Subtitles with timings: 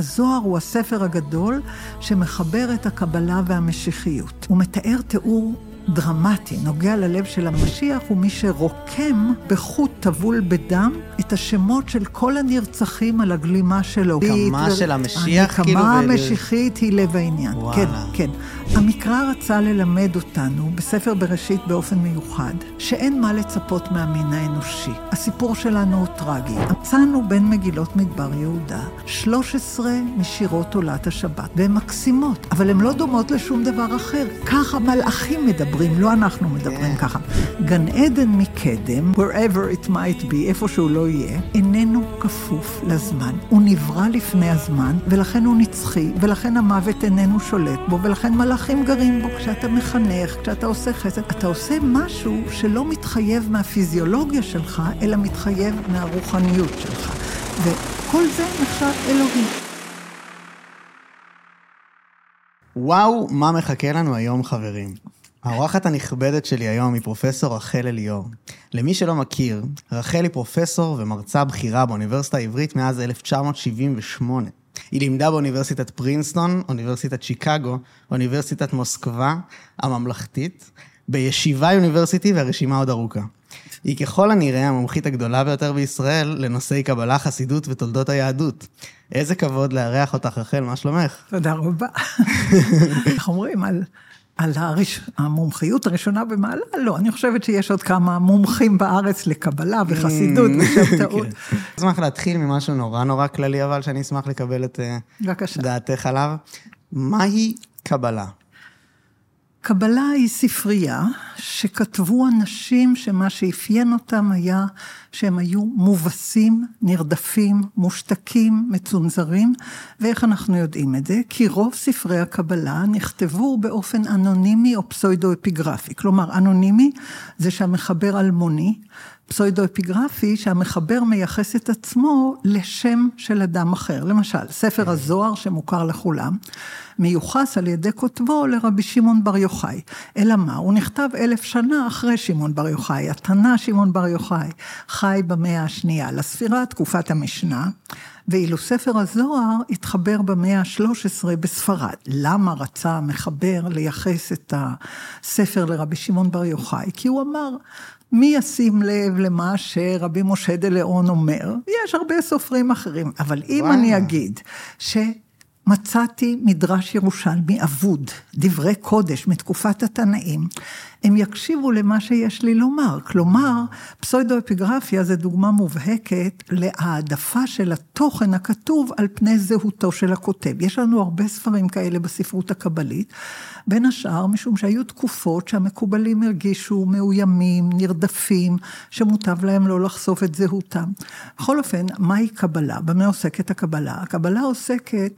[0.00, 1.62] הזוהר הוא הספר הגדול
[2.00, 4.46] שמחבר את הקבלה והמשיחיות.
[4.48, 5.52] הוא מתאר תיאור
[5.88, 12.36] דרמטי, נוגע ללב של המשיח, הוא מי שרוקם בחוט טבול בדם את השמות של כל
[12.36, 14.20] הנרצחים על הגלימה שלו.
[14.22, 15.80] הנקמה של המשיח, כאילו...
[15.80, 17.54] הנקמה המשיחית היא לב העניין.
[17.54, 17.76] וואלה.
[17.76, 18.30] כן, כן.
[18.74, 24.90] המקרא רצה ללמד אותנו, בספר בראשית באופן מיוחד, שאין מה לצפות מהמין האנושי.
[25.12, 26.54] הסיפור שלנו הוא טרגי.
[26.70, 33.30] מצאנו בין מגילות מדבר יהודה 13 משירות עולת השבת, והן מקסימות, אבל הן לא דומות
[33.30, 34.26] לשום דבר אחר.
[34.46, 37.18] ככה מלאכים מדברים, לא אנחנו מדברים ככה.
[37.64, 43.34] גן עדן מקדם, wherever it might be, איפה שהוא לא יהיה, איננו כפוף לזמן.
[43.48, 49.22] הוא נברא לפני הזמן, ולכן הוא נצחי, ולכן המוות איננו שולט בו, ולכן מלאכים גרים
[49.22, 49.28] בו.
[49.38, 56.72] כשאתה מחנך, כשאתה עושה חסד, אתה עושה משהו שלא מתחייב מהפיזיולוגיה שלך, אלא מתחייב מהרוחניות
[56.78, 57.16] שלך.
[57.62, 59.44] וכל זה נחשב אלוהי.
[62.76, 65.13] וואו, מה מחכה לנו היום, חברים.
[65.44, 68.28] האורחת הנכבדת שלי היום היא פרופסור רחל אליאור.
[68.74, 74.48] למי שלא מכיר, רחל היא פרופסור ומרצה בכירה באוניברסיטה העברית מאז 1978.
[74.90, 77.78] היא לימדה באוניברסיטת פרינסטון, אוניברסיטת שיקגו,
[78.10, 79.34] אוניברסיטת מוסקבה
[79.78, 80.70] הממלכתית,
[81.08, 83.20] בישיבה יוניברסיטי והרשימה עוד ארוכה.
[83.84, 88.66] היא ככל הנראה המומחית הגדולה ביותר בישראל לנושאי קבלה, חסידות ותולדות היהדות.
[89.12, 91.16] איזה כבוד לארח אותך, רחל, מה שלומך?
[91.28, 91.86] תודה רבה.
[93.06, 93.82] איך אומרים על...
[94.36, 95.00] על הראש...
[95.18, 96.62] המומחיות הראשונה במעלה?
[96.78, 101.26] לא, אני חושבת שיש עוד כמה מומחים בארץ לקבלה וחסידות ושבתאות.
[101.50, 101.56] כן.
[101.78, 105.62] אשמח להתחיל ממשהו נורא נורא כללי, אבל שאני אשמח לקבל את אה, בבקשה.
[105.62, 106.36] דעתך עליו.
[106.92, 108.26] מהי קבלה?
[109.66, 111.04] קבלה היא ספרייה
[111.36, 114.66] שכתבו אנשים שמה שאפיין אותם היה
[115.12, 119.52] שהם היו מובסים, נרדפים, מושתקים, מצונזרים.
[120.00, 121.20] ואיך אנחנו יודעים את זה?
[121.28, 125.94] כי רוב ספרי הקבלה נכתבו באופן אנונימי או פסוידו-אפיגרפי.
[125.94, 126.90] כלומר, אנונימי
[127.38, 128.78] זה שהמחבר אלמוני,
[129.28, 134.04] פסוידו-אפיגרפי שהמחבר מייחס את עצמו לשם של אדם אחר.
[134.04, 136.36] למשל, ספר הזוהר שמוכר לכולם,
[136.98, 139.80] מיוחס על ידי כותבו לרבי שמעון בר יוחאי.
[140.16, 140.56] אלא מה?
[140.56, 143.10] הוא נכתב אלף שנה אחרי שמעון בר יוחאי.
[143.10, 144.48] התנא שמעון בר יוחאי
[144.88, 147.68] חי במאה השנייה לספירה, תקופת המשנה.
[148.28, 151.94] ואילו ספר הזוהר התחבר במאה ה-13 בספרד.
[152.06, 156.90] למה רצה המחבר לייחס את הספר לרבי שמעון בר יוחאי?
[156.92, 157.50] כי הוא אמר,
[158.12, 161.54] מי ישים לב למה שרבי משה דה ליאון אומר?
[161.84, 163.74] יש הרבה סופרים אחרים, אבל אם וואלה.
[163.74, 164.40] אני אגיד
[164.78, 164.96] ש...
[165.66, 170.46] מצאתי מדרש ירושלמי אבוד, דברי קודש מתקופת התנאים,
[171.04, 172.98] הם יקשיבו למה שיש לי לומר.
[173.00, 173.62] כלומר,
[174.00, 180.62] פסוידו-אפיגרפיה זה דוגמה מובהקת להעדפה של התוכן הכתוב על פני זהותו של הכותב.
[180.62, 183.12] יש לנו הרבה ספרים כאלה בספרות הקבלית,
[183.66, 188.56] בין השאר משום שהיו תקופות שהמקובלים הרגישו מאוימים, נרדפים,
[188.90, 190.84] שמוטב להם לא לחשוף את זהותם.
[191.38, 192.80] בכל אופן, מהי קבלה?
[192.80, 193.94] במה עוסקת הקבלה?
[193.94, 195.12] הקבלה עוסקת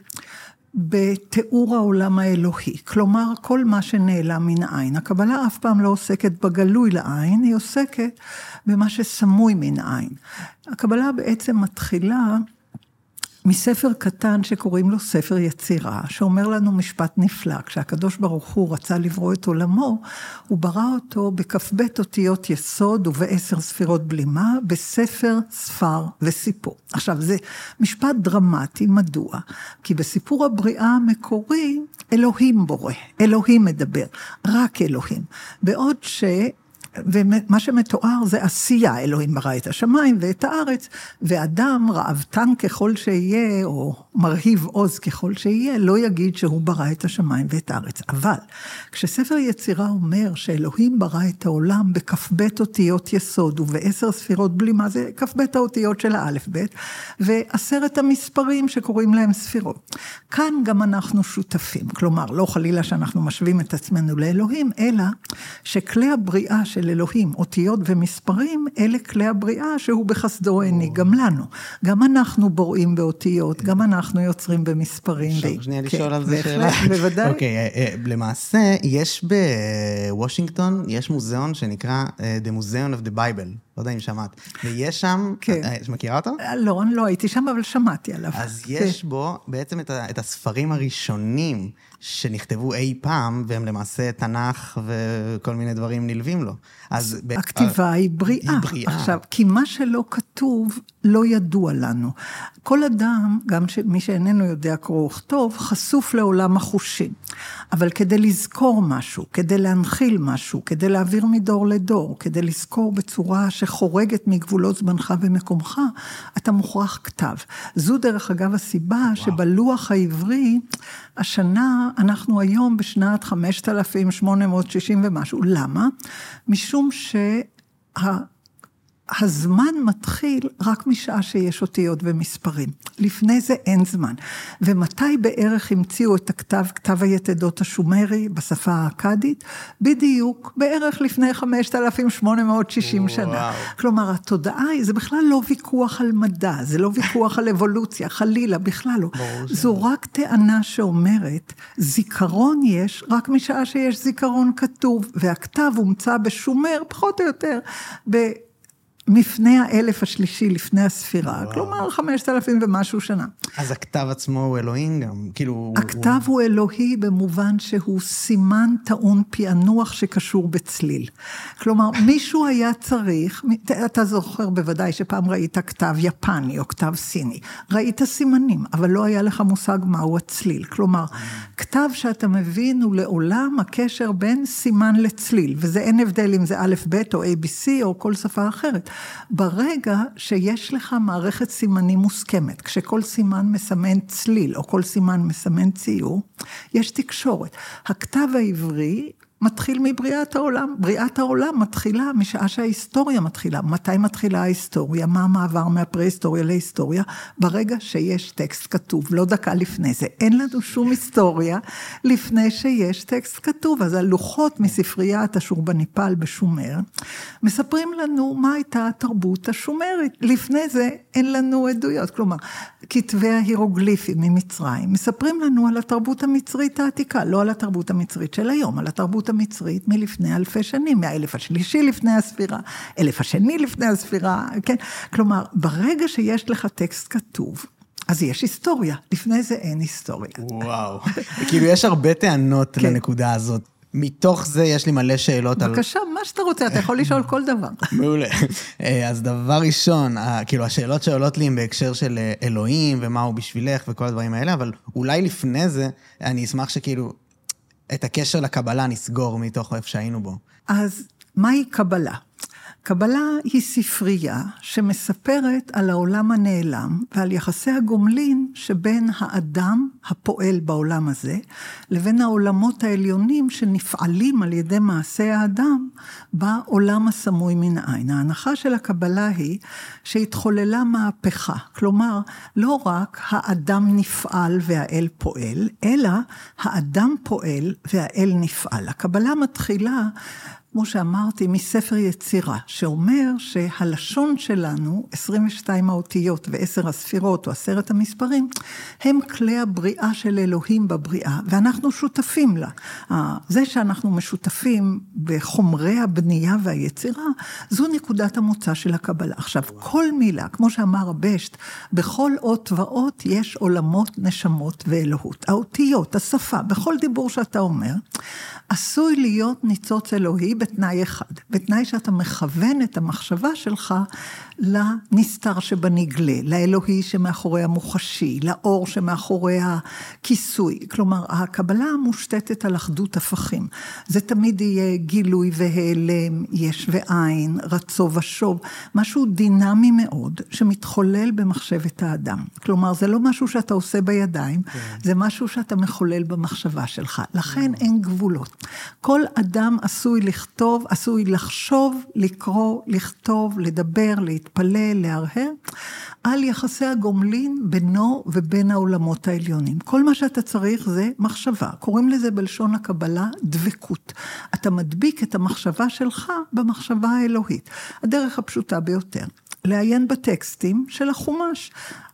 [0.76, 4.96] בתיאור העולם האלוהי, כלומר כל מה שנעלם מן העין.
[4.96, 8.20] הקבלה אף פעם לא עוסקת בגלוי לעין, היא עוסקת
[8.66, 10.10] במה שסמוי מן העין.
[10.66, 12.36] הקבלה בעצם מתחילה
[13.46, 17.62] מספר קטן שקוראים לו ספר יצירה, שאומר לנו משפט נפלא.
[17.66, 20.00] כשהקדוש ברוך הוא רצה לברוא את עולמו,
[20.48, 26.76] הוא ברא אותו בכ"ב אותיות יסוד ובעשר ספירות בלימה, בספר, ספר וסיפור.
[26.92, 27.36] עכשיו, זה
[27.80, 29.38] משפט דרמטי, מדוע?
[29.82, 31.80] כי בסיפור הבריאה המקורי,
[32.12, 34.06] אלוהים בורא, אלוהים מדבר,
[34.46, 35.22] רק אלוהים.
[35.62, 36.24] בעוד ש...
[37.06, 40.88] ומה שמתואר זה עשייה, אלוהים ברא את השמיים ואת הארץ,
[41.22, 47.46] ואדם רעבתן ככל שיהיה, או מרהיב עוז ככל שיהיה, לא יגיד שהוא ברא את השמיים
[47.50, 48.02] ואת הארץ.
[48.08, 48.38] אבל
[48.92, 55.40] כשספר יצירה אומר שאלוהים ברא את העולם בכ"ב אותיות יסוד ובעשר ספירות בלימה, זה כ"ב
[55.54, 56.74] האותיות של האלף-בית,
[57.20, 59.96] ועשרת המספרים שקוראים להם ספירות.
[60.30, 65.04] כאן גם אנחנו שותפים, כלומר, לא חלילה שאנחנו משווים את עצמנו לאלוהים, אלא
[65.64, 71.44] שכלי הבריאה של אלוהים, אותיות ומספרים, אלה כלי הבריאה שהוא בחסדו העניק גם לנו.
[71.84, 75.36] גם אנחנו בוראים באותיות, גם אנחנו יוצרים במספרים.
[75.36, 76.70] עכשיו, שנייה כן, לשאול על זה שאלה.
[76.88, 77.30] בוודאי.
[77.30, 79.24] אוקיי, אה, אה, למעשה, יש
[80.10, 83.66] בוושינגטון, יש מוזיאון שנקרא אה, The Museum of the Bible.
[83.76, 84.40] לא יודע אם שמעת.
[84.64, 85.60] ויש שם, כן.
[85.82, 86.30] את מכירה אותו?
[86.56, 88.30] לא, אני לא הייתי שם, אבל שמעתי עליו.
[88.34, 89.08] אז יש כן.
[89.08, 95.74] בו בעצם את, ה, את הספרים הראשונים שנכתבו אי פעם, והם למעשה תנ"ך וכל מיני
[95.74, 96.52] דברים נלווים לו.
[96.90, 97.20] אז...
[97.26, 98.52] ב- הכתיבה היא בריאה.
[98.52, 98.96] היא בריאה.
[98.96, 102.10] עכשיו, כי מה שלא כתוב, לא ידוע לנו.
[102.62, 107.12] כל אדם, גם ש- מי שאיננו יודע קרוא וכתוב, חשוף לעולם החושים.
[107.72, 114.26] אבל כדי לזכור משהו, כדי להנחיל משהו, כדי להעביר מדור לדור, כדי לזכור בצורה שחורגת
[114.26, 115.80] מגבולות זמנך ומקומך,
[116.36, 117.34] אתה מוכרח כתב.
[117.74, 119.16] זו דרך אגב הסיבה וואו.
[119.16, 120.60] שבלוח העברי,
[121.16, 125.42] השנה, אנחנו היום בשנת 5860 ומשהו.
[125.42, 125.88] למה?
[126.48, 127.40] משום שה...
[129.20, 132.68] הזמן מתחיל רק משעה שיש אותיות ומספרים.
[132.98, 134.14] לפני זה אין זמן.
[134.60, 139.44] ומתי בערך המציאו את הכתב, כתב היתדות השומרי בשפה האכדית?
[139.80, 143.14] בדיוק, בערך לפני 5,860 וואו.
[143.14, 143.52] שנה.
[143.78, 148.58] כלומר, התודעה היא, זה בכלל לא ויכוח על מדע, זה לא ויכוח על אבולוציה, חלילה,
[148.58, 149.10] בכלל לא.
[149.48, 157.20] זו רק טענה שאומרת, זיכרון יש רק משעה שיש זיכרון כתוב, והכתב הומצא בשומר, פחות
[157.20, 157.58] או יותר,
[158.10, 158.16] ב...
[159.08, 161.52] מפני האלף השלישי לפני הספירה, וואו.
[161.52, 163.26] כלומר חמשת אלפים ומשהו שנה.
[163.56, 165.52] אז הכתב עצמו הוא אלוהים גם, כאילו...
[165.52, 171.08] הוא- הכתב הוא אלוהי במובן שהוא סימן טעון פענוח שקשור בצליל.
[171.60, 173.44] כלומר, מישהו היה צריך,
[173.86, 177.40] אתה זוכר בוודאי שפעם ראית כתב יפני או כתב סיני,
[177.72, 180.64] ראית סימנים, אבל לא היה לך מושג מהו הצליל.
[180.64, 181.04] כלומר,
[181.56, 186.74] כתב שאתה מבין הוא לעולם הקשר בין סימן לצליל, וזה אין הבדל אם זה א',
[186.88, 188.90] ב' או ABC או כל שפה אחרת.
[189.30, 196.22] ברגע שיש לך מערכת סימנים מוסכמת, כשכל סימן מסמן צליל, או כל סימן מסמן ציור,
[196.74, 197.56] יש תקשורת.
[197.86, 199.12] הכתב העברי
[199.42, 200.74] מתחיל מבריאת העולם.
[200.78, 203.62] בריאת העולם מתחילה משעה שההיסטוריה מתחילה.
[203.62, 205.06] מתי מתחילה ההיסטוריה?
[205.06, 207.02] מה המעבר מהפרה-היסטוריה להיסטוריה?
[207.38, 210.06] ברגע שיש טקסט כתוב, לא דקה לפני זה.
[210.20, 211.58] אין לנו שום היסטוריה
[212.04, 213.82] לפני שיש טקסט כתוב.
[213.82, 216.76] אז הלוחות מספריית השורבניפל בשומר,
[217.42, 220.12] מספרים לנו מה הייתה התרבות השומרית.
[220.20, 222.10] לפני זה אין לנו עדויות.
[222.10, 222.36] כלומר,
[222.90, 228.78] כתבי ההירוגליפים ממצרים מספרים לנו על התרבות המצרית העתיקה, לא על התרבות המצרית של היום,
[228.78, 232.58] על התרבות המצרית מלפני אלפי שנים, מהאלף השלישי לפני הספירה,
[232.98, 234.76] אלף השני לפני הספירה, כן?
[235.12, 237.64] כלומר, ברגע שיש לך טקסט כתוב,
[238.08, 240.30] אז יש היסטוריה, לפני זה אין היסטוריה.
[240.38, 241.00] וואו.
[241.48, 242.86] כאילו, יש הרבה טענות כן.
[242.86, 243.68] לנקודה הזאת.
[243.98, 245.70] מתוך זה יש לי מלא שאלות על...
[245.70, 247.68] בבקשה, מה שאתה רוצה, אתה יכול לשאול כל דבר.
[247.92, 248.26] מעולה.
[248.80, 253.20] אה, אז דבר ראשון, ה- כאילו, השאלות שעולות לי הן בהקשר של אה, אלוהים, ומה
[253.22, 255.88] הוא בשבילך, וכל הדברים האלה, אבל אולי לפני זה,
[256.20, 257.12] אני אשמח שכאילו,
[257.94, 260.38] את הקשר לקבלה נסגור מתוך איפה שהיינו בו.
[260.68, 262.14] אז מהי קבלה?
[262.88, 271.38] קבלה היא ספרייה שמספרת על העולם הנעלם ועל יחסי הגומלין שבין האדם הפועל בעולם הזה,
[271.90, 275.88] לבין העולמות העליונים שנפעלים על ידי מעשה האדם
[276.32, 278.10] בעולם הסמוי מן העין.
[278.10, 279.58] ההנחה של הקבלה היא
[280.04, 282.20] שהתחוללה מהפכה, כלומר,
[282.56, 286.10] לא רק האדם נפעל והאל פועל, אלא
[286.58, 288.88] האדם פועל והאל נפעל.
[288.88, 290.08] הקבלה מתחילה
[290.76, 298.48] כמו שאמרתי, מספר יצירה, שאומר שהלשון שלנו, 22 האותיות ועשר הספירות או עשרת המספרים,
[299.04, 302.68] הם כלי הבריאה של אלוהים בבריאה, ואנחנו שותפים לה.
[303.48, 307.26] זה שאנחנו משותפים בחומרי הבנייה והיצירה,
[307.70, 309.34] זו נקודת המוצא של הקבלה.
[309.36, 311.56] עכשיו, כל מילה, כמו שאמר הבשט,
[311.92, 315.44] בכל אות ואות יש עולמות, נשמות ואלוהות.
[315.48, 317.92] האותיות, השפה, בכל דיבור שאתה אומר,
[318.68, 323.94] עשוי להיות ניצוץ אלוהי בתנאי אחד, בתנאי שאתה מכוון את המחשבה שלך
[324.58, 330.78] לנסתר שבנגלה, לאלוהי שמאחורי המוחשי, לאור שמאחורי הכיסוי.
[330.90, 333.66] כלומר, הקבלה מושתתת על אחדות הפכים.
[334.06, 338.60] זה תמיד יהיה גילוי והיעלם, יש ועין, רצו ושוב,
[338.94, 342.44] משהו דינמי מאוד שמתחולל במחשבת האדם.
[342.62, 344.78] כלומר, זה לא משהו שאתה עושה בידיים, כן.
[345.02, 347.22] זה משהו שאתה מחולל במחשבה שלך.
[347.34, 348.66] לכן אין גבולות.
[349.00, 354.14] כל אדם עשוי לכתוב, עשוי לחשוב, לקרוא, לכתוב, לדבר,
[354.46, 355.50] להתפלל, להרהר,
[356.24, 359.78] על יחסי הגומלין בינו ובין העולמות העליונים.
[359.78, 361.70] כל מה שאתה צריך זה מחשבה.
[361.78, 364.12] קוראים לזה בלשון הקבלה דבקות.
[364.54, 367.70] אתה מדביק את המחשבה שלך במחשבה האלוהית.
[368.02, 369.24] הדרך הפשוטה ביותר.
[369.64, 371.70] לעיין בטקסטים של החומש.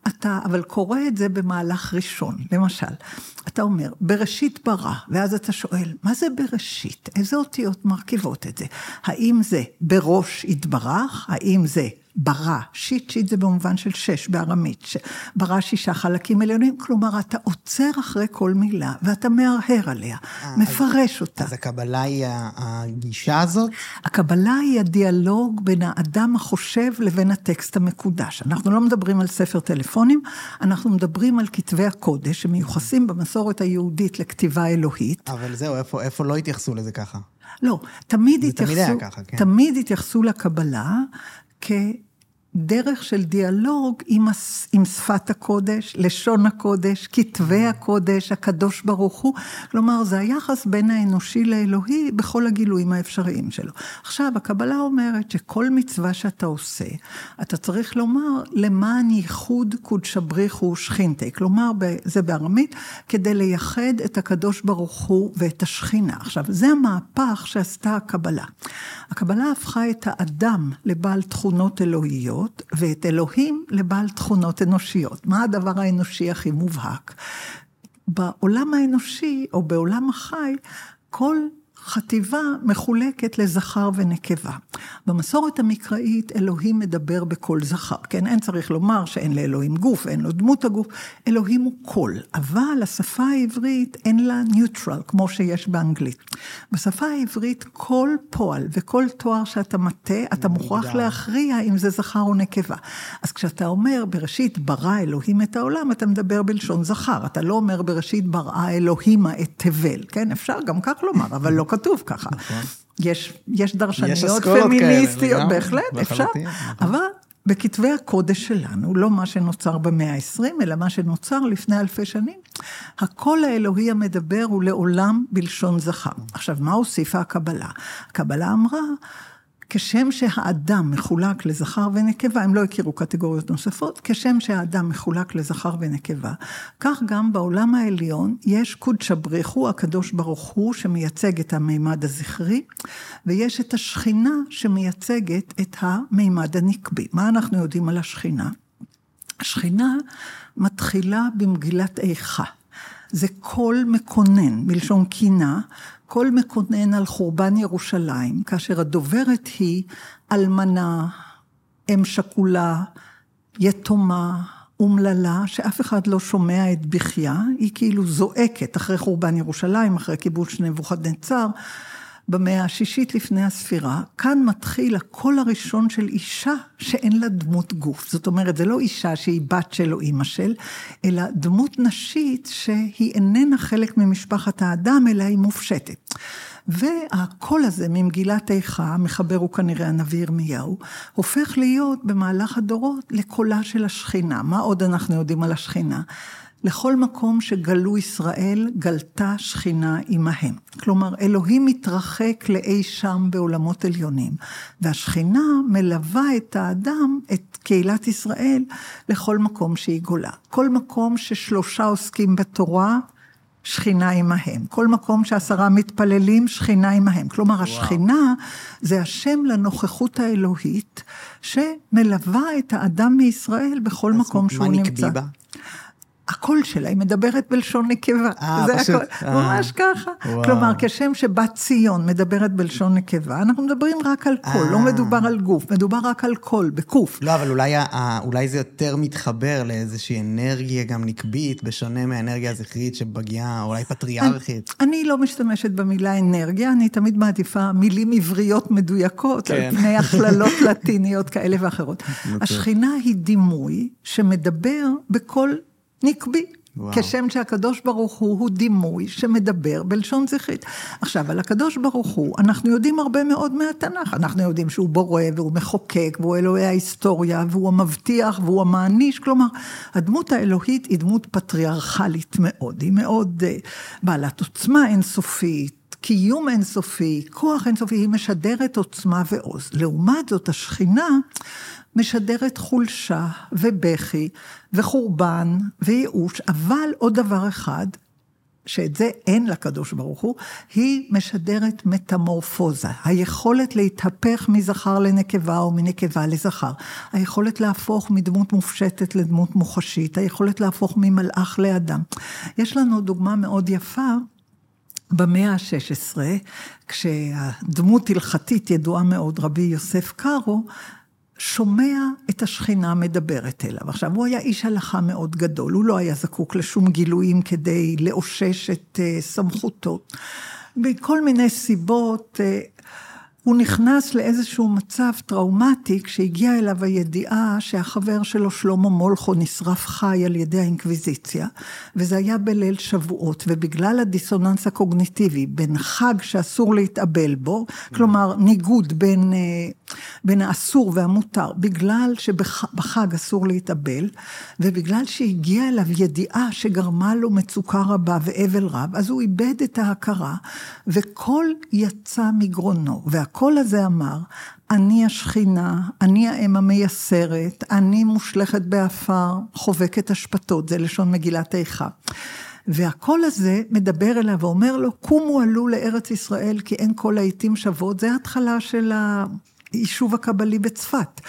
[0.08, 2.86] אתה אבל קורא את זה במהלך ראשון, למשל,
[3.48, 7.08] אתה אומר, בראשית ברא, ואז אתה שואל, מה זה בראשית?
[7.16, 8.64] איזה אותיות מרכיבות את זה?
[9.04, 11.26] האם זה בראש יתברך?
[11.28, 14.84] האם זה ברא, שיט שיט זה במובן של שש בארמית,
[15.36, 21.16] ברא שישה חלקים עליונים, כלומר אתה עוצר אחרי כל מילה ואתה מהרהר עליה, אה, מפרש
[21.16, 21.44] אז, אותה.
[21.44, 22.24] אז הקבלה היא
[22.56, 23.70] הגישה הזאת?
[24.04, 28.42] הקבלה היא הדיאלוג בין האדם החושב לבין הטקסט המקודש.
[28.46, 30.22] אנחנו לא מדברים על ספר טלפונים,
[30.60, 35.30] אנחנו מדברים על כתבי הקודש שמיוחסים במסורת היהודית לכתיבה אלוהית.
[35.30, 37.18] אבל זהו, איפה, איפה לא התייחסו לזה ככה?
[37.62, 39.36] לא, תמיד התייחסו, תמיד, ככה, כן.
[39.36, 40.98] תמיד התייחסו לקבלה
[41.62, 42.04] que
[42.54, 44.26] כדרך של דיאלוג עם,
[44.72, 49.34] עם שפת הקודש, לשון הקודש, כתבי הקודש, הקדוש ברוך הוא.
[49.70, 53.72] כלומר, זה היחס בין האנושי לאלוהי בכל הגילויים האפשריים שלו.
[54.02, 56.84] עכשיו, הקבלה אומרת שכל מצווה שאתה עושה,
[57.42, 61.32] אתה צריך לומר למען ייחוד קודשא בריחו ושכינתי.
[61.32, 61.70] כלומר,
[62.04, 62.74] זה בארמית,
[63.08, 66.16] כדי לייחד את הקדוש ברוך הוא ואת השכינה.
[66.20, 68.44] עכשיו, זה המהפך שעשתה הקבלה.
[69.10, 72.41] הקבלה הפכה את האדם לבעל תכונות אלוהיות,
[72.76, 75.26] ואת אלוהים לבעל תכונות אנושיות.
[75.26, 77.14] מה הדבר האנושי הכי מובהק?
[78.08, 80.54] בעולם האנושי, או בעולם החי,
[81.10, 81.36] כל
[81.86, 84.52] חטיבה מחולקת לזכר ונקבה.
[85.06, 88.26] במסורת המקראית אלוהים מדבר בקול זכר, כן?
[88.26, 90.86] אין צריך לומר שאין לאלוהים גוף, אין לו דמות הגוף,
[91.28, 92.18] אלוהים הוא קול.
[92.34, 96.18] אבל השפה העברית אין לה neutral, כמו שיש באנגלית.
[96.72, 102.34] בשפה העברית כל פועל וכל תואר שאתה מטה, אתה מוכרח להכריע אם זה זכר או
[102.34, 102.76] נקבה.
[103.22, 107.26] אז כשאתה אומר בראשית ברא אלוהים את העולם, אתה מדבר בלשון זכר.
[107.26, 110.32] אתה לא אומר בראשית ברא אלוהימה את תבל, כן?
[110.32, 112.30] אפשר גם כך לומר, אבל לא כתוב ככה.
[112.32, 112.62] נכון.
[113.00, 116.42] יש, יש דרשניות פמיניסטיות, כאלה, בהחלט, אפשר, נכון.
[116.80, 116.98] אבל
[117.46, 122.40] בכתבי הקודש שלנו, לא מה שנוצר במאה ה-20, אלא מה שנוצר לפני אלפי שנים,
[122.98, 126.10] הקול האלוהי המדבר הוא לעולם בלשון זכר.
[126.32, 127.68] עכשיו, מה הוסיפה הקבלה?
[128.08, 128.80] הקבלה אמרה,
[129.74, 136.32] כשם שהאדם מחולק לזכר ונקבה, הם לא הכירו קטגוריות נוספות, כשם שהאדם מחולק לזכר ונקבה,
[136.80, 142.62] כך גם בעולם העליון יש קודשא בריחו, הקדוש ברוך הוא, שמייצג את המימד הזכרי,
[143.26, 147.06] ויש את השכינה שמייצגת את המימד הנקבי.
[147.12, 148.50] מה אנחנו יודעים על השכינה?
[149.40, 149.94] השכינה
[150.56, 152.44] מתחילה במגילת איכה.
[153.10, 155.60] זה קול מקונן, מלשון קינה,
[156.12, 159.82] קול מקונן על חורבן ירושלים, כאשר הדוברת היא
[160.32, 161.06] אלמנה,
[161.88, 162.82] אם שכולה,
[163.58, 164.42] יתומה,
[164.80, 170.60] אומללה, שאף אחד לא שומע את בכייה, היא כאילו זועקת אחרי חורבן ירושלים, אחרי כיבוש
[170.60, 171.46] נבוכדנצר.
[172.28, 178.10] במאה השישית לפני הספירה, כאן מתחיל הקול הראשון של אישה שאין לה דמות גוף.
[178.10, 180.54] זאת אומרת, זה לא אישה שהיא בת של או אימא של,
[181.04, 186.14] אלא דמות נשית שהיא איננה חלק ממשפחת האדם, אלא היא מופשטת.
[186.68, 190.78] והקול הזה ממגילת איכה, המחבר הוא כנראה הנביא ירמיהו,
[191.14, 194.42] הופך להיות במהלך הדורות לקולה של השכינה.
[194.42, 196.02] מה עוד אנחנו יודעים על השכינה?
[196.64, 200.54] לכל מקום שגלו ישראל, גלתה שכינה עמהם.
[200.80, 204.32] כלומר, אלוהים מתרחק לאי שם בעולמות עליונים,
[204.80, 208.64] והשכינה מלווה את האדם, את קהילת ישראל,
[209.08, 210.30] לכל מקום שהיא גולה.
[210.48, 212.98] כל מקום ששלושה עוסקים בתורה,
[213.64, 214.64] שכינה עמהם.
[214.68, 217.28] כל מקום שעשרה מתפללים, שכינה עמהם.
[217.28, 217.64] כלומר, וואו.
[217.64, 218.34] השכינה
[218.80, 221.02] זה השם לנוכחות האלוהית,
[221.42, 224.80] שמלווה את האדם מישראל בכל מקום שהוא נמצא.
[224.80, 225.22] מה נקבי בה?
[226.32, 228.30] הקול שלה, היא מדברת בלשון נקבה.
[228.42, 229.02] אה, פשוט.
[229.10, 229.34] הכל, אה.
[229.34, 230.10] ממש ככה.
[230.26, 230.44] וואו.
[230.44, 234.84] כלומר, כשם שבת ציון מדברת בלשון נקבה, אנחנו מדברים רק על קול, לא אה.
[234.84, 237.18] מדובר על גוף, מדובר רק על קול, בגוף.
[237.22, 237.74] לא, אבל אולי,
[238.24, 244.74] אולי זה יותר מתחבר לאיזושהי אנרגיה גם נקבית, בשונה מהאנרגיה הזכרית שמגיעה, אולי פטריארכית.
[244.80, 249.54] אני, אני לא משתמשת במילה אנרגיה, אני תמיד מעדיפה מילים עבריות מדויקות, כן.
[249.54, 252.02] על פני הכללות לטיניות כאלה ואחרות.
[252.40, 255.58] השכינה היא דימוי שמדבר בקול
[256.04, 256.46] נקבי.
[256.76, 256.92] וואו.
[256.94, 260.64] כשם שהקדוש ברוך הוא הוא דימוי שמדבר בלשון זכרית.
[261.00, 264.14] עכשיו, על הקדוש ברוך הוא, אנחנו יודעים הרבה מאוד מהתנ"ך.
[264.14, 269.18] אנחנו יודעים שהוא בורא והוא מחוקק, והוא אלוהי ההיסטוריה, והוא המבטיח, והוא המעניש.
[269.18, 269.46] כלומר,
[269.94, 272.82] הדמות האלוהית היא דמות פטריארכלית מאוד.
[272.82, 273.68] היא מאוד uh,
[274.02, 275.81] בעלת עוצמה אינסופית.
[276.02, 279.70] קיום אינסופי, כוח אינסופי, היא משדרת עוצמה ועוז.
[279.72, 281.08] לעומת זאת, השכינה
[281.96, 284.28] משדרת חולשה ובכי
[284.72, 287.86] וחורבן וייאוש, אבל עוד דבר אחד,
[288.66, 290.34] שאת זה אין לקדוש ברוך הוא,
[290.74, 292.88] היא משדרת מטמורפוזה.
[293.04, 296.72] היכולת להתהפך מזכר לנקבה או מנקבה לזכר.
[297.12, 300.18] היכולת להפוך מדמות מופשטת לדמות מוחשית.
[300.18, 302.02] היכולת להפוך ממלאך לאדם.
[302.58, 304.16] יש לנו דוגמה מאוד יפה.
[305.12, 306.18] במאה ה-16,
[306.88, 310.64] כשהדמות הלכתית ידועה מאוד, רבי יוסף קארו,
[311.38, 311.98] שומע
[312.30, 313.80] את השכינה מדברת אליו.
[313.88, 318.70] עכשיו, הוא היה איש הלכה מאוד גדול, הוא לא היה זקוק לשום גילויים כדי לאושש
[318.70, 319.98] את uh, סמכותו.
[320.76, 322.71] מכל מיני סיבות, uh,
[323.44, 330.36] הוא נכנס לאיזשהו מצב טראומטי כשהגיעה אליו הידיעה שהחבר שלו שלמה מולכו נשרף חי על
[330.36, 331.46] ידי האינקוויזיציה,
[331.96, 339.32] וזה היה בליל שבועות, ובגלל הדיסוננס הקוגניטיבי בין חג שאסור להתאבל בו, כלומר ניגוד בין,
[339.32, 339.38] אה,
[340.24, 344.10] בין האסור והמותר, בגלל שבחג אסור להתאבל,
[344.60, 350.34] ובגלל שהגיעה אליו ידיעה שגרמה לו מצוקה רבה ואבל רב, אז הוא איבד את ההכרה,
[350.86, 353.02] וקול יצא מגרונו.
[353.32, 354.18] הקול הזה אמר,
[354.70, 361.88] אני השכינה, אני האם המייסרת, אני מושלכת באפר, חובקת אשפתות, זה לשון מגילת איכה.
[362.68, 368.00] והקול הזה מדבר אליו ואומר לו, קומו עלו לארץ ישראל כי אין כל העיתים שוות,
[368.00, 369.24] זה ההתחלה של ה...
[369.72, 371.20] היישוב הקבלי בצפת.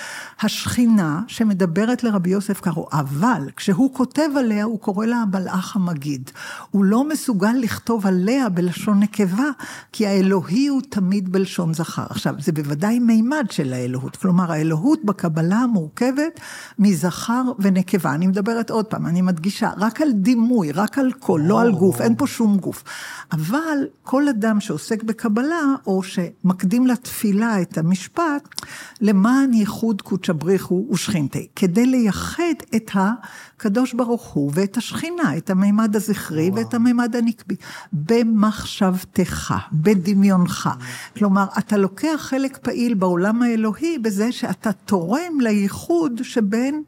[0.42, 6.32] השכינה שמדברת לרבי יוסף קארו, אבל כשהוא כותב עליה, הוא קורא לה המלאך המגיד.
[6.72, 9.50] הוא לא מסוגל לכתוב עליה בלשון נקבה,
[9.92, 12.06] כי האלוהי הוא תמיד בלשון זכר.
[12.10, 14.16] עכשיו, זה בוודאי מימד של האלוהות.
[14.16, 16.40] כלומר, האלוהות בקבלה מורכבת
[16.80, 18.14] מזכר ונקבה.
[18.14, 22.02] אני מדברת עוד פעם, אני מדגישה, רק על דימוי, רק על קול, לא על גוף,
[22.02, 22.84] אין פה שום גוף.
[23.32, 28.72] אבל כל אדם שעוסק בקבלה, או שמקדים לתפילה את המשפט, המשפט,
[29.02, 32.44] למען ייחוד קודשא בריחו ושכינתי, כדי לייחד
[32.76, 36.56] את הקדוש ברוך הוא ואת השכינה, את המימד הזכרי וואו.
[36.56, 37.56] ואת המימד הנקבי,
[37.94, 40.70] במחשבתך, בדמיונך.
[41.18, 46.84] כלומר, אתה לוקח חלק פעיל בעולם האלוהי בזה שאתה תורם לייחוד שבין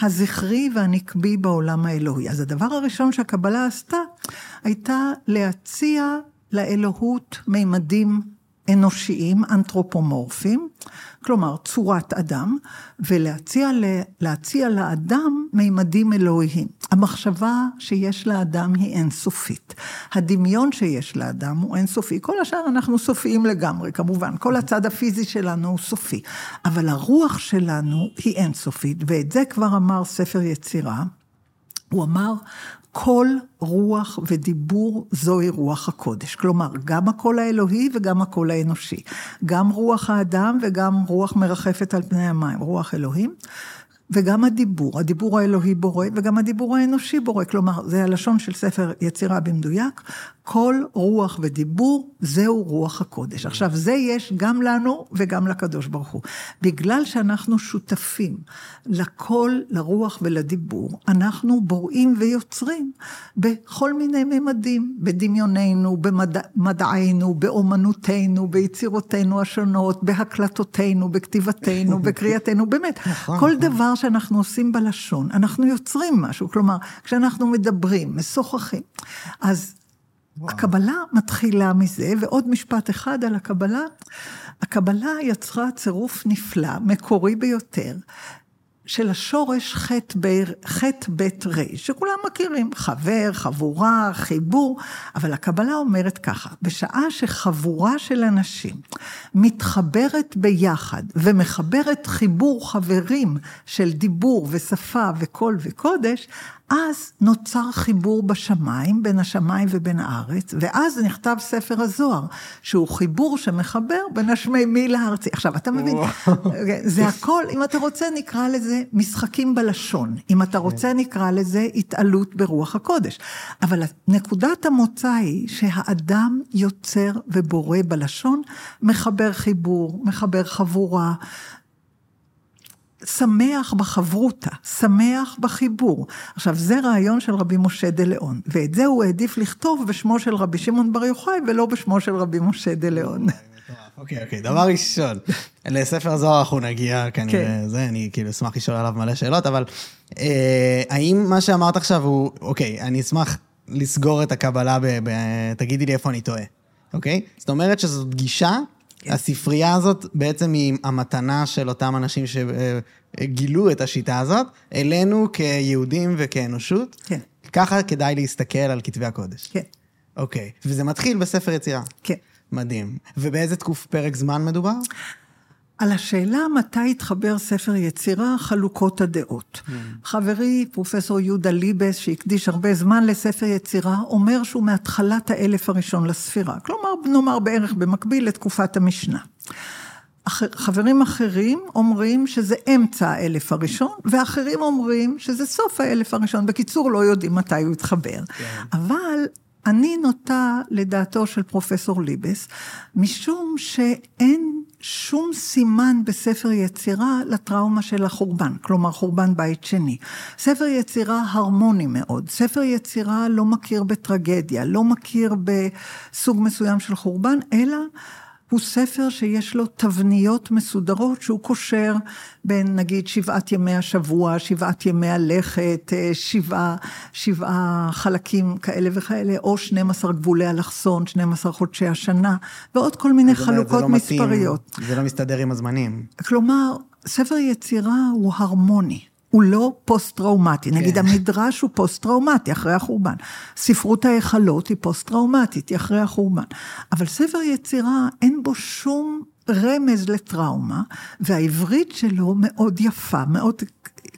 [0.00, 2.28] הזכרי והנקבי בעולם האלוהי.
[2.30, 3.98] אז הדבר הראשון שהקבלה עשתה,
[4.64, 6.16] הייתה להציע
[6.52, 8.20] לאלוהות מימדים
[8.72, 10.68] אנושיים, אנתרופומורפיים,
[11.24, 12.56] כלומר צורת אדם,
[13.00, 13.70] ולהציע
[14.20, 16.68] להציע לאדם מימדים אלוהיים.
[16.90, 19.74] המחשבה שיש לאדם היא אינסופית.
[20.12, 22.18] הדמיון שיש לאדם הוא אינסופי.
[22.22, 24.34] כל השאר אנחנו סופיים לגמרי, כמובן.
[24.38, 26.20] כל הצד הפיזי שלנו הוא סופי.
[26.64, 31.02] אבל הרוח שלנו היא אינסופית, ואת זה כבר אמר ספר יצירה.
[31.92, 32.32] הוא אמר,
[32.92, 33.26] כל
[33.58, 36.34] רוח ודיבור זוהי רוח הקודש.
[36.34, 39.02] כלומר, גם הקול האלוהי וגם הקול האנושי.
[39.44, 43.34] גם רוח האדם וגם רוח מרחפת על פני המים, רוח אלוהים.
[44.10, 49.40] וגם הדיבור, הדיבור האלוהי בורא וגם הדיבור האנושי בורא, כלומר זה הלשון של ספר יצירה
[49.40, 50.02] במדויק,
[50.50, 53.46] כל רוח ודיבור זהו רוח הקודש.
[53.46, 56.22] עכשיו זה יש גם לנו וגם לקדוש ברוך הוא.
[56.62, 58.36] בגלל שאנחנו שותפים
[58.86, 62.92] לקול, לרוח ולדיבור, אנחנו בוראים ויוצרים
[63.36, 73.70] בכל מיני ממדים, בדמיוננו, במדענו, באומנותנו, ביצירותינו השונות, בהקלטותינו, בכתיבתנו, בקריאתנו, באמת, נכון, כל נכון.
[73.70, 78.82] דבר שאנחנו עושים בלשון, אנחנו יוצרים משהו, כלומר, כשאנחנו מדברים, משוחחים,
[79.40, 79.74] אז
[80.38, 80.50] וואו.
[80.50, 83.82] הקבלה מתחילה מזה, ועוד משפט אחד על הקבלה.
[84.62, 87.96] הקבלה יצרה צירוף נפלא, מקורי ביותר,
[88.88, 94.78] של השורש חטא בית רי, שכולם מכירים, חבר, חבורה, חיבור,
[95.14, 98.76] אבל הקבלה אומרת ככה, בשעה שחבורה של אנשים
[99.34, 106.28] מתחברת ביחד ומחברת חיבור חברים של דיבור ושפה וקול וקודש,
[106.70, 112.26] אז נוצר חיבור בשמיים, בין השמיים ובין הארץ, ואז נכתב ספר הזוהר,
[112.62, 115.30] שהוא חיבור שמחבר בין השמימי לארצי.
[115.32, 115.96] עכשיו, אתה מבין,
[116.84, 122.34] זה הכל, אם אתה רוצה נקרא לזה משחקים בלשון, אם אתה רוצה נקרא לזה התעלות
[122.34, 123.18] ברוח הקודש.
[123.62, 128.42] אבל נקודת המוצא היא שהאדם יוצר ובורא בלשון,
[128.82, 131.14] מחבר חיבור, מחבר חבורה,
[133.04, 136.06] שמח בחברותה, שמח בחיבור.
[136.36, 140.34] עכשיו, זה רעיון של רבי משה דה ליאון, ואת זה הוא העדיף לכתוב בשמו של
[140.34, 143.26] רבי שמעון בר יוחאי, ולא בשמו של רבי משה דה ליאון.
[143.98, 145.18] אוקיי, אוקיי, דבר ראשון,
[145.66, 147.68] לספר זוהר אנחנו נגיע כנראה, כן.
[147.68, 149.64] זה, אני כאילו אשמח לשאול עליו מלא שאלות, אבל
[150.18, 155.10] אה, האם מה שאמרת עכשיו הוא, אוקיי, אני אשמח לסגור את הקבלה, ב, ב,
[155.56, 156.42] תגידי לי איפה אני טועה,
[156.94, 157.20] אוקיי?
[157.38, 158.58] זאת אומרת שזאת גישה.
[159.10, 166.96] הספרייה הזאת בעצם היא המתנה של אותם אנשים שגילו את השיטה הזאת, אלינו כיהודים וכאנושות.
[167.06, 167.20] כן.
[167.52, 169.46] ככה כדאי להסתכל על כתבי הקודש.
[169.46, 169.60] כן.
[170.16, 171.82] אוקיי, וזה מתחיל בספר יצירה.
[172.02, 172.14] כן.
[172.52, 172.98] מדהים.
[173.16, 174.74] ובאיזה תקוף פרק זמן מדובר?
[175.78, 179.60] על השאלה מתי התחבר ספר יצירה, חלוקות הדעות.
[179.66, 179.70] Mm.
[180.04, 186.60] חברי, פרופסור יהודה ליבס, שהקדיש הרבה זמן לספר יצירה, אומר שהוא מהתחלת האלף הראשון לספירה.
[186.60, 189.18] כלומר, נאמר בערך במקביל לתקופת המשנה.
[190.54, 196.46] חברים אחרים אומרים שזה אמצע האלף הראשון, ואחרים אומרים שזה סוף האלף הראשון.
[196.46, 198.20] בקיצור, לא יודעים מתי הוא יתחבר.
[198.38, 198.62] כן.
[198.72, 199.18] אבל
[199.66, 202.48] אני נוטה לדעתו של פרופסור ליבס,
[202.96, 209.96] משום שאין שום סימן בספר יצירה לטראומה של החורבן, כלומר חורבן בית שני.
[210.38, 217.38] ספר יצירה הרמוני מאוד, ספר יצירה לא מכיר בטרגדיה, לא מכיר בסוג מסוים של חורבן,
[217.52, 217.76] אלא
[218.50, 221.94] הוא ספר שיש לו תבניות מסודרות שהוא קושר
[222.44, 226.76] בין נגיד שבעת ימי השבוע, שבעת כוכבי הלכת, אה, שבעה,
[227.12, 232.36] שבעה חלקים כאלה וכאלה, או 12 גבולי אלכסון, 12 חודשי השנה,
[232.74, 234.68] ועוד כל מיני חלוקות לא מספריות.
[234.68, 236.06] מתאים, זה לא מסתדר עם הזמנים.
[236.26, 239.00] כלומר, ספר יצירה הוא הרמוני.
[239.30, 240.70] הוא לא פוסט-טראומטי.
[240.70, 240.76] כן.
[240.76, 243.14] נגיד המדרש הוא פוסט-טראומטי אחרי החורבן.
[243.56, 246.42] ספרות ההיכלות היא פוסט-טראומטית, היא אחרי החורבן.
[246.92, 250.82] אבל ספר יצירה אין בו שום רמז לטראומה,
[251.20, 253.54] והעברית שלו מאוד יפה, מאוד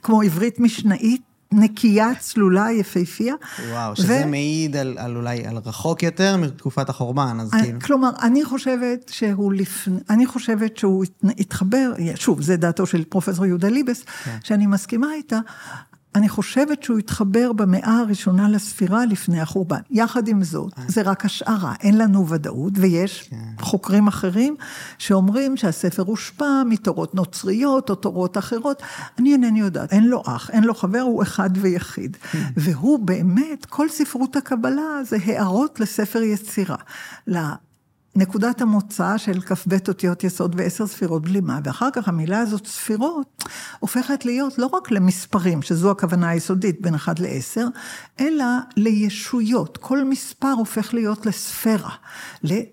[0.01, 1.30] כמו עברית משנאית.
[1.51, 3.35] נקייה, צלולה, יפהפייה.
[3.69, 4.29] וואו, שזה ו...
[4.29, 7.79] מעיד על, על אולי, על רחוק יותר מתקופת החורבן, אז אני, כאילו...
[7.79, 11.05] כלומר, אני חושבת שהוא לפני, אני חושבת שהוא
[11.37, 14.37] התחבר, שוב, זה דעתו של פרופסור יהודה ליבס, כן.
[14.43, 15.39] שאני מסכימה איתה,
[16.15, 19.79] אני חושבת שהוא התחבר במאה הראשונה לספירה לפני החורבן.
[19.89, 20.83] יחד עם זאת, אה.
[20.87, 23.35] זה רק השערה, אין לנו ודאות, ויש כן.
[23.59, 24.55] חוקרים אחרים
[24.97, 28.83] שאומרים שהספר הושפע מתורות נוצריות או תורות אחרות.
[29.19, 32.17] אני אינני יודעת, אין לו אח, אין לו חבר, הוא אחד ויחיד.
[32.31, 32.43] כן.
[32.57, 36.77] והוא באמת, כל ספרות הקבלה זה הערות לספר יצירה.
[38.15, 43.43] נקודת המוצא של כ"ב אותיות יסוד ועשר ספירות בלימה, ואחר כך המילה הזאת, ספירות,
[43.79, 47.61] הופכת להיות לא רק למספרים, שזו הכוונה היסודית בין 1 ל-10,
[48.19, 48.45] אלא
[48.77, 49.77] לישויות.
[49.77, 51.91] כל מספר הופך להיות לספירה,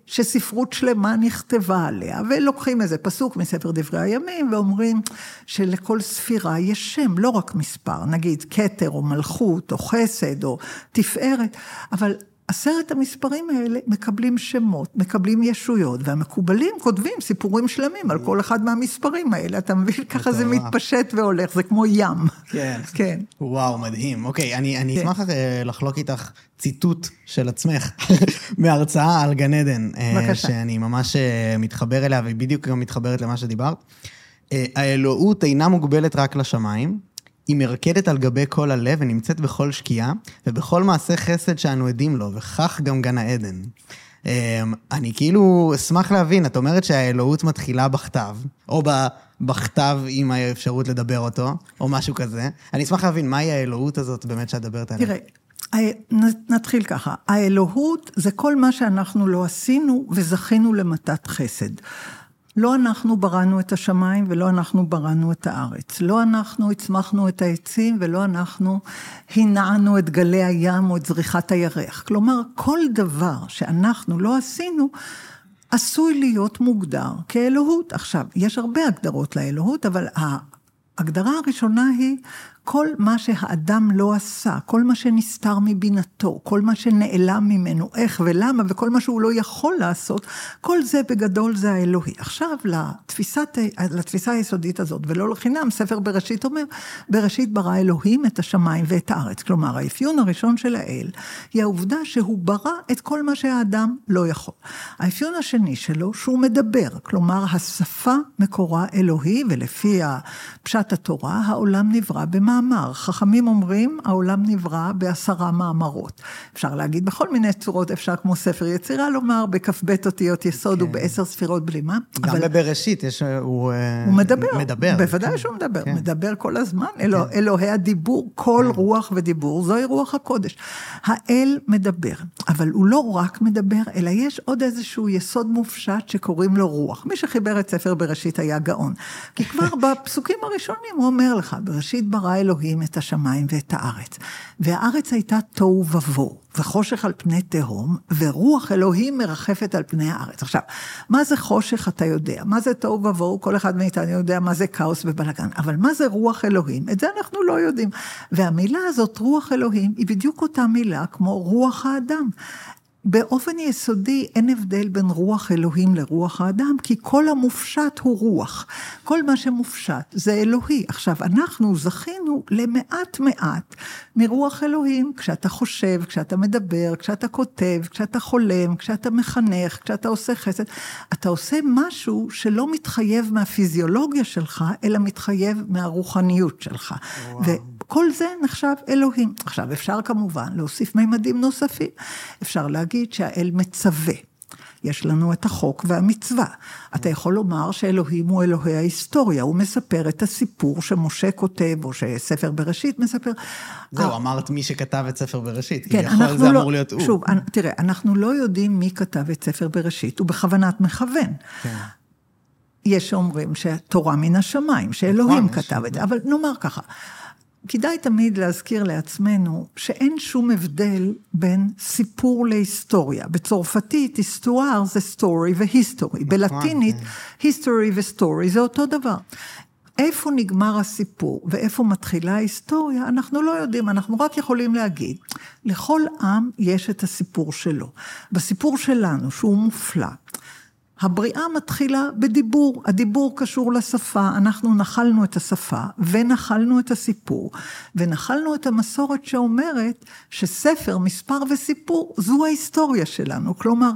[0.07, 5.01] שספרות שלמה נכתבה עליה, ולוקחים איזה פסוק מספר דברי הימים, ואומרים
[5.47, 10.59] שלכל ספירה יש שם, לא רק מספר, נגיד כתר או מלכות או חסד או
[10.93, 11.57] תפארת,
[11.93, 12.15] אבל
[12.49, 19.33] עשרת המספרים האלה מקבלים שמות, מקבלים ישויות, והמקובלים כותבים סיפורים שלמים על כל אחד מהמספרים
[19.33, 20.05] האלה, אתה מבין?
[20.05, 22.27] ככה זה מתפשט והולך, זה כמו ים.
[22.51, 22.81] כן.
[22.95, 23.21] כן.
[23.41, 24.25] וואו, מדהים.
[24.25, 25.01] אוקיי, אני, אני כן.
[25.01, 27.91] אשמח אה, לחלוק איתך ציטוט של עצמך
[28.59, 29.91] מהרצאה על גן עדן.
[29.99, 30.49] אה, בבקשה.
[30.49, 33.77] שאני ממש אה, מתחבר אליה, והיא בדיוק גם מתחברת למה שדיברת.
[34.77, 36.99] האלוהות אינה מוגבלת רק לשמיים,
[37.49, 40.13] היא מרקדת על גבי כל הלב ונמצאת בכל שקיעה,
[40.47, 43.63] ובכל מעשה חסד שאנו עדים לו, וכך גם גן העדן.
[44.27, 44.33] אמ,
[44.93, 48.37] אני כאילו אשמח להבין, את אומרת שהאלוהות מתחילה בכתב,
[48.69, 48.83] או
[49.41, 52.49] בכתב עם האפשרות לדבר אותו, או משהו כזה.
[52.75, 55.07] אני אשמח להבין מהי האלוהות הזאת באמת שאת מדברת עליה.
[55.07, 55.19] תראה,
[56.49, 61.71] נתחיל ככה, האלוהות זה כל מה שאנחנו לא עשינו וזכינו למתת חסד.
[62.59, 66.01] לא אנחנו בראנו את השמיים ולא אנחנו בראנו את הארץ.
[66.01, 68.81] לא אנחנו הצמחנו את העצים ולא אנחנו
[69.37, 72.03] הנענו את גלי הים או את זריחת הירח.
[72.07, 74.89] כלומר, כל דבר שאנחנו לא עשינו,
[75.71, 77.93] עשוי להיות מוגדר כאלוהות.
[77.93, 82.17] עכשיו, יש הרבה הגדרות לאלוהות, אבל ההגדרה הראשונה היא
[82.71, 88.63] כל מה שהאדם לא עשה, כל מה שנסתר מבינתו, כל מה שנעלם ממנו, איך ולמה,
[88.69, 90.27] וכל מה שהוא לא יכול לעשות,
[90.61, 92.13] כל זה בגדול זה האלוהי.
[92.19, 93.59] עכשיו, לתפיסת,
[93.91, 96.65] לתפיסה היסודית הזאת, ולא לחינם, ספר בראשית אומר,
[97.09, 99.43] בראשית ברא אלוהים את השמיים ואת הארץ.
[99.43, 101.11] כלומר, האפיון הראשון של האל,
[101.53, 104.55] היא העובדה שהוא ברא את כל מה שהאדם לא יכול.
[104.99, 110.01] האפיון השני שלו, שהוא מדבר, כלומר, השפה מקורה אלוהי, ולפי
[110.63, 112.93] פשט התורה, העולם נברא במה מאמר.
[112.93, 116.23] חכמים אומרים, העולם נברא בעשרה מאמרות.
[116.55, 120.85] אפשר להגיד בכל מיני צורות, אפשר כמו ספר יצירה לומר, בכ"ב אותיות יסוד כן.
[120.85, 121.99] ובעשר ספירות בלימה.
[122.21, 122.49] גם אבל...
[122.49, 123.73] בבראשית יש, הוא...
[123.73, 124.47] אה, הוא מדבר.
[124.59, 124.95] מדבר.
[124.99, 125.39] בוודאי כן.
[125.39, 125.95] שהוא מדבר, כן.
[125.95, 126.87] מדבר כל הזמן.
[126.97, 127.01] כן.
[127.01, 128.81] אלוה, אלוהי הדיבור, כל כן.
[128.81, 130.57] רוח ודיבור, זוהי רוח הקודש.
[131.05, 132.15] האל מדבר,
[132.49, 137.07] אבל הוא לא רק מדבר, אלא יש עוד איזשהו יסוד מופשט שקוראים לו רוח.
[137.07, 138.95] מי שחיבר את ספר בראשית היה גאון.
[139.35, 144.19] כי כבר בפסוקים הראשונים הוא אומר לך, בראשית ברא אלוהים את השמיים ואת הארץ.
[144.61, 150.43] והארץ הייתה תוהו ובוהו, וחושך על פני תהום, ורוח אלוהים מרחפת על פני הארץ.
[150.43, 150.61] עכשיו,
[151.09, 154.67] מה זה חושך אתה יודע, מה זה תוהו ובוהו, כל אחד מאיתנו יודע מה זה
[154.67, 156.89] כאוס ובלאגן, אבל מה זה רוח אלוהים?
[156.93, 157.91] את זה אנחנו לא יודעים.
[158.33, 162.29] והמילה הזאת, רוח אלוהים, היא בדיוק אותה מילה כמו רוח האדם.
[163.05, 168.67] באופן יסודי אין הבדל בין רוח אלוהים לרוח האדם, כי כל המופשט הוא רוח.
[169.05, 170.85] כל מה שמופשט זה אלוהי.
[170.89, 173.75] עכשיו, אנחנו זכינו למעט מעט
[174.19, 180.65] מרוח אלוהים, כשאתה חושב, כשאתה מדבר, כשאתה כותב, כשאתה חולם, כשאתה מחנך, כשאתה עושה חסד.
[181.13, 186.95] אתה עושה משהו שלא מתחייב מהפיזיולוגיה שלך, אלא מתחייב מהרוחניות שלך.
[187.33, 187.45] וואו.
[187.87, 189.35] כל זה נחשב אלוהים.
[189.45, 191.91] עכשיו, אפשר כמובן להוסיף מימדים נוספים.
[192.43, 194.28] אפשר להגיד שהאל מצווה.
[194.85, 196.47] יש לנו את החוק והמצווה.
[196.95, 202.51] אתה יכול לומר שאלוהים הוא אלוהי ההיסטוריה, הוא מספר את הסיפור שמשה כותב, או שספר
[202.51, 203.31] בראשית מספר.
[203.93, 207.01] זהו, אמרת מי שכתב את ספר בראשית, כן, כביכול זה לא, אמור להיות הוא.
[207.01, 211.33] שוב, תראה, אנחנו לא יודעים מי כתב את ספר בראשית, הוא בכוונת מכוון.
[211.63, 211.77] כן.
[212.85, 216.81] יש שאומרים שהתורה מן השמיים, שאלוהים נכון, כתב את זה, אבל נאמר ככה.
[217.69, 223.29] כדאי תמיד להזכיר לעצמנו שאין שום הבדל בין סיפור להיסטוריה.
[223.29, 226.25] בצרפתית, היסטואר זה סטורי והיסטורי.
[226.25, 226.97] נכון, בלטינית,
[227.43, 227.99] היסטורי כן.
[227.99, 229.17] וסטורי זה אותו דבר.
[229.99, 235.17] איפה נגמר הסיפור ואיפה מתחילה ההיסטוריה, אנחנו לא יודעים, אנחנו רק יכולים להגיד,
[235.65, 237.91] לכל עם יש את הסיפור שלו.
[238.33, 240.07] בסיפור שלנו, שהוא מופלא,
[241.01, 247.51] הבריאה מתחילה בדיבור, הדיבור קשור לשפה, אנחנו נחלנו את השפה ונחלנו את הסיפור,
[247.97, 253.91] ונחלנו את המסורת שאומרת שספר, מספר וסיפור זו ההיסטוריה שלנו, כלומר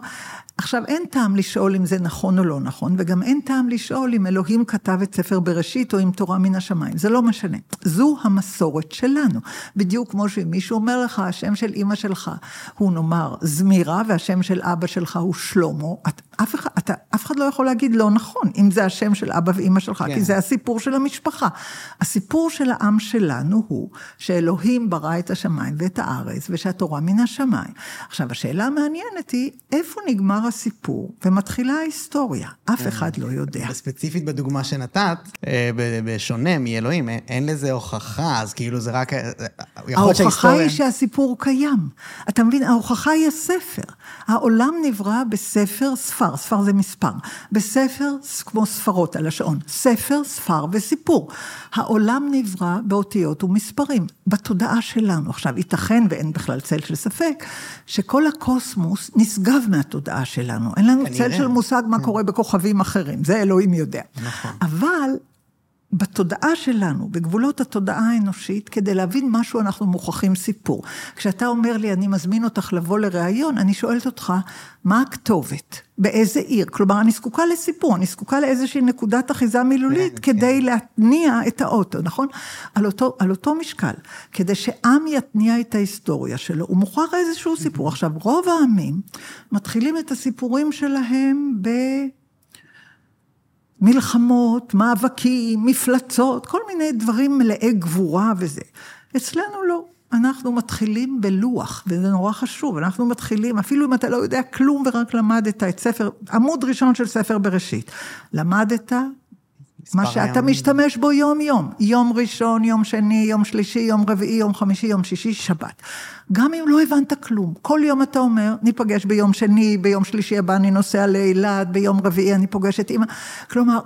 [0.62, 4.26] עכשיו, אין טעם לשאול אם זה נכון או לא נכון, וגם אין טעם לשאול אם
[4.26, 7.58] אלוהים כתב את ספר בראשית או אם תורה מן השמיים, זה לא משנה.
[7.84, 9.40] זו המסורת שלנו.
[9.76, 12.30] בדיוק כמו שאם מישהו אומר לך, השם של אימא שלך
[12.78, 17.36] הוא נאמר זמירה, והשם של אבא שלך הוא שלמה, את, אף, אחד, אתה, אף אחד
[17.36, 20.14] לא יכול להגיד לא נכון, אם זה השם של אבא ואימא שלך, כן.
[20.14, 21.48] כי זה הסיפור של המשפחה.
[22.00, 27.72] הסיפור של העם שלנו הוא שאלוהים ברא את השמיים ואת הארץ, ושהתורה מן השמיים.
[28.08, 32.48] עכשיו, השאלה המעניינת היא, איפה נגמר הסיפור ומתחילה ההיסטוריה.
[32.64, 32.88] אף כן.
[32.88, 33.66] אחד לא יודע.
[33.70, 35.70] וספציפית בדוגמה שנתת, אה,
[36.04, 39.12] בשונה מאלוהים, אין לזה הוכחה, אז כאילו זה רק...
[39.12, 39.30] אה,
[39.96, 41.88] ההוכחה היא שהסיפור קיים.
[42.28, 43.82] אתה מבין, ההוכחה היא הספר.
[44.26, 47.12] העולם נברא בספר ספר, ספר זה מספר.
[47.52, 48.10] בספר
[48.46, 49.58] כמו ספרות על השעון.
[49.68, 51.28] ספר, ספר וסיפור.
[51.74, 55.30] העולם נברא באותיות ומספרים, בתודעה שלנו.
[55.30, 57.44] עכשיו, ייתכן, ואין בכלל צל של ספק,
[57.86, 60.70] שכל הקוסמוס נשגב מהתודעה שלנו.
[60.76, 62.04] אין לנו צל של מושג מה כן.
[62.04, 64.02] קורה בכוכבים אחרים, זה אלוהים יודע.
[64.24, 64.50] נכון.
[64.62, 65.10] אבל
[65.92, 70.82] בתודעה שלנו, בגבולות התודעה האנושית, כדי להבין משהו אנחנו מוכרחים סיפור.
[71.16, 74.32] כשאתה אומר לי, אני מזמין אותך לבוא לראיון, אני שואלת אותך,
[74.84, 75.80] מה הכתובת?
[75.98, 76.66] באיזה עיר?
[76.70, 80.64] כלומר, אני זקוקה לסיפור, אני זקוקה לאיזושהי נקודת אחיזה מילולית כן, כדי כן.
[80.64, 82.26] להתניע את האוטו, נכון?
[82.74, 83.94] על אותו, על אותו משקל.
[84.32, 87.88] כדי שעם יתניע את ההיסטוריה שלו, הוא מוכרח איזשהו סיפור.
[87.88, 89.00] עכשיו, רוב העמים
[89.52, 91.68] מתחילים את הסיפורים שלהם ב...
[93.82, 98.60] מלחמות, מאבקים, מפלצות, כל מיני דברים מלאי גבורה וזה.
[99.16, 99.84] אצלנו לא.
[100.12, 105.14] אנחנו מתחילים בלוח, וזה נורא חשוב, אנחנו מתחילים, אפילו אם אתה לא יודע כלום ורק
[105.14, 107.90] למדת את ספר, עמוד ראשון של ספר בראשית.
[108.32, 108.92] למדת
[109.94, 110.46] מה שאתה יום.
[110.46, 111.70] משתמש בו יום-יום.
[111.80, 115.82] יום ראשון, יום שני, יום שלישי, יום רביעי, יום חמישי, יום שישי, שבת.
[116.32, 120.56] גם אם לא הבנת כלום, כל יום אתה אומר, ניפגש ביום שני, ביום שלישי הבא
[120.56, 123.06] אני נוסע לאילת, ביום רביעי אני פוגש את אימא.
[123.50, 123.78] כלומר,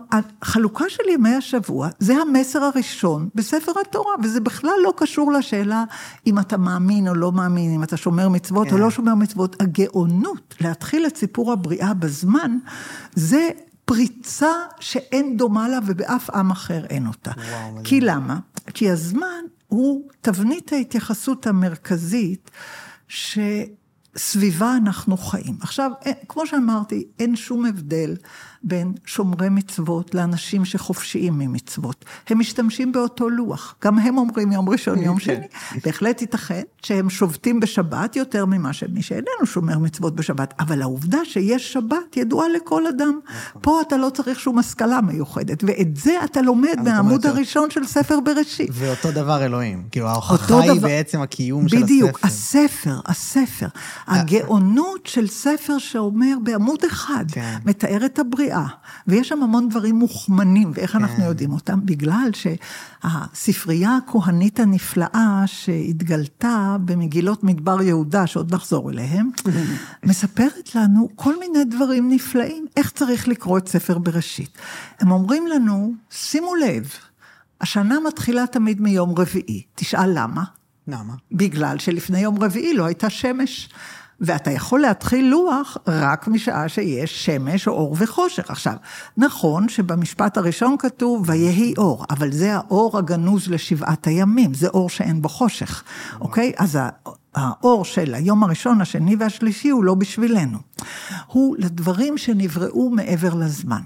[0.42, 5.84] החלוקה של ימי השבוע, זה המסר הראשון בספר התורה, וזה בכלל לא קשור לשאלה
[6.26, 8.74] אם אתה מאמין או לא מאמין, אם אתה שומר מצוות כן.
[8.74, 9.62] או לא שומר מצוות.
[9.62, 12.56] הגאונות להתחיל את סיפור הבריאה בזמן,
[13.14, 13.48] זה
[13.86, 17.30] פריצה שאין דומה לה ובאף עם אחר אין אותה.
[17.36, 18.38] וואו, כי למה?
[18.74, 22.50] כי הזמן הוא תבנית ההתייחסות המרכזית
[23.08, 25.56] שסביבה אנחנו חיים.
[25.60, 25.90] עכשיו,
[26.28, 28.16] כמו שאמרתי, אין שום הבדל
[28.66, 32.04] בין שומרי מצוות לאנשים שחופשיים ממצוות.
[32.28, 33.74] הם משתמשים באותו לוח.
[33.84, 35.24] גם הם אומרים יום ראשון, יום כן.
[35.24, 35.80] שני.
[35.84, 40.54] בהחלט ייתכן שהם שובתים בשבת יותר ממה שמי שאיננו שומר מצוות בשבת.
[40.60, 43.20] אבל העובדה שיש שבת ידועה לכל אדם.
[43.24, 43.62] נכון.
[43.62, 48.20] פה אתה לא צריך שום השכלה מיוחדת, ואת זה אתה לומד מהעמוד הראשון של ספר
[48.20, 48.70] בראשית.
[48.72, 49.82] ואותו דבר אלוהים.
[49.90, 51.86] כאילו, ההוכחה היא בעצם הקיום של הספר.
[51.86, 53.66] בדיוק, הספר, הספר.
[54.06, 57.56] הגאונות של ספר שאומר בעמוד אחד, כן.
[57.64, 58.55] מתאר את הבריאה.
[58.56, 58.68] בריאה,
[59.06, 60.98] ויש שם המון דברים מוכמנים, ואיך כן.
[60.98, 61.80] אנחנו יודעים אותם?
[61.84, 69.30] בגלל שהספרייה הכהנית הנפלאה שהתגלתה במגילות מדבר יהודה, שעוד נחזור אליהם,
[70.04, 74.58] מספרת לנו כל מיני דברים נפלאים, איך צריך לקרוא את ספר בראשית.
[75.00, 76.90] הם אומרים לנו, שימו לב,
[77.60, 80.44] השנה מתחילה תמיד מיום רביעי, תשאל למה?
[80.88, 81.14] למה?
[81.32, 83.68] בגלל שלפני יום רביעי לא הייתה שמש.
[84.20, 88.50] ואתה יכול להתחיל לוח רק משעה שיש שמש או אור וחושך.
[88.50, 88.74] עכשיו,
[89.16, 95.22] נכון שבמשפט הראשון כתוב ויהי אור, אבל זה האור הגנוז לשבעת הימים, זה אור שאין
[95.22, 95.82] בו חושך,
[96.20, 96.52] אוקיי?
[96.56, 96.78] אז
[97.34, 100.58] האור של היום הראשון, השני והשלישי הוא לא בשבילנו.
[101.26, 103.82] הוא לדברים שנבראו מעבר לזמן.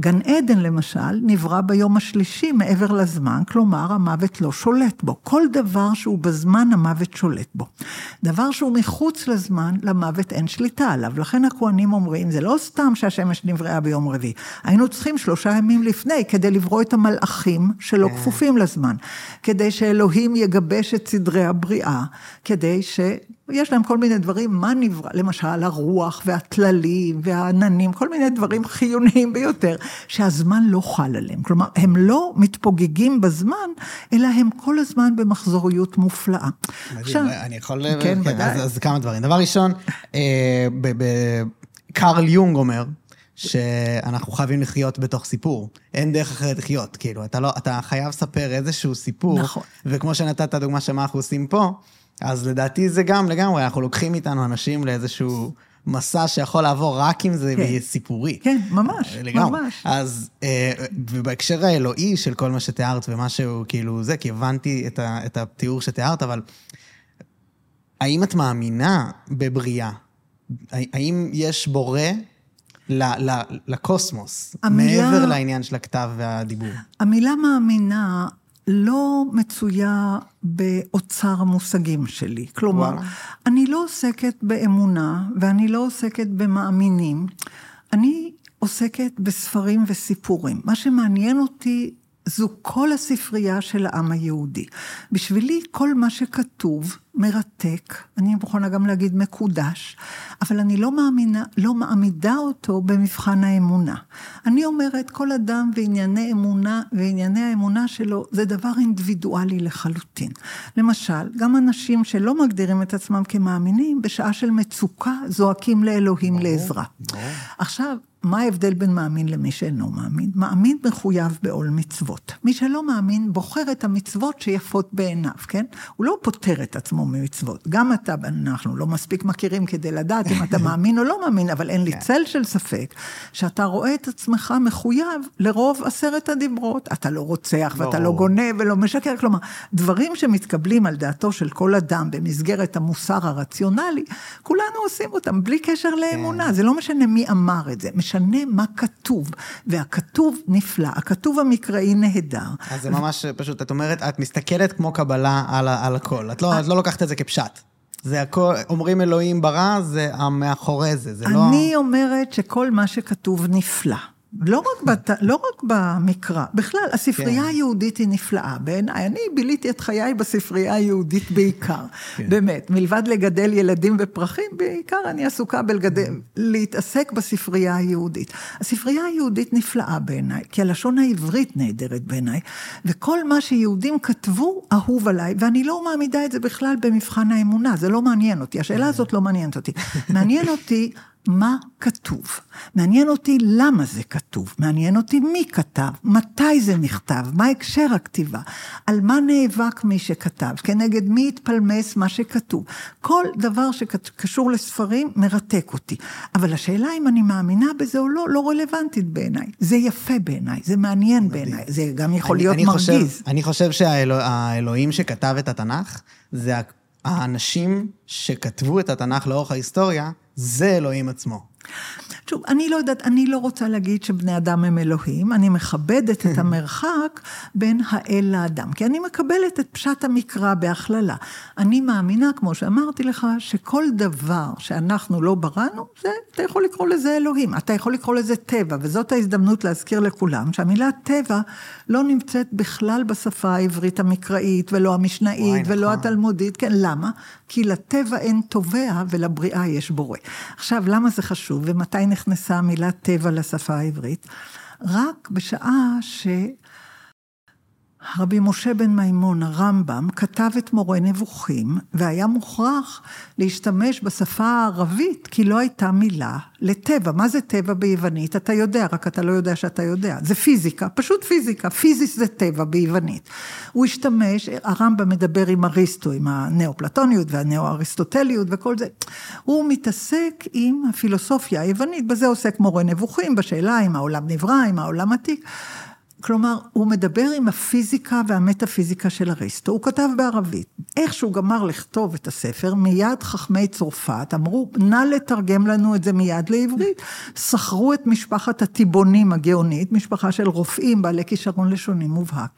[0.00, 5.16] גן עדן למשל נברא ביום השלישי מעבר לזמן, כלומר המוות לא שולט בו.
[5.22, 7.66] כל דבר שהוא בזמן המוות שולט בו.
[8.24, 11.12] דבר שהוא מחוץ לזמן, למוות אין שליטה עליו.
[11.16, 14.32] לכן הכוהנים אומרים, זה לא סתם שהשמש נבראה ביום רביעי.
[14.64, 18.14] היינו צריכים שלושה ימים לפני כדי לברוא את המלאכים שלא כן.
[18.14, 18.96] כפופים לזמן.
[19.42, 22.04] כדי שאלוהים יגבש את סדרי הבריאה,
[22.44, 23.00] כדי ש...
[23.52, 29.32] יש להם כל מיני דברים, מה נברא, למשל הרוח והטללים והעננים, כל מיני דברים חיוניים
[29.32, 29.76] ביותר,
[30.08, 31.42] שהזמן לא חל עליהם.
[31.42, 33.70] כלומר, הם לא מתפוגגים בזמן,
[34.12, 36.48] אלא הם כל הזמן במחזוריות מופלאה.
[36.90, 37.82] מדהים, עכשיו, אני יכול...
[37.82, 38.52] כן, כן ודאי.
[38.52, 39.22] אז, אז כמה דברים.
[39.22, 39.72] דבר ראשון,
[40.14, 40.68] אה,
[41.92, 42.84] קארל יונג אומר,
[43.34, 45.70] שאנחנו חייבים לחיות בתוך סיפור.
[45.94, 49.38] אין דרך אחרת לחיות, כאילו, אתה, לא, אתה חייב לספר איזשהו סיפור.
[49.38, 49.62] נכון.
[49.86, 51.72] וכמו שנתת דוגמה שמה אנחנו עושים פה,
[52.20, 55.52] אז לדעתי זה גם לגמרי, אנחנו לוקחים איתנו אנשים לאיזשהו
[55.86, 57.80] מסע שיכול לעבור רק אם זה כן.
[57.80, 58.38] סיפורי.
[58.42, 59.60] כן, ממש, לגמרי.
[59.60, 59.74] ממש.
[59.84, 60.72] אז, אה,
[61.10, 65.36] ובהקשר האלוהי של כל מה שתיארת ומה שהוא כאילו זה, כי הבנתי את, ה, את
[65.36, 66.42] התיאור שתיארת, אבל
[68.00, 69.90] האם את מאמינה בבריאה?
[70.70, 72.00] האם יש בורא
[72.88, 76.68] ל, ל, לקוסמוס, המילה, מעבר לעניין של הכתב והדיבור?
[77.00, 78.28] המילה מאמינה
[78.66, 82.46] לא מצויה באוצר המושגים שלי.
[82.46, 83.00] כלומר, וואלה.
[83.46, 87.26] אני לא עוסקת באמונה ואני לא עוסקת במאמינים,
[87.92, 90.60] אני עוסקת בספרים וסיפורים.
[90.64, 91.94] מה שמעניין אותי
[92.26, 94.66] זו כל הספרייה של העם היהודי.
[95.12, 99.96] בשבילי כל מה שכתוב מרתק, אני מוכנה גם להגיד מקודש,
[100.42, 103.94] אבל אני לא מאמינה, לא מעמידה אותו במבחן האמונה.
[104.46, 110.30] אני אומרת, כל אדם וענייני אמונה, וענייני האמונה שלו, זה דבר אינדיבידואלי לחלוטין.
[110.76, 116.84] למשל, גם אנשים שלא מגדירים את עצמם כמאמינים, בשעה של מצוקה זועקים לאלוהים לעזרה.
[117.58, 120.30] עכשיו, מה ההבדל בין מאמין למי שאינו מאמין?
[120.34, 122.32] מאמין מחויב בעול מצוות.
[122.44, 125.64] מי שלא מאמין בוחר את המצוות שיפות בעיניו, כן?
[125.96, 127.68] הוא לא פוטר את עצמו ממצוות.
[127.68, 131.70] גם אתה, אנחנו לא מספיק מכירים כדי לדעת אם אתה מאמין או לא מאמין, אבל
[131.70, 131.98] אין לי כן.
[131.98, 132.94] צל של ספק
[133.32, 136.88] שאתה רואה את עצמך מחויב לרוב עשרת הדיברות.
[136.92, 139.38] אתה לא רוצח ואתה לא גונב ולא משקר, כלומר,
[139.74, 144.04] דברים שמתקבלים על דעתו של כל אדם במסגרת המוסר הרציונלי,
[144.42, 146.46] כולנו עושים אותם בלי קשר לאמונה.
[146.46, 146.52] כן.
[146.52, 147.90] זה לא משנה מי אמר את זה.
[148.18, 149.30] משנה מה כתוב,
[149.66, 152.46] והכתוב נפלא, הכתוב המקראי נהדר.
[152.70, 156.60] אז זה ממש פשוט, את אומרת, את מסתכלת כמו קבלה על, על הכל, את לא,
[156.60, 157.60] את לא לוקחת את זה כפשט.
[158.02, 161.48] זה הכל, אומרים אלוהים ברא, זה מאחורי זה, זה אני לא...
[161.48, 163.96] אני אומרת שכל מה שכתוב נפלא.
[164.40, 167.48] לא רק, בת, לא רק במקרא, בכלל, הספרייה כן.
[167.48, 169.06] היהודית היא נפלאה בעיניי.
[169.06, 171.84] אני ביליתי את חיי בספרייה היהודית בעיקר,
[172.16, 172.28] כן.
[172.28, 172.70] באמת.
[172.70, 178.32] מלבד לגדל ילדים ופרחים, בעיקר אני עסוקה בלגדל, להתעסק בספרייה היהודית.
[178.60, 182.40] הספרייה היהודית נפלאה בעיניי, כי הלשון העברית נהדרת בעיניי,
[182.84, 187.88] וכל מה שיהודים כתבו אהוב עליי, ואני לא מעמידה את זה בכלל במבחן האמונה, זה
[187.88, 189.72] לא מעניין אותי, השאלה הזאת לא מעניינת אותי.
[190.08, 190.92] מעניין אותי
[191.28, 192.22] מה כתוב.
[192.74, 198.40] מעניין אותי למה זה כתוב, מעניין אותי מי כתב, מתי זה נכתב, מה הקשר הכתיבה,
[198.86, 202.64] על מה נאבק מי שכתב, כנגד מי התפלמס מה שכתוב.
[203.00, 205.96] כל דבר שקשור לספרים מרתק אותי.
[206.34, 209.46] אבל השאלה אם אני מאמינה בזה או לא, לא רלוונטית בעיניי.
[209.58, 212.82] זה יפה בעיניי, זה מעניין בעיניי, זה גם יכול אני, להיות אני מרגיז.
[212.82, 216.00] חושב, אני חושב שהאלוהים שכתב את התנ"ך,
[216.32, 216.60] זה
[217.06, 221.40] האנשים שכתבו את התנ"ך לאורך ההיסטוריה, זה אלוהים עצמו.
[222.30, 226.38] שוב, אני לא יודעת, אני לא רוצה להגיד שבני אדם הם אלוהים, אני מכבדת את
[226.42, 227.20] המרחק
[227.54, 231.16] בין האל לאדם, כי אני מקבלת את פשט המקרא בהכללה.
[231.58, 237.16] אני מאמינה, כמו שאמרתי לך, שכל דבר שאנחנו לא בראנו, זה, אתה יכול לקרוא לזה
[237.16, 241.40] אלוהים, אתה יכול לקרוא לזה טבע, וזאת ההזדמנות להזכיר לכולם שהמילה טבע
[241.88, 245.98] לא נמצאת בכלל בשפה העברית המקראית, ולא המשנאית, ולא נכון.
[245.98, 247.10] התלמודית, כן, למה?
[247.48, 250.18] כי לטבע אין תובע ולבריאה יש בורא.
[250.56, 254.26] עכשיו, למה זה חשוב ומתי נכנסה המילה טבע לשפה העברית?
[254.80, 255.98] רק בשעה
[258.18, 263.02] רבי משה בן מימון, הרמב"ם, כתב את מורה נבוכים, והיה מוכרח
[263.38, 267.12] להשתמש בשפה הערבית, כי לא הייתה מילה לטבע.
[267.12, 268.36] מה זה טבע ביוונית?
[268.36, 270.18] אתה יודע, רק אתה לא יודע שאתה יודע.
[270.22, 271.70] זה פיזיקה, פשוט פיזיקה.
[271.70, 273.28] פיזיס זה טבע ביוונית.
[273.72, 278.86] הוא השתמש, הרמב"ם מדבר עם אריסטו, עם הנאו-פלטוניות והנאו-אריסטוטליות וכל זה.
[279.44, 285.12] הוא מתעסק עם הפילוסופיה היוונית, בזה עוסק מורה נבוכים, בשאלה אם העולם נברא, אם העולם
[285.12, 285.44] עתיק.
[286.26, 290.66] כלומר, הוא מדבר עם הפיזיקה והמטאפיזיקה של אריסטו, הוא כתב בערבית.
[290.96, 296.12] איך שהוא גמר לכתוב את הספר, מיד חכמי צרפת אמרו, נא לתרגם לנו את זה
[296.12, 297.02] מיד לעברית.
[297.36, 302.50] שכרו את משפחת הטיבונים הגאונית, משפחה של רופאים בעלי כישרון לשוני מובהק.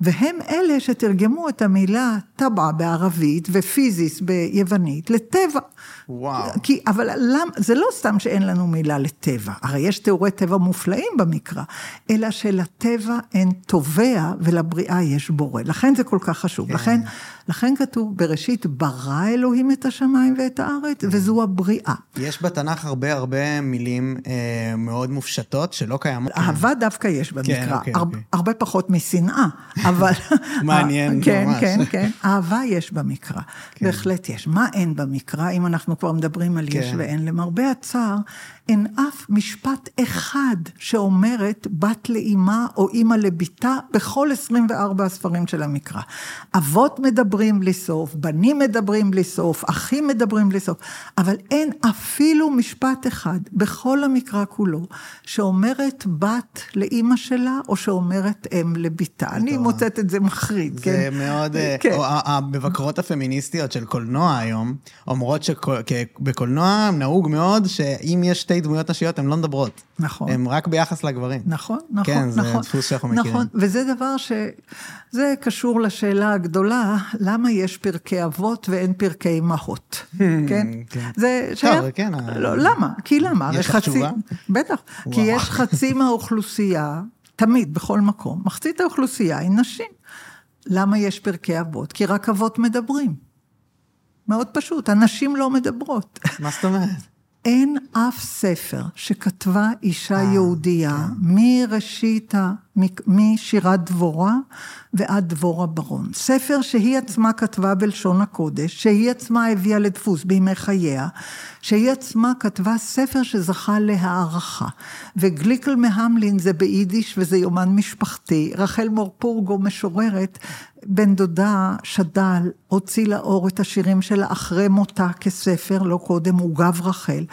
[0.00, 5.60] והם אלה שתרגמו את המילה טבע בערבית ופיזיס ביוונית לטבע.
[6.08, 6.50] וואו.
[6.62, 11.12] כי, אבל למ, זה לא סתם שאין לנו מילה לטבע, הרי יש תיאורי טבע מופלאים
[11.18, 11.62] במקרא,
[12.10, 15.62] אלא שלטבע אין תובע ולבריאה יש בורא.
[15.64, 16.68] לכן זה כל כך חשוב.
[16.68, 16.74] כן.
[16.74, 17.00] לכן,
[17.48, 21.08] לכן כתוב, בראשית ברא אלוהים את השמיים ואת הארץ, כן.
[21.10, 21.94] וזו הבריאה.
[22.16, 26.32] יש בתנ"ך הרבה הרבה מילים אה, מאוד מופשטות שלא קיימות.
[26.36, 28.20] אהבה דווקא יש במקרא, כן, אוקיי, הר, אוקיי.
[28.32, 29.46] הרבה פחות משנאה,
[29.88, 30.12] אבל...
[30.62, 31.60] מעניין כן, ממש.
[31.60, 33.40] כן, כן, אהבה יש במקרא,
[33.74, 33.86] כן.
[33.86, 34.46] בהחלט יש.
[34.46, 36.78] מה אין במקרא, אם אנחנו כבר מדברים על כן.
[36.78, 37.24] יש ואין?
[37.24, 38.16] למרבה הצער,
[38.68, 46.00] אין אף משפט אחד שאומרת בת לאימה או אימא לביתה בכל 24 הספרים של המקרא.
[46.54, 50.78] אבות מדברים בלי סוף, בנים מדברים בלי סוף, אחים מדברים בלי סוף,
[51.18, 54.86] אבל אין אפילו משפט אחד בכל המקרא כולו
[55.22, 59.26] שאומרת בת לאימא שלה או שאומרת אם לביתה.
[59.30, 60.92] אני מוצאת את זה מחריד, כן?
[60.92, 61.56] זה מאוד...
[61.80, 61.96] כן.
[62.00, 64.74] המבקרות הפמיניסטיות של קולנוע היום
[65.06, 69.82] אומרות שבקולנוע נהוג מאוד שאם יש שתי דמויות נשיות, הן לא מדברות.
[69.98, 70.30] נכון.
[70.30, 71.42] הן רק ביחס לגברים.
[71.46, 72.62] נכון, נכון, כן, נכון.
[72.62, 73.30] זה דפוס שאנחנו מכירים.
[73.30, 74.32] נכון, וזה דבר ש...
[75.10, 80.02] זה קשור לשאלה הגדולה, למה יש פרקי אבות ואין פרקי אמהות,
[80.48, 80.66] כן?
[80.90, 81.10] כן.
[81.16, 81.80] זה שייך...
[81.80, 82.12] טוב, כן.
[82.36, 82.92] לא, למה?
[83.04, 83.50] כי למה?
[83.54, 84.10] יש לך תשובה?
[84.48, 84.76] בטח.
[85.10, 87.02] כי יש חצי מהאוכלוסייה,
[87.36, 89.90] תמיד, בכל מקום, מחצית האוכלוסייה היא נשים.
[90.66, 91.92] למה יש פרקי אבות?
[91.92, 93.14] כי רק אבות מדברים.
[94.28, 96.18] מאוד פשוט, הנשים לא מדברות.
[96.38, 97.13] מה זאת אומרת?
[97.44, 102.34] אין אף ספר שכתבה אישה יהודייה מראשית,
[103.06, 104.34] משירת דבורה
[104.94, 106.08] ועד דבורה ברון.
[106.14, 111.08] ספר שהיא עצמה כתבה בלשון הקודש, שהיא עצמה הביאה לדפוס בימי חייה,
[111.60, 114.68] שהיא עצמה כתבה ספר שזכה להערכה.
[115.16, 118.52] וגליקל מהמלין זה ביידיש וזה יומן משפחתי.
[118.56, 120.38] רחל מורפורגו משוררת,
[120.86, 127.24] בן דודה שדל הוציא לאור את השירים שלה אחרי מותה כספר, לא קודם, עוגב רחל.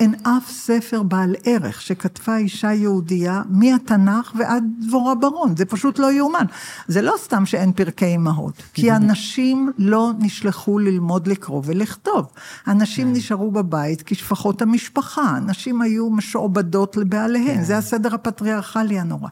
[0.00, 6.12] אין אף ספר בעל ערך שכתבה אישה יהודייה מהתנ"ך ועד דבורה ברון, זה פשוט לא
[6.12, 6.44] יאומן.
[6.88, 12.26] זה לא סתם שאין פרקי אמהות, כי הנשים לא נשלחו ללמוד לקרוא ולכתוב.
[12.66, 19.28] הנשים נשארו בבית כשפחות המשפחה, הנשים היו משועבדות לבעליהן, זה הסדר הפטריארכלי הנורא.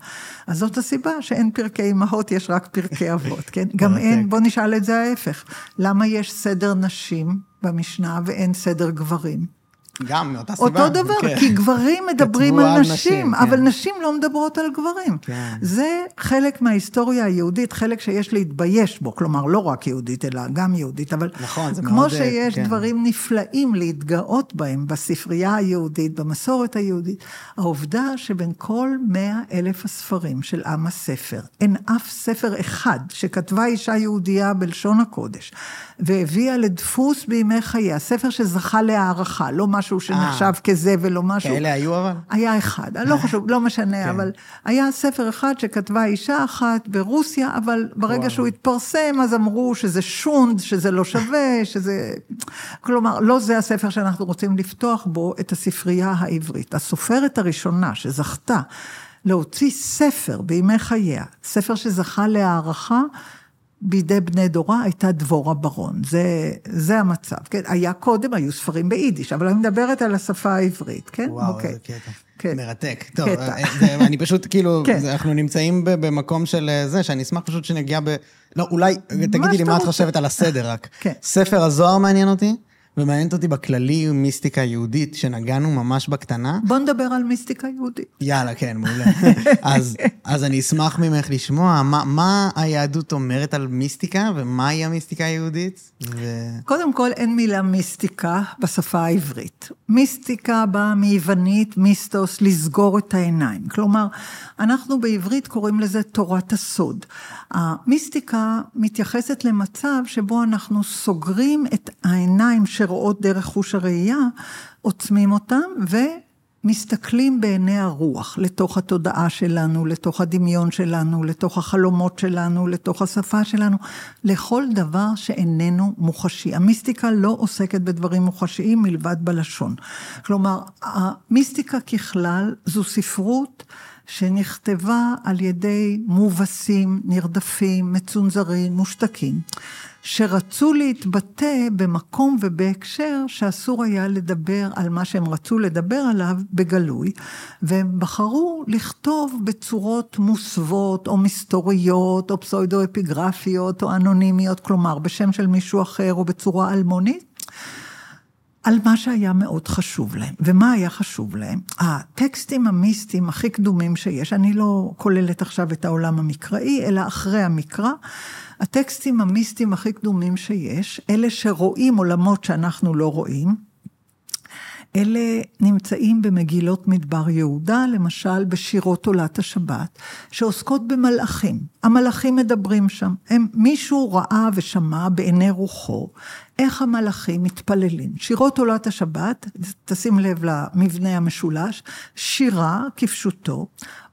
[0.47, 3.68] אז זאת הסיבה שאין פרקי אמהות, יש רק פרקי אבות, כן?
[3.77, 5.45] גם אין, בוא נשאל את זה ההפך.
[5.79, 9.58] למה יש סדר נשים במשנה ואין סדר גברים?
[10.07, 10.67] גם מאותה סיבה.
[10.67, 11.39] אותו דבר, כן.
[11.39, 13.35] כי גברים מדברים על נשים, נשים כן.
[13.35, 15.19] אבל נשים לא מדברות על גברים.
[15.23, 15.57] כן.
[15.61, 21.13] זה חלק מההיסטוריה היהודית, חלק שיש להתבייש בו, כלומר, לא רק יהודית, אלא גם יהודית,
[21.13, 22.65] אבל נכון, זה כמו מאוד, שיש כן.
[22.65, 27.25] דברים נפלאים להתגאות בהם בספרייה היהודית, במסורת היהודית,
[27.57, 33.97] העובדה שבין כל מאה אלף הספרים של עם הספר, אין אף ספר אחד שכתבה אישה
[33.97, 35.53] יהודייה בלשון הקודש,
[36.01, 41.55] והביאה לדפוס בימי חייה, ספר שזכה להערכה, לא משהו שנחשב כזה ולא משהו.
[41.55, 42.13] כאלה היו אבל?
[42.31, 44.09] היה אחד, לא חשוב, לא משנה, כן.
[44.09, 44.33] אבל
[44.65, 48.31] היה ספר אחד שכתבה אישה אחת ברוסיה, אבל ברגע וואו.
[48.31, 52.13] שהוא התפרסם, אז אמרו שזה שונד, שזה לא שווה, שזה...
[52.81, 56.75] כלומר, לא זה הספר שאנחנו רוצים לפתוח בו את הספרייה העברית.
[56.75, 58.61] הסופרת הראשונה שזכתה
[59.25, 63.03] להוציא ספר בימי חייה, ספר שזכה להערכה,
[63.81, 67.61] בידי בני דורה הייתה דבורה ברון, זה, זה המצב, כן?
[67.67, 71.29] היה קודם, היו ספרים ביידיש, אבל אני מדברת על השפה העברית, כן?
[71.31, 71.71] וואו, אוקיי.
[71.71, 72.11] איזה קטע.
[72.39, 72.57] כן.
[72.57, 73.05] מרתק.
[73.17, 73.57] טוב, קטע.
[73.57, 75.01] אה, זה, אני פשוט, כאילו, כן.
[75.01, 78.17] זה, אנחנו נמצאים במקום של אה, זה, שאני אשמח פשוט שנגיע ב...
[78.57, 79.83] לא, אולי, תגידי לי מה את.
[79.83, 80.89] חושבת על הסדר רק.
[81.01, 81.13] כן.
[81.23, 82.57] ספר הזוהר מעניין אותי,
[82.99, 86.59] ומעניינת אותי בכללי מיסטיקה יהודית, שנגענו ממש בקטנה.
[86.65, 88.07] בוא נדבר על מיסטיקה יהודית.
[88.21, 89.05] יאללה, כן, מעולה.
[89.63, 95.91] אז, אז אני אשמח ממך לשמוע מה, מה היהדות אומרת על מיסטיקה, ומהי המיסטיקה היהודית.
[96.17, 96.25] ו...
[96.65, 99.69] קודם כל, אין מילה מיסטיקה בשפה העברית.
[99.89, 103.69] מיסטיקה באה מיוונית, מיסטוס, לסגור את העיניים.
[103.69, 104.07] כלומר,
[104.59, 107.07] אנחנו בעברית קוראים לזה תורת הסוד.
[107.51, 114.19] המיסטיקה מתייחסת למצב שבו אנחנו סוגרים את העיניים שרואות דרך חוש הראייה,
[114.83, 115.97] עוצמים אותם, ו...
[116.65, 123.77] מסתכלים בעיני הרוח, לתוך התודעה שלנו, לתוך הדמיון שלנו, לתוך החלומות שלנו, לתוך השפה שלנו,
[124.25, 126.55] לכל דבר שאיננו מוחשי.
[126.55, 129.75] המיסטיקה לא עוסקת בדברים מוחשיים מלבד בלשון.
[130.25, 133.65] כלומר, המיסטיקה ככלל זו ספרות
[134.07, 139.41] שנכתבה על ידי מובסים, נרדפים, מצונזרים, מושתקים.
[140.11, 147.13] שרצו להתבטא במקום ובהקשר שאסור היה לדבר על מה שהם רצו לדבר עליו בגלוי,
[147.63, 155.83] והם בחרו לכתוב בצורות מוסוות או מסתוריות או פסאודו-אפיגרפיות או אנונימיות, כלומר בשם של מישהו
[155.83, 157.25] אחר או בצורה אלמונית.
[158.63, 160.35] על מה שהיה מאוד חשוב להם.
[160.41, 161.61] ומה היה חשוב להם?
[161.79, 167.91] הטקסטים המיסטיים הכי קדומים שיש, אני לא כוללת עכשיו את העולם המקראי, אלא אחרי המקרא,
[168.61, 173.69] הטקסטים המיסטיים הכי קדומים שיש, אלה שרואים עולמות שאנחנו לא רואים,
[174.97, 175.21] אלה
[175.61, 179.99] נמצאים במגילות מדבר יהודה, למשל בשירות עולת השבת,
[180.31, 181.61] שעוסקות במלאכים.
[181.83, 183.15] המלאכים מדברים שם.
[183.31, 186.09] הם, מישהו ראה ושמע בעיני רוחו
[186.59, 188.13] איך המלאכים מתפללים.
[188.17, 189.47] שירות עולת השבת,
[189.85, 191.83] תשים לב למבנה המשולש,
[192.15, 193.67] שירה כפשוטו,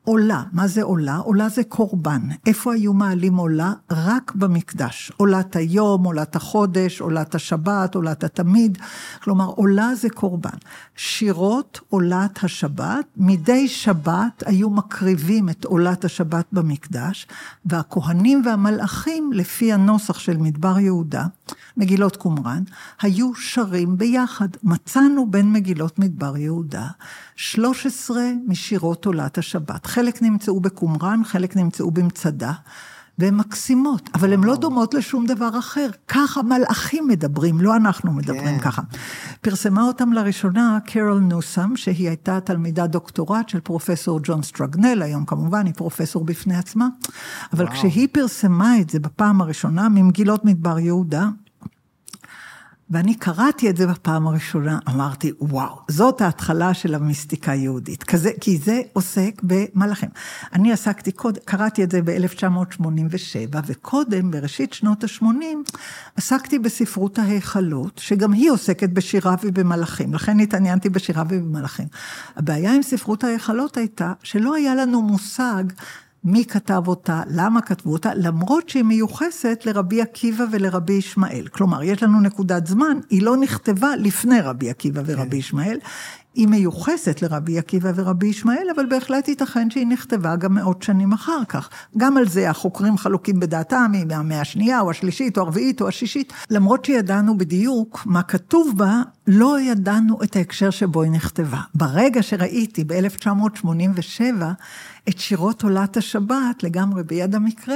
[0.06, 1.18] עולה, מה זה עולה?
[1.18, 2.22] עולה זה קורבן.
[2.46, 3.74] איפה היו מעלים עולה?
[3.92, 5.12] רק במקדש.
[5.18, 8.78] עולת היום, עולת החודש, עולת השבת, עולת התמיד.
[9.24, 10.58] כלומר, עולה זה קורבן.
[10.96, 17.28] שירות עולת השבת, מדי שבת היו מקריבים את עולת השבת במקדש,
[17.66, 21.26] והכהנים והמלאכים, לפי הנוסח של מדבר יהודה,
[21.78, 22.64] מגילות קומראן,
[23.02, 24.48] היו שרים ביחד.
[24.64, 26.88] מצאנו בין מגילות מדבר יהודה
[27.36, 29.86] 13 משירות עולת השבת.
[29.86, 32.52] חלק נמצאו בקומראן, חלק נמצאו במצדה.
[33.18, 35.90] והן מקסימות, אבל הן לא דומות לשום דבר אחר.
[36.08, 38.60] ככה מלאכים מדברים, לא אנחנו מדברים כן.
[38.60, 38.82] ככה.
[39.42, 45.66] פרסמה אותם לראשונה קרול נוסם, שהיא הייתה תלמידת דוקטורט של פרופסור ג'ון סטרגנל, היום כמובן
[45.66, 46.88] היא פרופסור בפני עצמה,
[47.54, 47.76] אבל וואו.
[47.76, 51.30] כשהיא פרסמה את זה בפעם הראשונה ממגילות מדבר יהודה,
[52.90, 58.58] ואני קראתי את זה בפעם הראשונה, אמרתי, וואו, זאת ההתחלה של המיסטיקה היהודית, כזה, כי
[58.58, 60.10] זה עוסק במלאכים.
[60.54, 65.26] אני עסקתי קודם, קראתי את זה ב-1987, וקודם, בראשית שנות ה-80,
[66.16, 71.88] עסקתי בספרות ההיכלות, שגם היא עוסקת בשירה ובמלאכים, לכן התעניינתי בשירה ובמלאכים.
[72.36, 75.64] הבעיה עם ספרות ההיכלות הייתה שלא היה לנו מושג
[76.26, 81.48] מי כתב אותה, למה כתבו אותה, למרות שהיא מיוחסת לרבי עקיבא ולרבי ישמעאל.
[81.48, 85.38] כלומר, יש לנו נקודת זמן, היא לא נכתבה לפני רבי עקיבא ורבי כן.
[85.38, 85.78] ישמעאל,
[86.36, 91.46] היא מיוחסת לרבי עקיבא ורבי ישמעאל, אבל בהחלט ייתכן שהיא נכתבה גם מאות שנים אחר
[91.50, 91.70] כך.
[91.98, 96.34] גם על זה החוקרים חלוקים בדעתם, אם מהמאה השנייה או השלישית או הרביעית או השישית.
[96.50, 101.60] למרות שידענו בדיוק מה כתוב בה, לא ידענו את ההקשר שבו היא נכתבה.
[101.76, 104.44] ברגע שראיתי ב-1987
[105.10, 107.76] את שירות עולת השבת, לגמרי ביד המקרה,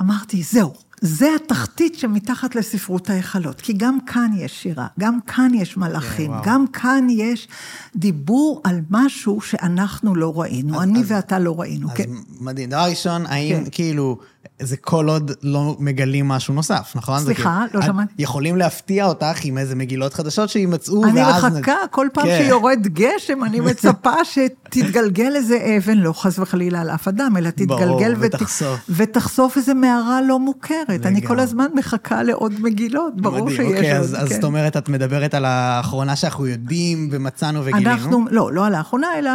[0.00, 5.76] אמרתי, זהו, זה התחתית שמתחת לספרות ההיכלות, כי גם כאן יש שירה, גם כאן יש
[5.76, 7.48] מלאכים, כן, גם כאן יש
[7.96, 11.90] דיבור על משהו שאנחנו לא ראינו, אז, אני אז, ואתה לא ראינו.
[11.90, 12.10] אז כן.
[12.40, 12.70] מדהים.
[12.70, 13.70] דבר ראשון, האם כן.
[13.70, 14.18] כאילו...
[14.62, 17.20] זה כל עוד לא מגלים משהו נוסף, נכון?
[17.20, 18.12] סליחה, לא שמעתי.
[18.18, 21.44] יכולים להפתיע אותך עם איזה מגילות חדשות שימצאו, אני ואז...
[21.44, 22.38] אני מחכה, כל פעם כן.
[22.44, 28.14] שיורד גשם, אני מצפה שתתגלגל איזה אבן, לא חס וחלילה על אף אדם, אלא תתגלגל
[28.14, 28.34] ברור, ות...
[28.34, 28.80] ותחשוף.
[28.90, 30.88] ותחשוף איזה מערה לא מוכרת.
[30.88, 31.08] לגמרי.
[31.08, 34.04] אני כל הזמן מחכה לעוד מגילות, ברור מדהים, שיש אוקיי, עוד.
[34.04, 34.20] אז, כן.
[34.20, 37.90] אז זאת אומרת, את מדברת על האחרונה שאנחנו יודעים ומצאנו וגילינו?
[37.90, 39.30] אנחנו, לא, לא על האחרונה, אלא...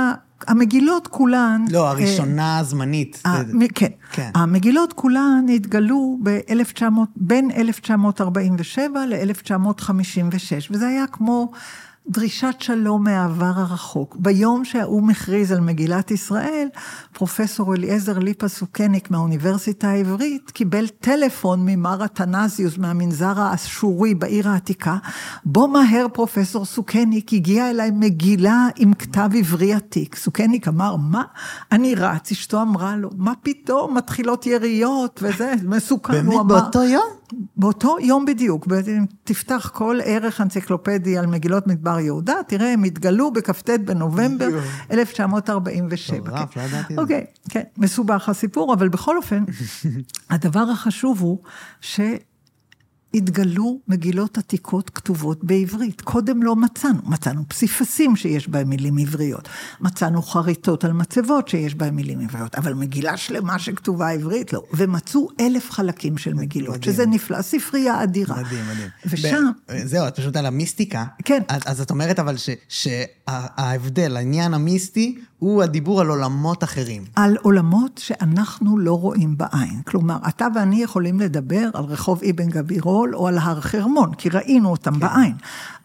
[0.48, 1.66] המגילות כולן...
[1.70, 3.22] לא, הראשונה הזמנית.
[3.26, 3.42] אה,
[3.76, 3.88] כן.
[4.12, 4.30] כן.
[4.36, 6.84] המגילות כולן התגלו ב-1900,
[7.16, 11.52] בין 1947 ל-1956, וזה היה כמו
[12.08, 14.16] דרישת שלום מהעבר הרחוק.
[14.20, 16.68] ביום שהאו"ם הכריז על מגילת ישראל,
[17.14, 24.98] פרופסור אליעזר ליפה סוכניק מהאוניברסיטה העברית קיבל טלפון ממר התנזיוס מהמנזר האשורי בעיר העתיקה.
[25.46, 30.16] בוא מהר פרופסור סוכניק, הגיע אליי מגילה עם כתב עברי עתיק.
[30.16, 31.24] סוכניק אמר, מה?
[31.72, 36.14] אני רץ, אשתו אמרה לו, מה פתאום, מתחילות יריות וזה, מסוכן.
[36.14, 37.23] באמת באותו יום?
[37.58, 38.68] באותו יום בדיוק,
[39.24, 44.48] תפתח כל ערך אנציקלופדי על מגילות מדבר יהודה, תראה, הם התגלו בכ"ט בנובמבר
[44.92, 46.20] 1947.
[46.20, 47.02] מטורף, לא ידעתי את זה.
[47.02, 49.44] אוקיי, כן, מסובך הסיפור, אבל בכל אופן,
[50.30, 51.38] הדבר החשוב הוא
[51.82, 52.00] ש...
[53.14, 56.02] התגלו מגילות עתיקות כתובות בעברית.
[56.02, 59.50] קודם לא מצאנו, מצאנו פסיפסים שיש בהם מילים עבריות,
[59.82, 64.64] מצאנו חריטות על מצבות שיש בהם מילים עבריות, אבל מגילה שלמה שכתובה עברית, לא.
[64.74, 66.94] ומצאו אלף חלקים של מגילות, מדהים.
[66.94, 68.42] שזה נפלא, ספרייה אדירה.
[68.42, 68.90] מדהים, מדהים.
[69.06, 69.44] ושם...
[69.72, 69.86] ב...
[69.86, 71.06] זהו, את פשוט על המיסטיקה.
[71.26, 71.42] כן.
[71.48, 72.36] אז, אז את אומרת אבל
[72.70, 77.04] שההבדל, העניין המיסטי, הוא הדיבור על עולמות אחרים.
[77.16, 79.82] על עולמות שאנחנו לא רואים בעין.
[79.86, 84.70] כלומר, אתה ואני יכולים לדבר על רחוב אבן גבירול או על הר חרמון, כי ראינו
[84.70, 85.00] אותם כן.
[85.00, 85.36] בעין.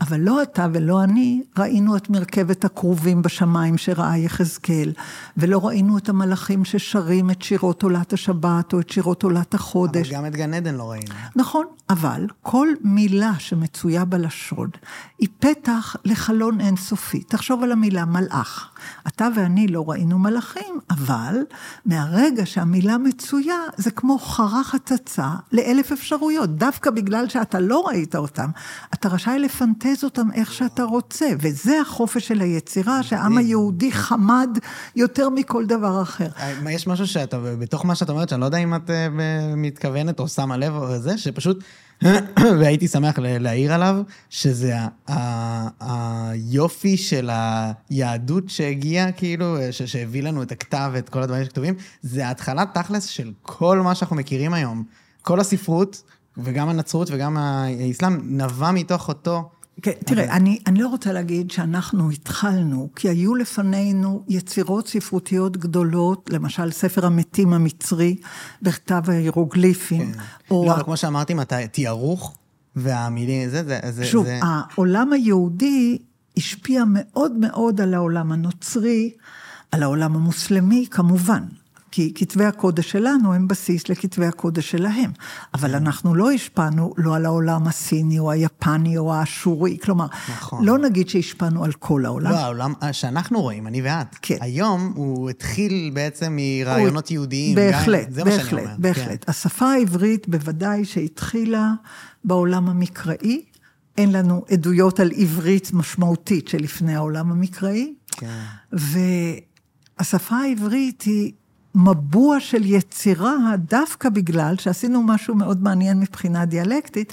[0.01, 4.93] אבל לא אתה ולא אני ראינו את מרכבת הכרובים בשמיים שראה יחזקאל,
[5.37, 10.09] ולא ראינו את המלאכים ששרים את שירות עולת השבת או את שירות עולת החודש.
[10.09, 11.15] אבל גם את גן עדן לא ראינו.
[11.37, 14.69] נכון, אבל כל מילה שמצויה בלשון
[15.19, 17.23] היא פתח לחלון אינסופי.
[17.23, 18.71] תחשוב על המילה מלאך.
[19.07, 21.35] אתה ואני לא ראינו מלאכים, אבל
[21.87, 26.57] מהרגע שהמילה מצויה, זה כמו חרך הצצה לאלף אפשרויות.
[26.57, 28.51] דווקא בגלל שאתה לא ראית אותם,
[28.95, 34.59] אתה רשאי לפנטז אותם איך שאתה רוצה, וזה החופש של היצירה, שהעם היהודי חמד
[34.97, 36.29] יותר מכל דבר אחר.
[36.71, 39.09] יש משהו שאתה, בתוך מה שאת אומרת, שאני לא יודע אם את אה,
[39.57, 41.65] מתכוונת או שמה לב או זה, שפשוט...
[42.61, 44.75] והייתי שמח להעיר עליו, שזה
[45.81, 52.65] היופי של היהדות שהגיעה, כאילו, שהביא לנו את הכתב ואת כל הדברים שכתובים, זה ההתחלה
[52.75, 54.85] תכלס של כל מה שאנחנו מכירים היום.
[55.23, 56.03] כל הספרות,
[56.37, 59.51] וגם הנצרות וגם האסלאם, נבע מתוך אותו...
[59.83, 60.33] כן, תראה, אבל...
[60.33, 67.07] אני, אני לא רוצה להגיד שאנחנו התחלנו, כי היו לפנינו יצירות ספרותיות גדולות, למשל ספר
[67.07, 68.17] המתים המצרי,
[68.63, 70.13] בכתב ההירוגליפים.
[70.13, 70.19] כן.
[70.51, 70.65] או...
[70.67, 72.37] לא, אבל כמו שאמרתי, מתי, תיארוך
[72.77, 74.05] והמילים, זה, זה, זה...
[74.05, 74.41] שוב, זה...
[74.43, 75.99] העולם היהודי
[76.37, 79.11] השפיע מאוד מאוד על העולם הנוצרי,
[79.73, 81.43] על העולם המוסלמי, כמובן.
[81.91, 85.11] כי כתבי הקודש שלנו הם בסיס לכתבי הקודש שלהם.
[85.55, 90.65] אבל אנחנו לא השפענו לא על העולם הסיני או היפני או האשורי, כלומר, נכון.
[90.65, 92.31] לא נגיד שהשפענו על כל העולם.
[92.31, 94.17] לא, העולם שאנחנו רואים, אני ואת.
[94.23, 94.37] כן.
[94.41, 97.15] היום הוא התחיל בעצם מרעיונות הוא...
[97.15, 97.55] יהודיים.
[97.55, 98.75] בהחלט, גם, זה בהחלט, מה שאני אומר.
[98.79, 99.25] בהחלט.
[99.25, 99.31] כן.
[99.31, 101.73] השפה העברית בוודאי שהתחילה
[102.25, 103.43] בעולם המקראי.
[103.99, 107.95] אין לנו עדויות על עברית משמעותית שלפני העולם המקראי.
[108.11, 108.41] כן.
[108.73, 111.33] והשפה העברית היא
[111.75, 117.13] מבוע של יצירה, דווקא בגלל שעשינו משהו מאוד מעניין מבחינה דיאלקטית,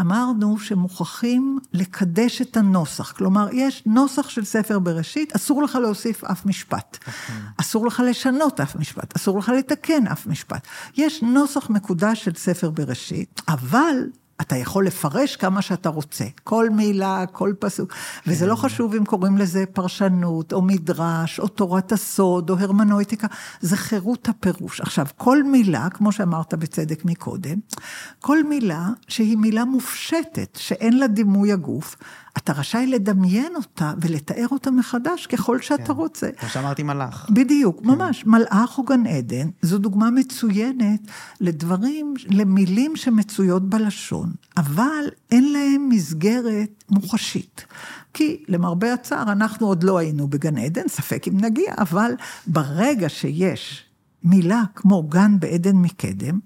[0.00, 3.12] אמרנו שמוכרחים לקדש את הנוסח.
[3.12, 6.98] כלומר, יש נוסח של ספר בראשית, אסור לך להוסיף אף משפט.
[6.98, 7.36] אוקיי.
[7.56, 10.66] אסור לך לשנות אף משפט, אסור לך לתקן אף משפט.
[10.96, 13.96] יש נוסח מקודש של ספר בראשית, אבל
[14.40, 17.94] אתה יכול לפרש כמה שאתה רוצה, כל מילה, כל פסוק,
[18.26, 18.60] וזה לא כן.
[18.60, 23.26] חשוב אם קוראים לזה פרשנות, או מדרש, או תורת הסוד, או הרמנויטיקה,
[23.60, 24.80] זה חירות הפירוש.
[24.80, 27.58] עכשיו, כל מילה, כמו שאמרת בצדק מקודם,
[28.20, 31.96] כל מילה שהיא מילה מופשטת, שאין לה דימוי הגוף,
[32.36, 35.92] אתה רשאי לדמיין אותה ולתאר אותה מחדש ככל שאתה כן.
[35.92, 36.30] רוצה.
[36.38, 37.26] כמו שאמרתי מלאך.
[37.30, 37.86] בדיוק, כן.
[37.88, 38.26] ממש.
[38.26, 41.00] מלאך או גן עדן, זו דוגמה מצוינת
[41.40, 47.66] לדברים, למילים שמצויות בלשון, אבל אין להם מסגרת מוחשית.
[48.14, 52.12] כי למרבה הצער, אנחנו עוד לא היינו בגן עדן, ספק אם נגיע, אבל
[52.46, 53.84] ברגע שיש
[54.24, 56.38] מילה כמו גן בעדן מקדם,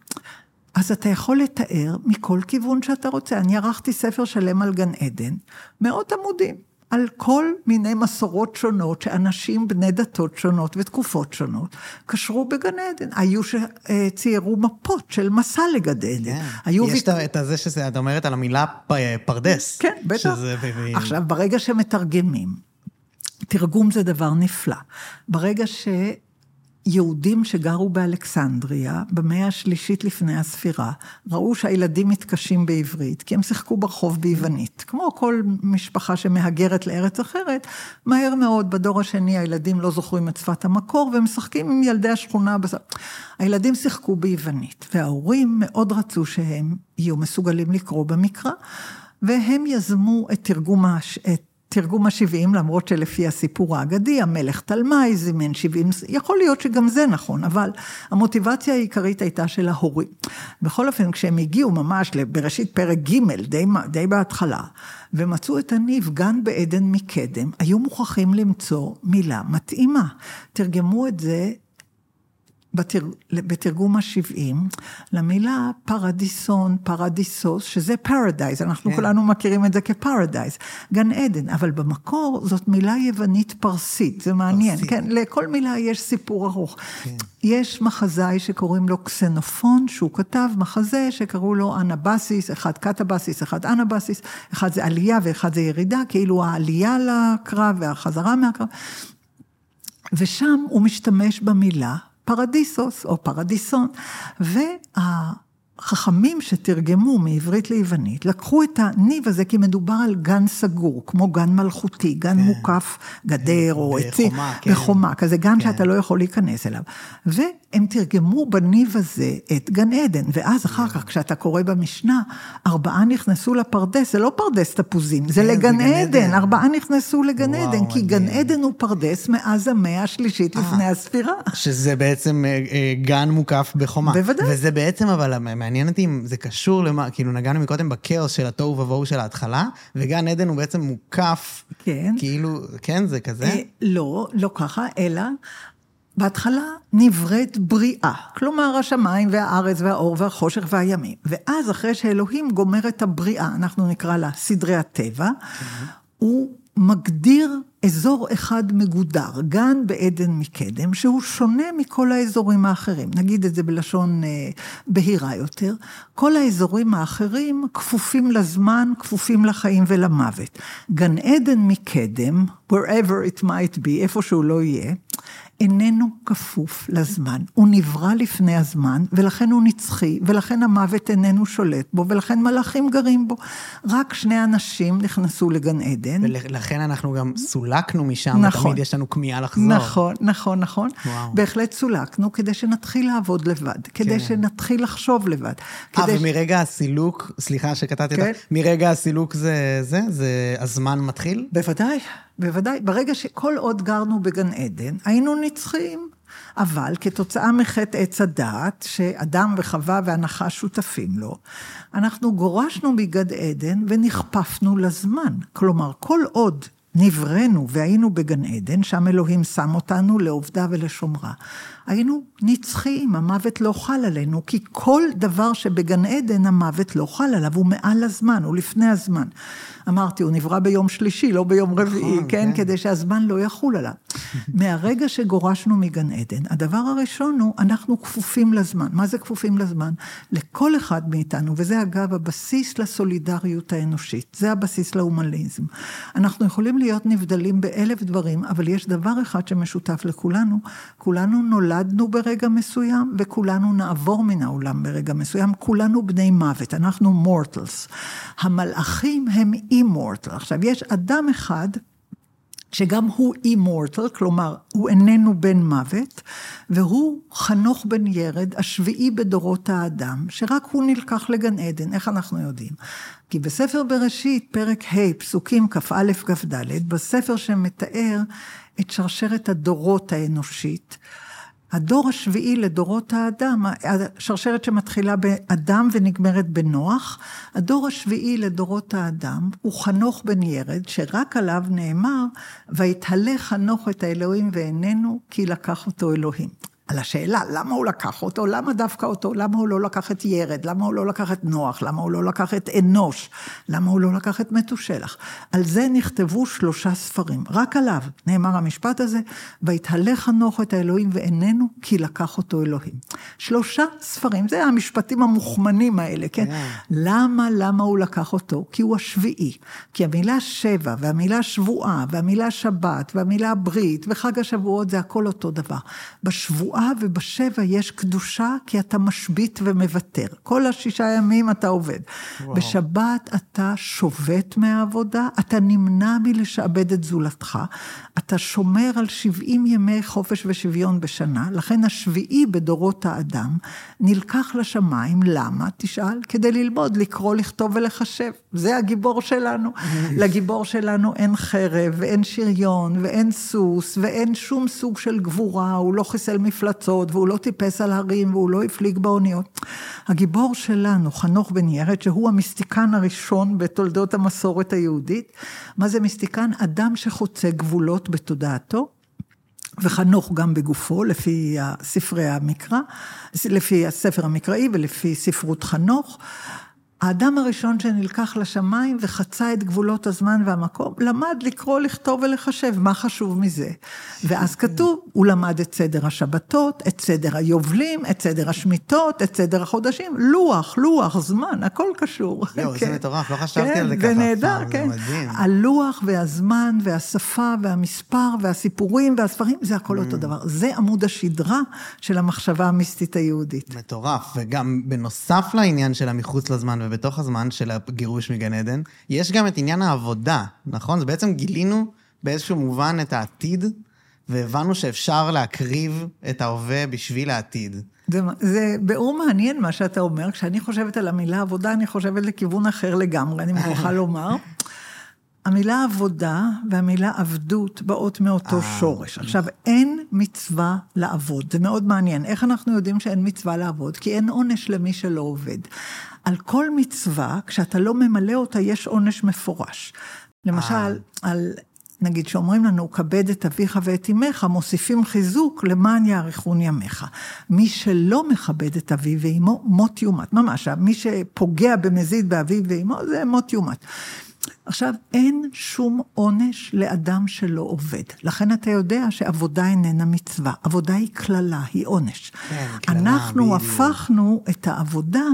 [0.74, 3.38] אז אתה יכול לתאר מכל כיוון שאתה רוצה.
[3.38, 5.34] אני ערכתי ספר שלם על גן עדן,
[5.80, 6.54] מאות עמודים,
[6.90, 13.08] על כל מיני מסורות שונות שאנשים בני דתות שונות ותקופות שונות קשרו בגן עדן.
[13.16, 16.24] היו שציירו מפות של מסע לגן עדן.
[16.24, 16.44] כן.
[16.64, 17.36] היו יש ויק...
[17.36, 18.64] את זה שזה, את אומרת על המילה
[19.24, 19.78] פרדס.
[19.78, 20.36] כן, בטח.
[20.36, 20.56] שזה...
[20.94, 22.48] עכשיו, ברגע שמתרגמים,
[23.48, 24.76] תרגום זה דבר נפלא.
[25.28, 25.88] ברגע ש...
[26.86, 30.92] יהודים שגרו באלכסנדריה, במאה השלישית לפני הספירה,
[31.30, 34.84] ראו שהילדים מתקשים בעברית, כי הם שיחקו ברחוב ביוונית.
[34.86, 37.66] כמו כל משפחה שמהגרת לארץ אחרת,
[38.06, 42.58] מהר מאוד בדור השני הילדים לא זוכרים את שפת המקור, והם משחקים עם ילדי השכונה.
[42.58, 42.74] בס...
[43.38, 48.52] הילדים שיחקו ביוונית, וההורים מאוד רצו שהם יהיו מסוגלים לקרוא במקרא,
[49.22, 51.18] והם יזמו את תרגום, הש...
[51.18, 57.06] את תרגום השבעים, למרות שלפי הסיפור האגדי, המלך תלמי זימן שבעים, יכול להיות שגם זה
[57.06, 57.70] נכון, אבל
[58.10, 60.08] המוטיבציה העיקרית הייתה של ההורים.
[60.62, 64.60] בכל אופן, כשהם הגיעו ממש בראשית פרק ג', די, די בהתחלה,
[65.14, 70.08] ומצאו את הניב גן בעדן מקדם, היו מוכרחים למצוא מילה מתאימה.
[70.52, 71.52] תרגמו את זה
[72.74, 73.10] בתרג...
[73.32, 74.78] בתרגום ה-70,
[75.12, 78.96] למילה פרדיסון, פרדיסוס, שזה paradise, אנחנו כן.
[78.96, 80.58] כולנו מכירים את זה כ paradise,
[80.92, 84.90] גן עדן, אבל במקור זאת מילה יוונית פרסית, זה מעניין, פרסית.
[84.90, 86.76] כן, לכל מילה יש סיפור ארוך.
[87.02, 87.16] כן.
[87.42, 94.22] יש מחזאי שקוראים לו קסנופון, שהוא כתב מחזה שקראו לו אנבסיס, אחד קטבסיס, אחד אנבסיס,
[94.52, 98.68] אחד זה עלייה ואחד זה ירידה, כאילו העלייה לקרב והחזרה מהקרב.
[100.12, 101.96] ושם הוא משתמש במילה
[102.30, 103.88] פרדיסוס או פרדיסון,
[104.40, 105.32] וה...
[105.80, 111.48] חכמים שתרגמו מעברית ליוונית, לקחו את הניב הזה, כי מדובר על גן סגור, כמו גן
[111.48, 112.42] מלכותי, גן כן.
[112.42, 114.72] מוקף גדר או עצים, כן.
[114.72, 115.60] בחומה, כזה גן כן.
[115.60, 116.82] שאתה לא יכול להיכנס אליו.
[117.26, 122.20] והם תרגמו בניב הזה את גן עדן, ואז אחר כך, כשאתה קורא במשנה,
[122.66, 127.54] ארבעה נכנסו לפרדס, זה לא פרדס תפוזים, זה כן, לגן עדן, עדן, ארבעה נכנסו לגן
[127.54, 131.32] וואו, עדן, כי גן עדן הוא פרדס מאז המאה השלישית אה, לפני הספירה.
[131.54, 134.12] שזה בעצם אה, אה, גן מוקף בחומה.
[134.12, 134.46] בוודאי.
[134.52, 135.32] וזה בעצם, אבל
[135.70, 139.64] מעניין אותי אם זה קשור למה, כאילו נגענו מקודם בכאוס של התוהו ובוהו של ההתחלה,
[139.96, 142.14] וגן עדן הוא בעצם מוקף, כן.
[142.18, 143.44] כאילו, כן, זה כזה?
[143.44, 145.22] אה, לא, לא ככה, אלא
[146.16, 146.62] בהתחלה
[146.92, 151.14] נבראת בריאה, כלומר השמיים והארץ והאור והחושך והימים.
[151.24, 155.28] ואז אחרי שאלוהים גומר את הבריאה, אנחנו נקרא לה סדרי הטבע,
[155.60, 155.66] כן.
[156.18, 156.50] הוא
[156.82, 163.10] מגדיר אזור אחד מגודר, גן בעדן מקדם, שהוא שונה מכל האזורים האחרים.
[163.14, 164.50] נגיד את זה בלשון אה,
[164.86, 165.74] בהירה יותר.
[166.14, 170.58] כל האזורים האחרים כפופים לזמן, כפופים לחיים ולמוות.
[170.90, 174.94] גן עדן מקדם, wherever it might be, איפה שהוא לא יהיה,
[175.60, 182.04] איננו כפוף לזמן, הוא נברא לפני הזמן, ולכן הוא נצחי, ולכן המוות איננו שולט בו,
[182.08, 183.36] ולכן מלאכים גרים בו.
[183.88, 186.20] רק שני אנשים נכנסו לגן עדן.
[186.22, 189.64] ולכן אנחנו גם סולקנו משם, נכון, ותמיד יש לנו כמיהה לחזור.
[189.64, 190.88] נכון, נכון, נכון.
[191.06, 191.34] וואו.
[191.34, 194.18] בהחלט סולקנו כדי שנתחיל לעבוד לבד, כדי כן.
[194.18, 195.52] שנתחיל לחשוב לבד.
[195.98, 196.68] אה, ומרגע ש...
[196.68, 198.28] הסילוק, סליחה שקטעתי כן?
[198.28, 201.46] אותך, מרגע הסילוק זה, זה, זה הזמן מתחיל?
[201.52, 201.98] בוודאי.
[202.40, 206.10] בוודאי, ברגע שכל עוד גרנו בגן עדן, היינו נצחיים.
[206.56, 211.36] אבל כתוצאה מחטא עץ הדעת, שאדם וחווה והנחש שותפים לו,
[211.94, 215.34] אנחנו גורשנו מגד עדן ונכפפנו לזמן.
[215.52, 216.64] כלומר, כל עוד
[216.94, 221.32] נבראנו והיינו בגן עדן, שם אלוהים שם אותנו לעובדה ולשומרה.
[221.86, 227.54] היינו נצחיים, המוות לא חל עלינו, כי כל דבר שבגן עדן המוות לא חל עליו,
[227.54, 229.28] הוא מעל הזמן, הוא לפני הזמן.
[229.88, 232.50] אמרתי, הוא נברא ביום שלישי, לא ביום רביעי, נכון, כן?
[232.50, 232.56] כן?
[232.56, 233.92] כדי שהזמן לא יחול עליו.
[234.54, 238.88] מהרגע שגורשנו מגן עדן, הדבר הראשון הוא, אנחנו כפופים לזמן.
[238.92, 239.92] מה זה כפופים לזמן?
[240.32, 245.62] לכל אחד מאיתנו, וזה אגב הבסיס לסולידריות האנושית, זה הבסיס להומניזם.
[246.16, 250.58] אנחנו יכולים להיות נבדלים באלף דברים, אבל יש דבר אחד שמשותף לכולנו,
[250.98, 251.69] כולנו נולדנו
[252.10, 257.88] ברגע מסוים, וכולנו נעבור מן העולם ברגע מסוים, כולנו בני מוות, אנחנו מורטלס.
[258.40, 260.30] המלאכים הם אימורטל.
[260.30, 261.68] עכשיו, יש אדם אחד,
[262.72, 266.22] שגם הוא אימורטל, כלומר, הוא איננו בן מוות,
[266.70, 271.92] והוא חנוך בן ירד, השביעי בדורות האדם, שרק הוא נלקח לגן עדן.
[271.94, 272.72] איך אנחנו יודעים?
[273.30, 278.20] כי בספר בראשית, פרק ה', פסוקים כ"א כ"ד, בספר שמתאר
[278.80, 280.98] את שרשרת הדורות האנושית,
[281.72, 283.66] הדור השביעי לדורות האדם,
[284.16, 287.18] השרשרת שמתחילה באדם ונגמרת בנוח,
[287.54, 292.24] הדור השביעי לדורות האדם הוא חנוך בן ירד, שרק עליו נאמר,
[292.68, 296.69] ויתהלך חנוך את האלוהים ואיננו, כי לקח אותו אלוהים.
[296.90, 300.64] על השאלה, למה הוא לקח אותו, למה דווקא אותו, למה הוא לא לקח את ירד,
[300.64, 303.30] למה הוא לא לקח את נוח, למה הוא לא לקח את אנוש,
[303.68, 305.16] למה הוא לא לקח את מתושלח.
[305.52, 309.20] על זה נכתבו שלושה ספרים, רק עליו נאמר המשפט הזה,
[309.62, 312.94] ויתהלך חנוך את האלוהים ואיננו, כי לקח אותו אלוהים.
[313.38, 316.46] שלושה ספרים, זה המשפטים המוכמנים האלה, כן?
[316.46, 316.84] Yeah.
[316.90, 318.64] למה, למה הוא לקח אותו?
[318.72, 319.56] כי הוא השביעי.
[319.94, 325.78] כי המילה שבע, והמילה שבועה, והמילה שבת, והמילה ברית, וחג השבועות זה הכל אותו דבר.
[326.22, 330.26] בשבועה בשבועה ובשבע יש קדושה, כי אתה משבית ומוותר.
[330.42, 331.98] כל השישה ימים אתה עובד.
[332.40, 332.54] וואו.
[332.54, 337.58] בשבת אתה שובת מהעבודה, אתה נמנע מלשעבד את זולתך,
[338.18, 343.56] אתה שומר על 70 ימי חופש ושוויון בשנה, לכן השביעי בדורות האדם
[344.00, 345.68] נלקח לשמיים, למה?
[345.76, 348.30] תשאל, כדי ללמוד, לקרוא, לכתוב ולחשב.
[348.52, 349.70] זה הגיבור שלנו.
[350.16, 356.02] לגיבור שלנו אין חרב, ואין שריון, ואין סוס, ואין שום סוג של גבורה, הוא לא
[356.02, 356.38] חיסל
[356.70, 359.60] מפלצות, והוא לא טיפס על הרים, והוא לא הפליג באוניות.
[360.08, 365.32] הגיבור שלנו, חנוך בן ירד, שהוא המיסטיקן הראשון בתולדות המסורת היהודית,
[365.76, 366.50] מה זה מיסטיקן?
[366.58, 368.88] אדם שחוצה גבולות בתודעתו.
[369.82, 372.78] וחנוך גם בגופו, לפי ספרי המקרא,
[373.44, 376.18] לפי הספר המקראי ולפי ספרות חנוך.
[377.00, 383.38] האדם הראשון שנלקח לשמיים וחצה את גבולות הזמן והמקום, למד לקרוא, לכתוב ולחשב, מה חשוב
[383.38, 383.70] מזה?
[384.24, 389.62] ואז כתוב, הוא למד את סדר השבתות, את סדר היובלים, את סדר השמיטות, את סדר
[389.62, 392.46] החודשים, לוח, לוח, זמן, הכל קשור.
[392.56, 392.94] יואו, זה כן.
[392.94, 394.08] מטורף, לא חשבתי על זה ככה.
[394.08, 394.88] זה נהדר, כן.
[395.30, 400.20] הלוח והזמן והשפה והמספר והסיפורים והספרים, זה הכל אותו mm.
[400.20, 400.38] דבר.
[400.44, 401.60] זה עמוד השדרה
[402.00, 403.74] של המחשבה המיסטית היהודית.
[403.76, 409.46] מטורף, וגם בנוסף לעניין של המחוץ לזמן ובתוך הזמן של הגירוש מגן עדן, יש גם
[409.46, 410.98] את עניין העבודה, נכון?
[410.98, 413.64] אז בעצם גילינו באיזשהו מובן את העתיד,
[414.28, 417.76] והבנו שאפשר להקריב את ההווה בשביל העתיד.
[418.08, 420.30] זה, זה ביאור מעניין מה שאתה אומר.
[420.30, 424.36] כשאני חושבת על המילה עבודה, אני חושבת לכיוון אחר לגמרי, אני מוכרחה לומר.
[425.46, 429.18] המילה עבודה והמילה עבדות באות מאותו אה, שורש.
[429.18, 432.24] עכשיו, אין מצווה לעבוד, זה מאוד מעניין.
[432.24, 433.96] איך אנחנו יודעים שאין מצווה לעבוד?
[433.96, 435.58] כי אין עונש למי שלא עובד.
[436.24, 439.92] על כל מצווה, כשאתה לא ממלא אותה, יש עונש מפורש.
[440.44, 440.90] למשל, אה.
[441.22, 441.52] על,
[442.00, 447.06] נגיד שאומרים לנו, כבד את אביך ואת אמך, מוסיפים חיזוק למען יאריכון ימיך.
[447.50, 450.32] מי שלא מכבד את אביו ואמו, מות יומת.
[450.32, 453.84] ממש, מי שפוגע במזיד באביו ואמו, זה מות יומת.
[454.66, 458.02] עכשיו, אין שום עונש לאדם שלא עובד.
[458.22, 460.52] לכן אתה יודע שעבודה איננה מצווה.
[460.62, 462.32] עבודה היא קללה, היא עונש.
[462.48, 463.62] כן, קללה, אנחנו בדיוק.
[463.62, 465.24] הפכנו את העבודה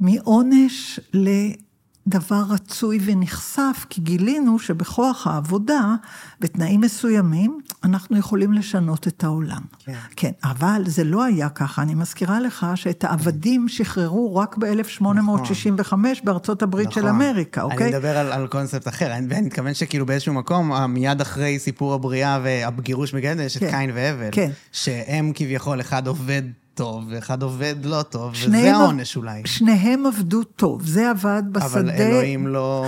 [0.00, 5.94] מעונש לדבר רצוי ונחשף, כי גילינו שבכוח העבודה,
[6.40, 9.62] בתנאים מסוימים, אנחנו יכולים לשנות את העולם.
[9.78, 9.92] כן.
[10.16, 11.82] כן, אבל זה לא היה ככה.
[11.82, 16.02] אני מזכירה לך שאת העבדים שחררו רק ב-1865 נכון.
[16.24, 17.02] בארצות הברית נכון.
[17.02, 17.86] של אמריקה, אוקיי?
[17.86, 22.40] אני מדבר על, על קונספט אחר, ואני מתכוון שכאילו באיזשהו מקום, מיד אחרי סיפור הבריאה
[22.42, 23.66] והגירוש מגדל, יש כן.
[23.66, 24.50] את קין והבל, כן.
[24.72, 26.42] שהם כביכול, אחד עובד
[26.74, 29.42] טוב, ואחד עובד לא טוב, וזה העונש אולי.
[29.46, 31.66] שניהם עבדו טוב, זה עבד בשדה.
[31.66, 32.86] אבל אלוהים לא...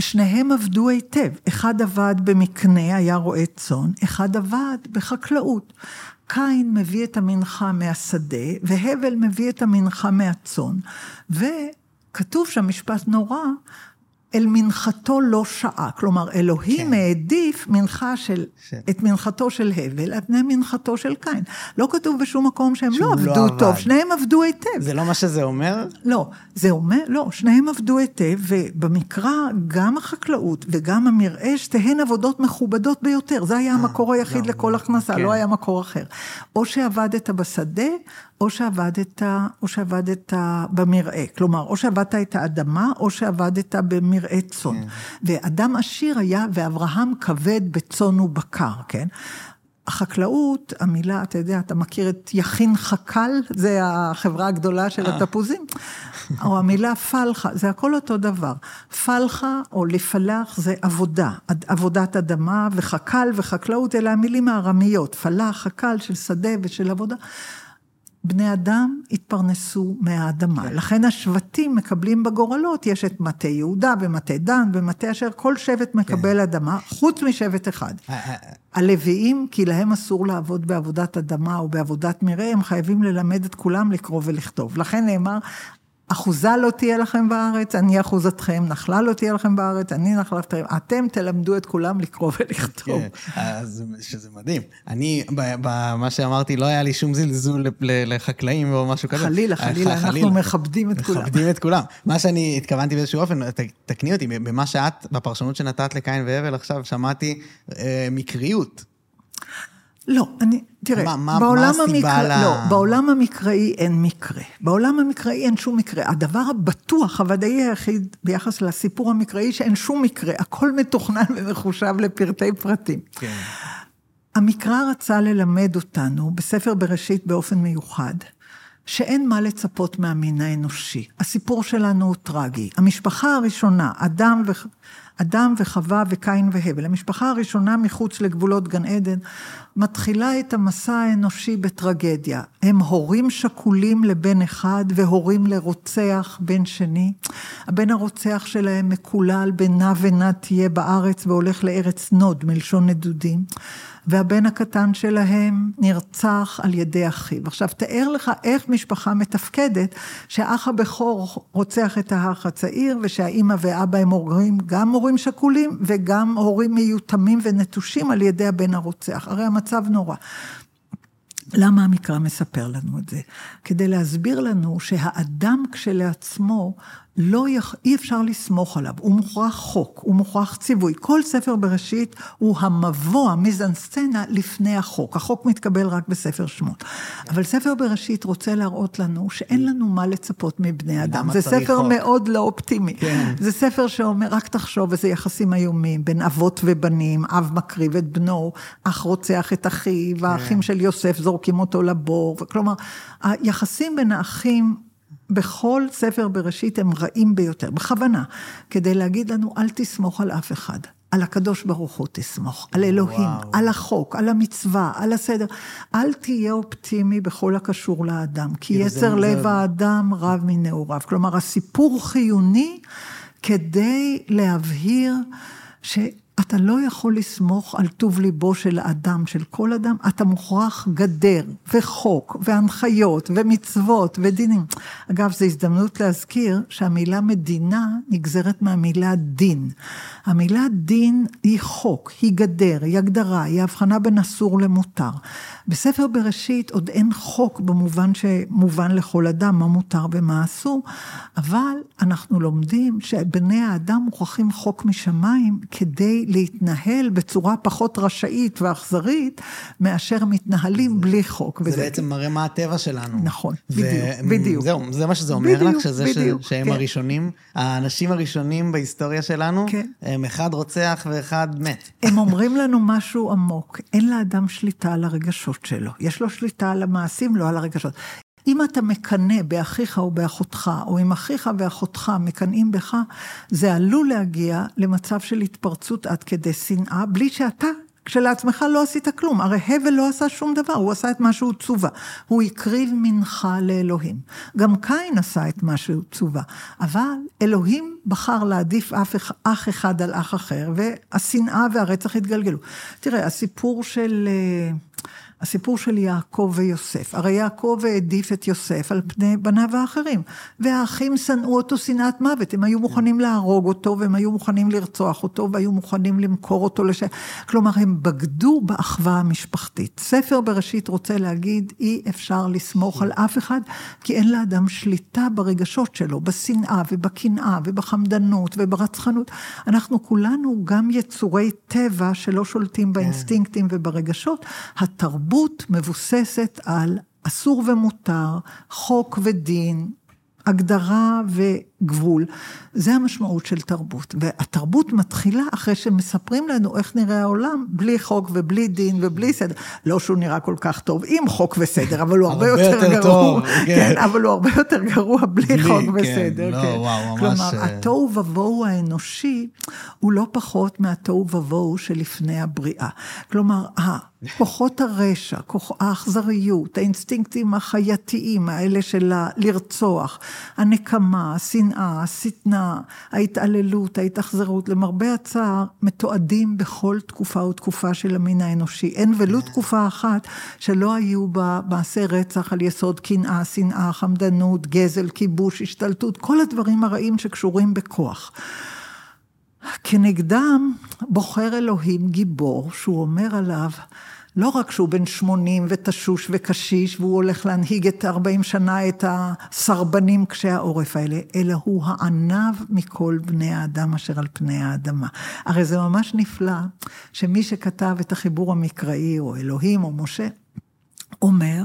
[0.00, 1.32] שניהם עבדו היטב.
[1.48, 5.72] אחד עבד במקנה, היה רועה צאן, אחד עבד בחקלאות.
[6.26, 10.76] קין מביא את המנחה מהשדה, והבל מביא את המנחה מהצאן.
[11.30, 13.38] וכתוב שם משפט נורא,
[14.34, 15.90] אל מנחתו לא שעה.
[15.96, 16.92] כלומר, אלוהים כן.
[16.92, 18.74] העדיף מנחה של, ש...
[18.90, 21.42] את מנחתו של הבל על פני מנחתו של קין.
[21.78, 24.68] לא כתוב בשום מקום שהם לא עבדו לא טוב, שניהם עבדו היטב.
[24.78, 25.86] זה לא מה שזה אומר?
[26.04, 29.30] לא, זה אומר, לא, שניהם עבדו היטב, ובמקרא,
[29.66, 33.44] גם החקלאות וגם המרעה, שתיהן עבודות מכובדות ביותר.
[33.44, 35.20] זה היה אה, המקור היחיד לא, לכל הכנסה, כן.
[35.22, 36.04] לא היה מקור אחר.
[36.56, 37.88] או שעבדת בשדה,
[38.40, 39.22] או שעבדת,
[39.62, 40.32] או שעבדת
[40.70, 41.26] במרעה.
[41.36, 44.72] כלומר, או שעבדת את האדמה, או שעבדת במרעה צאן.
[44.72, 44.86] כן.
[45.22, 49.08] ואדם עשיר היה, ואברהם כבד בצאן ובקר, כן?
[49.86, 55.16] החקלאות, המילה, אתה יודע, אתה מכיר את יכין חקל, זה החברה הגדולה של אה.
[55.16, 55.66] התפוזים,
[56.44, 58.52] או המילה פלחה, זה הכל אותו דבר.
[59.04, 61.30] פלחה או לפלח זה עבודה,
[61.66, 67.16] עבודת אדמה, וחקל וחקלאות, אלה המילים הארמיות, פלח, חקל של שדה ושל עבודה.
[68.24, 70.62] בני אדם התפרנסו מהאדמה.
[70.62, 70.74] כן.
[70.74, 76.32] לכן השבטים מקבלים בגורלות, יש את מטה יהודה ומטה דן ומטה אשר, כל שבט מקבל
[76.32, 76.40] כן.
[76.40, 77.94] אדמה, חוץ משבט אחד.
[78.10, 78.52] אה, אה, אה.
[78.74, 83.92] הלוויים, כי להם אסור לעבוד בעבודת אדמה או בעבודת מרעה, הם חייבים ללמד את כולם
[83.92, 84.78] לקרוא ולכתוב.
[84.78, 85.38] לכן נאמר,
[86.12, 91.06] אחוזה לא תהיה לכם בארץ, אני אחוזתכם, נחלה לא תהיה לכם בארץ, אני נחלתכם, אתם
[91.12, 93.00] תלמדו את כולם לקרוא ולכתוב.
[93.00, 93.08] כן,
[93.40, 94.62] אז שזה מדהים.
[94.88, 99.24] אני, במה שאמרתי, לא היה לי שום זלזול לחקלאים או משהו כזה.
[99.24, 101.22] חלילה, חלילה, אנחנו מכבדים את כולם.
[101.22, 101.82] מכבדים את כולם.
[102.06, 103.40] מה שאני התכוונתי באיזשהו אופן,
[103.86, 107.40] תקני אותי, במה שאת, בפרשנות שנתת לקין והבל עכשיו, שמעתי
[107.78, 108.84] אה, מקריות.
[110.08, 112.42] לא, אני, תראה, מה, מה, בעולם, מה המקרא, לה...
[112.42, 114.42] לא, בעולם המקראי אין מקרה.
[114.60, 116.04] בעולם המקראי אין שום מקרה.
[116.06, 120.34] הדבר הבטוח, הוודאי היחיד ביחס לסיפור המקראי, שאין שום מקרה.
[120.38, 123.00] הכל מתוכנן ומחושב לפרטי פרטים.
[123.12, 123.32] כן.
[124.34, 128.14] המקרא רצה ללמד אותנו, בספר בראשית באופן מיוחד,
[128.86, 131.08] שאין מה לצפות מהמין האנושי.
[131.20, 132.70] הסיפור שלנו הוא טרגי.
[132.76, 134.52] המשפחה הראשונה, אדם ו...
[135.20, 136.84] אדם וחווה וקין והבל.
[136.84, 139.18] המשפחה הראשונה מחוץ לגבולות גן עדן
[139.76, 142.42] מתחילה את המסע האנושי בטרגדיה.
[142.62, 147.12] הם הורים שכולים לבן אחד והורים לרוצח בן שני.
[147.66, 153.44] הבן הרוצח שלהם מקולל בנה ונה תהיה בארץ והולך לארץ נוד, מלשון נדודים.
[154.06, 157.42] והבן הקטן שלהם נרצח על ידי אחיו.
[157.46, 159.94] עכשיו, תאר לך איך משפחה מתפקדת,
[160.28, 166.74] שהאח הבכור רוצח את האח הצעיר, ושהאימא ואבא הם הורים, גם הורים שכולים, וגם הורים
[166.74, 169.28] מיותמים ונטושים על ידי הבן הרוצח.
[169.28, 170.16] הרי המצב נורא.
[171.52, 173.20] למה המקרא מספר לנו את זה?
[173.64, 176.76] כדי להסביר לנו שהאדם כשלעצמו
[177.16, 177.74] לא יכ...
[177.84, 180.92] אי אפשר לסמוך עליו, הוא מוכרח חוק, הוא מוכרח ציווי.
[181.00, 185.16] כל ספר בראשית הוא המבוא, המיזנסצנה, לפני החוק.
[185.16, 186.84] החוק מתקבל רק בספר שמות.
[187.30, 191.28] אבל ספר בראשית רוצה להראות לנו שאין לנו מה לצפות מבני אדם.
[191.32, 191.86] זה ספר חוק?
[191.88, 192.94] מאוד לא אופטימי.
[192.94, 193.34] כן.
[193.38, 198.52] זה ספר שאומר, רק תחשוב איזה יחסים איומים בין אבות ובנים, אב מקריב את בנו,
[198.84, 200.24] אח רוצח את אחיו, כן.
[200.24, 202.36] האחים של יוסף זורקים אותו לבור.
[202.50, 202.74] כלומר,
[203.22, 204.89] היחסים בין האחים...
[205.30, 208.24] בכל ספר בראשית הם רעים ביותר, בכוונה,
[208.70, 210.78] כדי להגיד לנו, אל תסמוך על אף אחד.
[211.10, 213.50] על הקדוש ברוך הוא תסמוך, על אלוהים, וואו.
[213.52, 215.46] על החוק, על המצווה, על הסדר.
[215.94, 219.48] אל תהיה אופטימי בכל הקשור לאדם, כי יצר לב זה...
[219.48, 221.00] האדם רב מנעוריו.
[221.04, 222.80] כלומר, הסיפור חיוני
[223.42, 225.14] כדי להבהיר
[225.82, 225.98] ש...
[226.40, 231.44] אתה לא יכול לסמוך על טוב ליבו של האדם, של כל אדם, אתה מוכרח גדר
[231.74, 234.64] וחוק והנחיות ומצוות ודינים.
[235.10, 239.70] אגב, זו הזדמנות להזכיר שהמילה מדינה נגזרת מהמילה דין.
[240.30, 245.10] המילה דין היא חוק, היא גדר, היא הגדרה, היא הבחנה בין אסור למותר.
[245.68, 250.82] בספר בראשית עוד אין חוק במובן שמובן לכל אדם מה מותר ומה אסור,
[251.36, 259.40] אבל אנחנו לומדים שבני האדם מוכרחים חוק משמיים כדי להתנהל בצורה פחות רשאית ואכזרית,
[259.80, 261.62] מאשר מתנהלים זה, בלי חוק.
[261.62, 261.76] זה וזה...
[261.82, 263.18] בעצם מראה מה הטבע שלנו.
[263.24, 263.74] נכון, ו...
[263.74, 264.64] בדיוק, בדיוק.
[264.64, 266.48] זהו, זה מה שזה אומר בדיוק, לך, שזה בדיוק, ש...
[266.48, 266.72] שהם כן.
[266.72, 269.86] הראשונים, האנשים הראשונים בהיסטוריה שלנו, כן.
[270.02, 271.90] הם אחד רוצח ואחד מת.
[272.02, 275.90] הם אומרים לנו משהו עמוק, אין לאדם שליטה על הרגשות שלו.
[276.00, 277.92] יש לו שליטה על המעשים, לא על הרגשות.
[278.46, 282.96] אם אתה מקנא באחיך או באחותך, או אם אחיך ואחותך מקנאים בך,
[283.48, 287.66] זה עלול להגיע למצב של התפרצות עד כדי שנאה, בלי שאתה
[288.04, 289.40] כשלעצמך לא עשית כלום.
[289.40, 291.90] הרי הבל לא עשה שום דבר, הוא עשה את מה שהוא צווה.
[292.28, 294.16] הוא הקריב מנחה לאלוהים.
[294.56, 296.42] גם קין עשה את מה שהוא צווה.
[296.80, 302.58] אבל אלוהים בחר להעדיף אף אח אחד על אח אחר, והשנאה והרצח התגלגלו.
[303.00, 304.28] תראה, הסיפור של...
[305.40, 307.14] הסיפור של יעקב ויוסף.
[307.14, 310.22] הרי יעקב העדיף את יוסף על פני בניו האחרים,
[310.60, 315.48] והאחים שנאו אותו שנאת מוות, הם היו מוכנים להרוג אותו, והם היו מוכנים לרצוח אותו,
[315.52, 317.02] והיו מוכנים למכור אותו לש...
[317.48, 320.00] כלומר, הם בגדו באחווה המשפחתית.
[320.00, 323.60] ספר בראשית רוצה להגיד, אי אפשר לסמוך על אף אחד,
[324.04, 329.30] כי אין לאדם שליטה ברגשות שלו, בשנאה ובקנאה ובחמדנות וברצחנות.
[329.66, 332.92] אנחנו כולנו גם יצורי טבע שלא שולטים כן.
[332.92, 334.46] באינסטינקטים וברגשות.
[334.76, 338.38] התרבות תרבות מבוססת על אסור ומותר,
[338.70, 339.90] חוק ודין,
[340.46, 341.20] הגדרה
[341.82, 342.26] וגבול.
[342.74, 344.14] זה המשמעות של תרבות.
[344.20, 349.54] והתרבות מתחילה אחרי שמספרים לנו איך נראה העולם, בלי חוק ובלי דין ובלי סדר.
[349.86, 353.40] לא שהוא נראה כל כך טוב עם חוק וסדר, אבל הוא הרבה יותר יותר גרוע.
[353.40, 353.64] כן.
[353.66, 356.50] כן, אבל הוא הרבה יותר גרוע בלי, בלי חוק כן, וסדר.
[356.50, 356.74] לא, כן.
[356.76, 357.20] וואו, ממש...
[357.20, 359.46] כלומר, אה, התוהו ובוהו האנושי
[360.00, 362.88] הוא לא פחות מהתוהו ובוהו שלפני הבריאה.
[363.32, 363.66] כלומר,
[364.38, 370.18] כוחות הרשע, כוח, האכזריות, האינסטינקטים החייתיים האלה של לרצוח,
[370.56, 372.80] הנקמה, השנאה, השטנה,
[373.12, 378.88] ההתעללות, ההתאכזרות, למרבה הצער, מתועדים בכל תקופה ותקופה של המין האנושי.
[378.88, 385.08] אין ולו תקופה אחת שלא היו בה מעשי רצח על יסוד קנאה, שנאה, חמדנות, גזל,
[385.08, 388.32] כיבוש, השתלטות, כל הדברים הרעים שקשורים בכוח.
[389.84, 393.70] כנגדם בוחר אלוהים גיבור, שהוא אומר עליו,
[394.36, 400.26] לא רק שהוא בן 80 ותשוש וקשיש, והוא הולך להנהיג את 40 שנה את הסרבנים
[400.26, 405.06] קשי העורף האלה, אלא הוא הענב מכל בני האדם אשר על פני האדמה.
[405.46, 406.58] הרי זה ממש נפלא
[407.12, 410.28] שמי שכתב את החיבור המקראי, או אלוהים, או משה,
[411.22, 411.64] אומר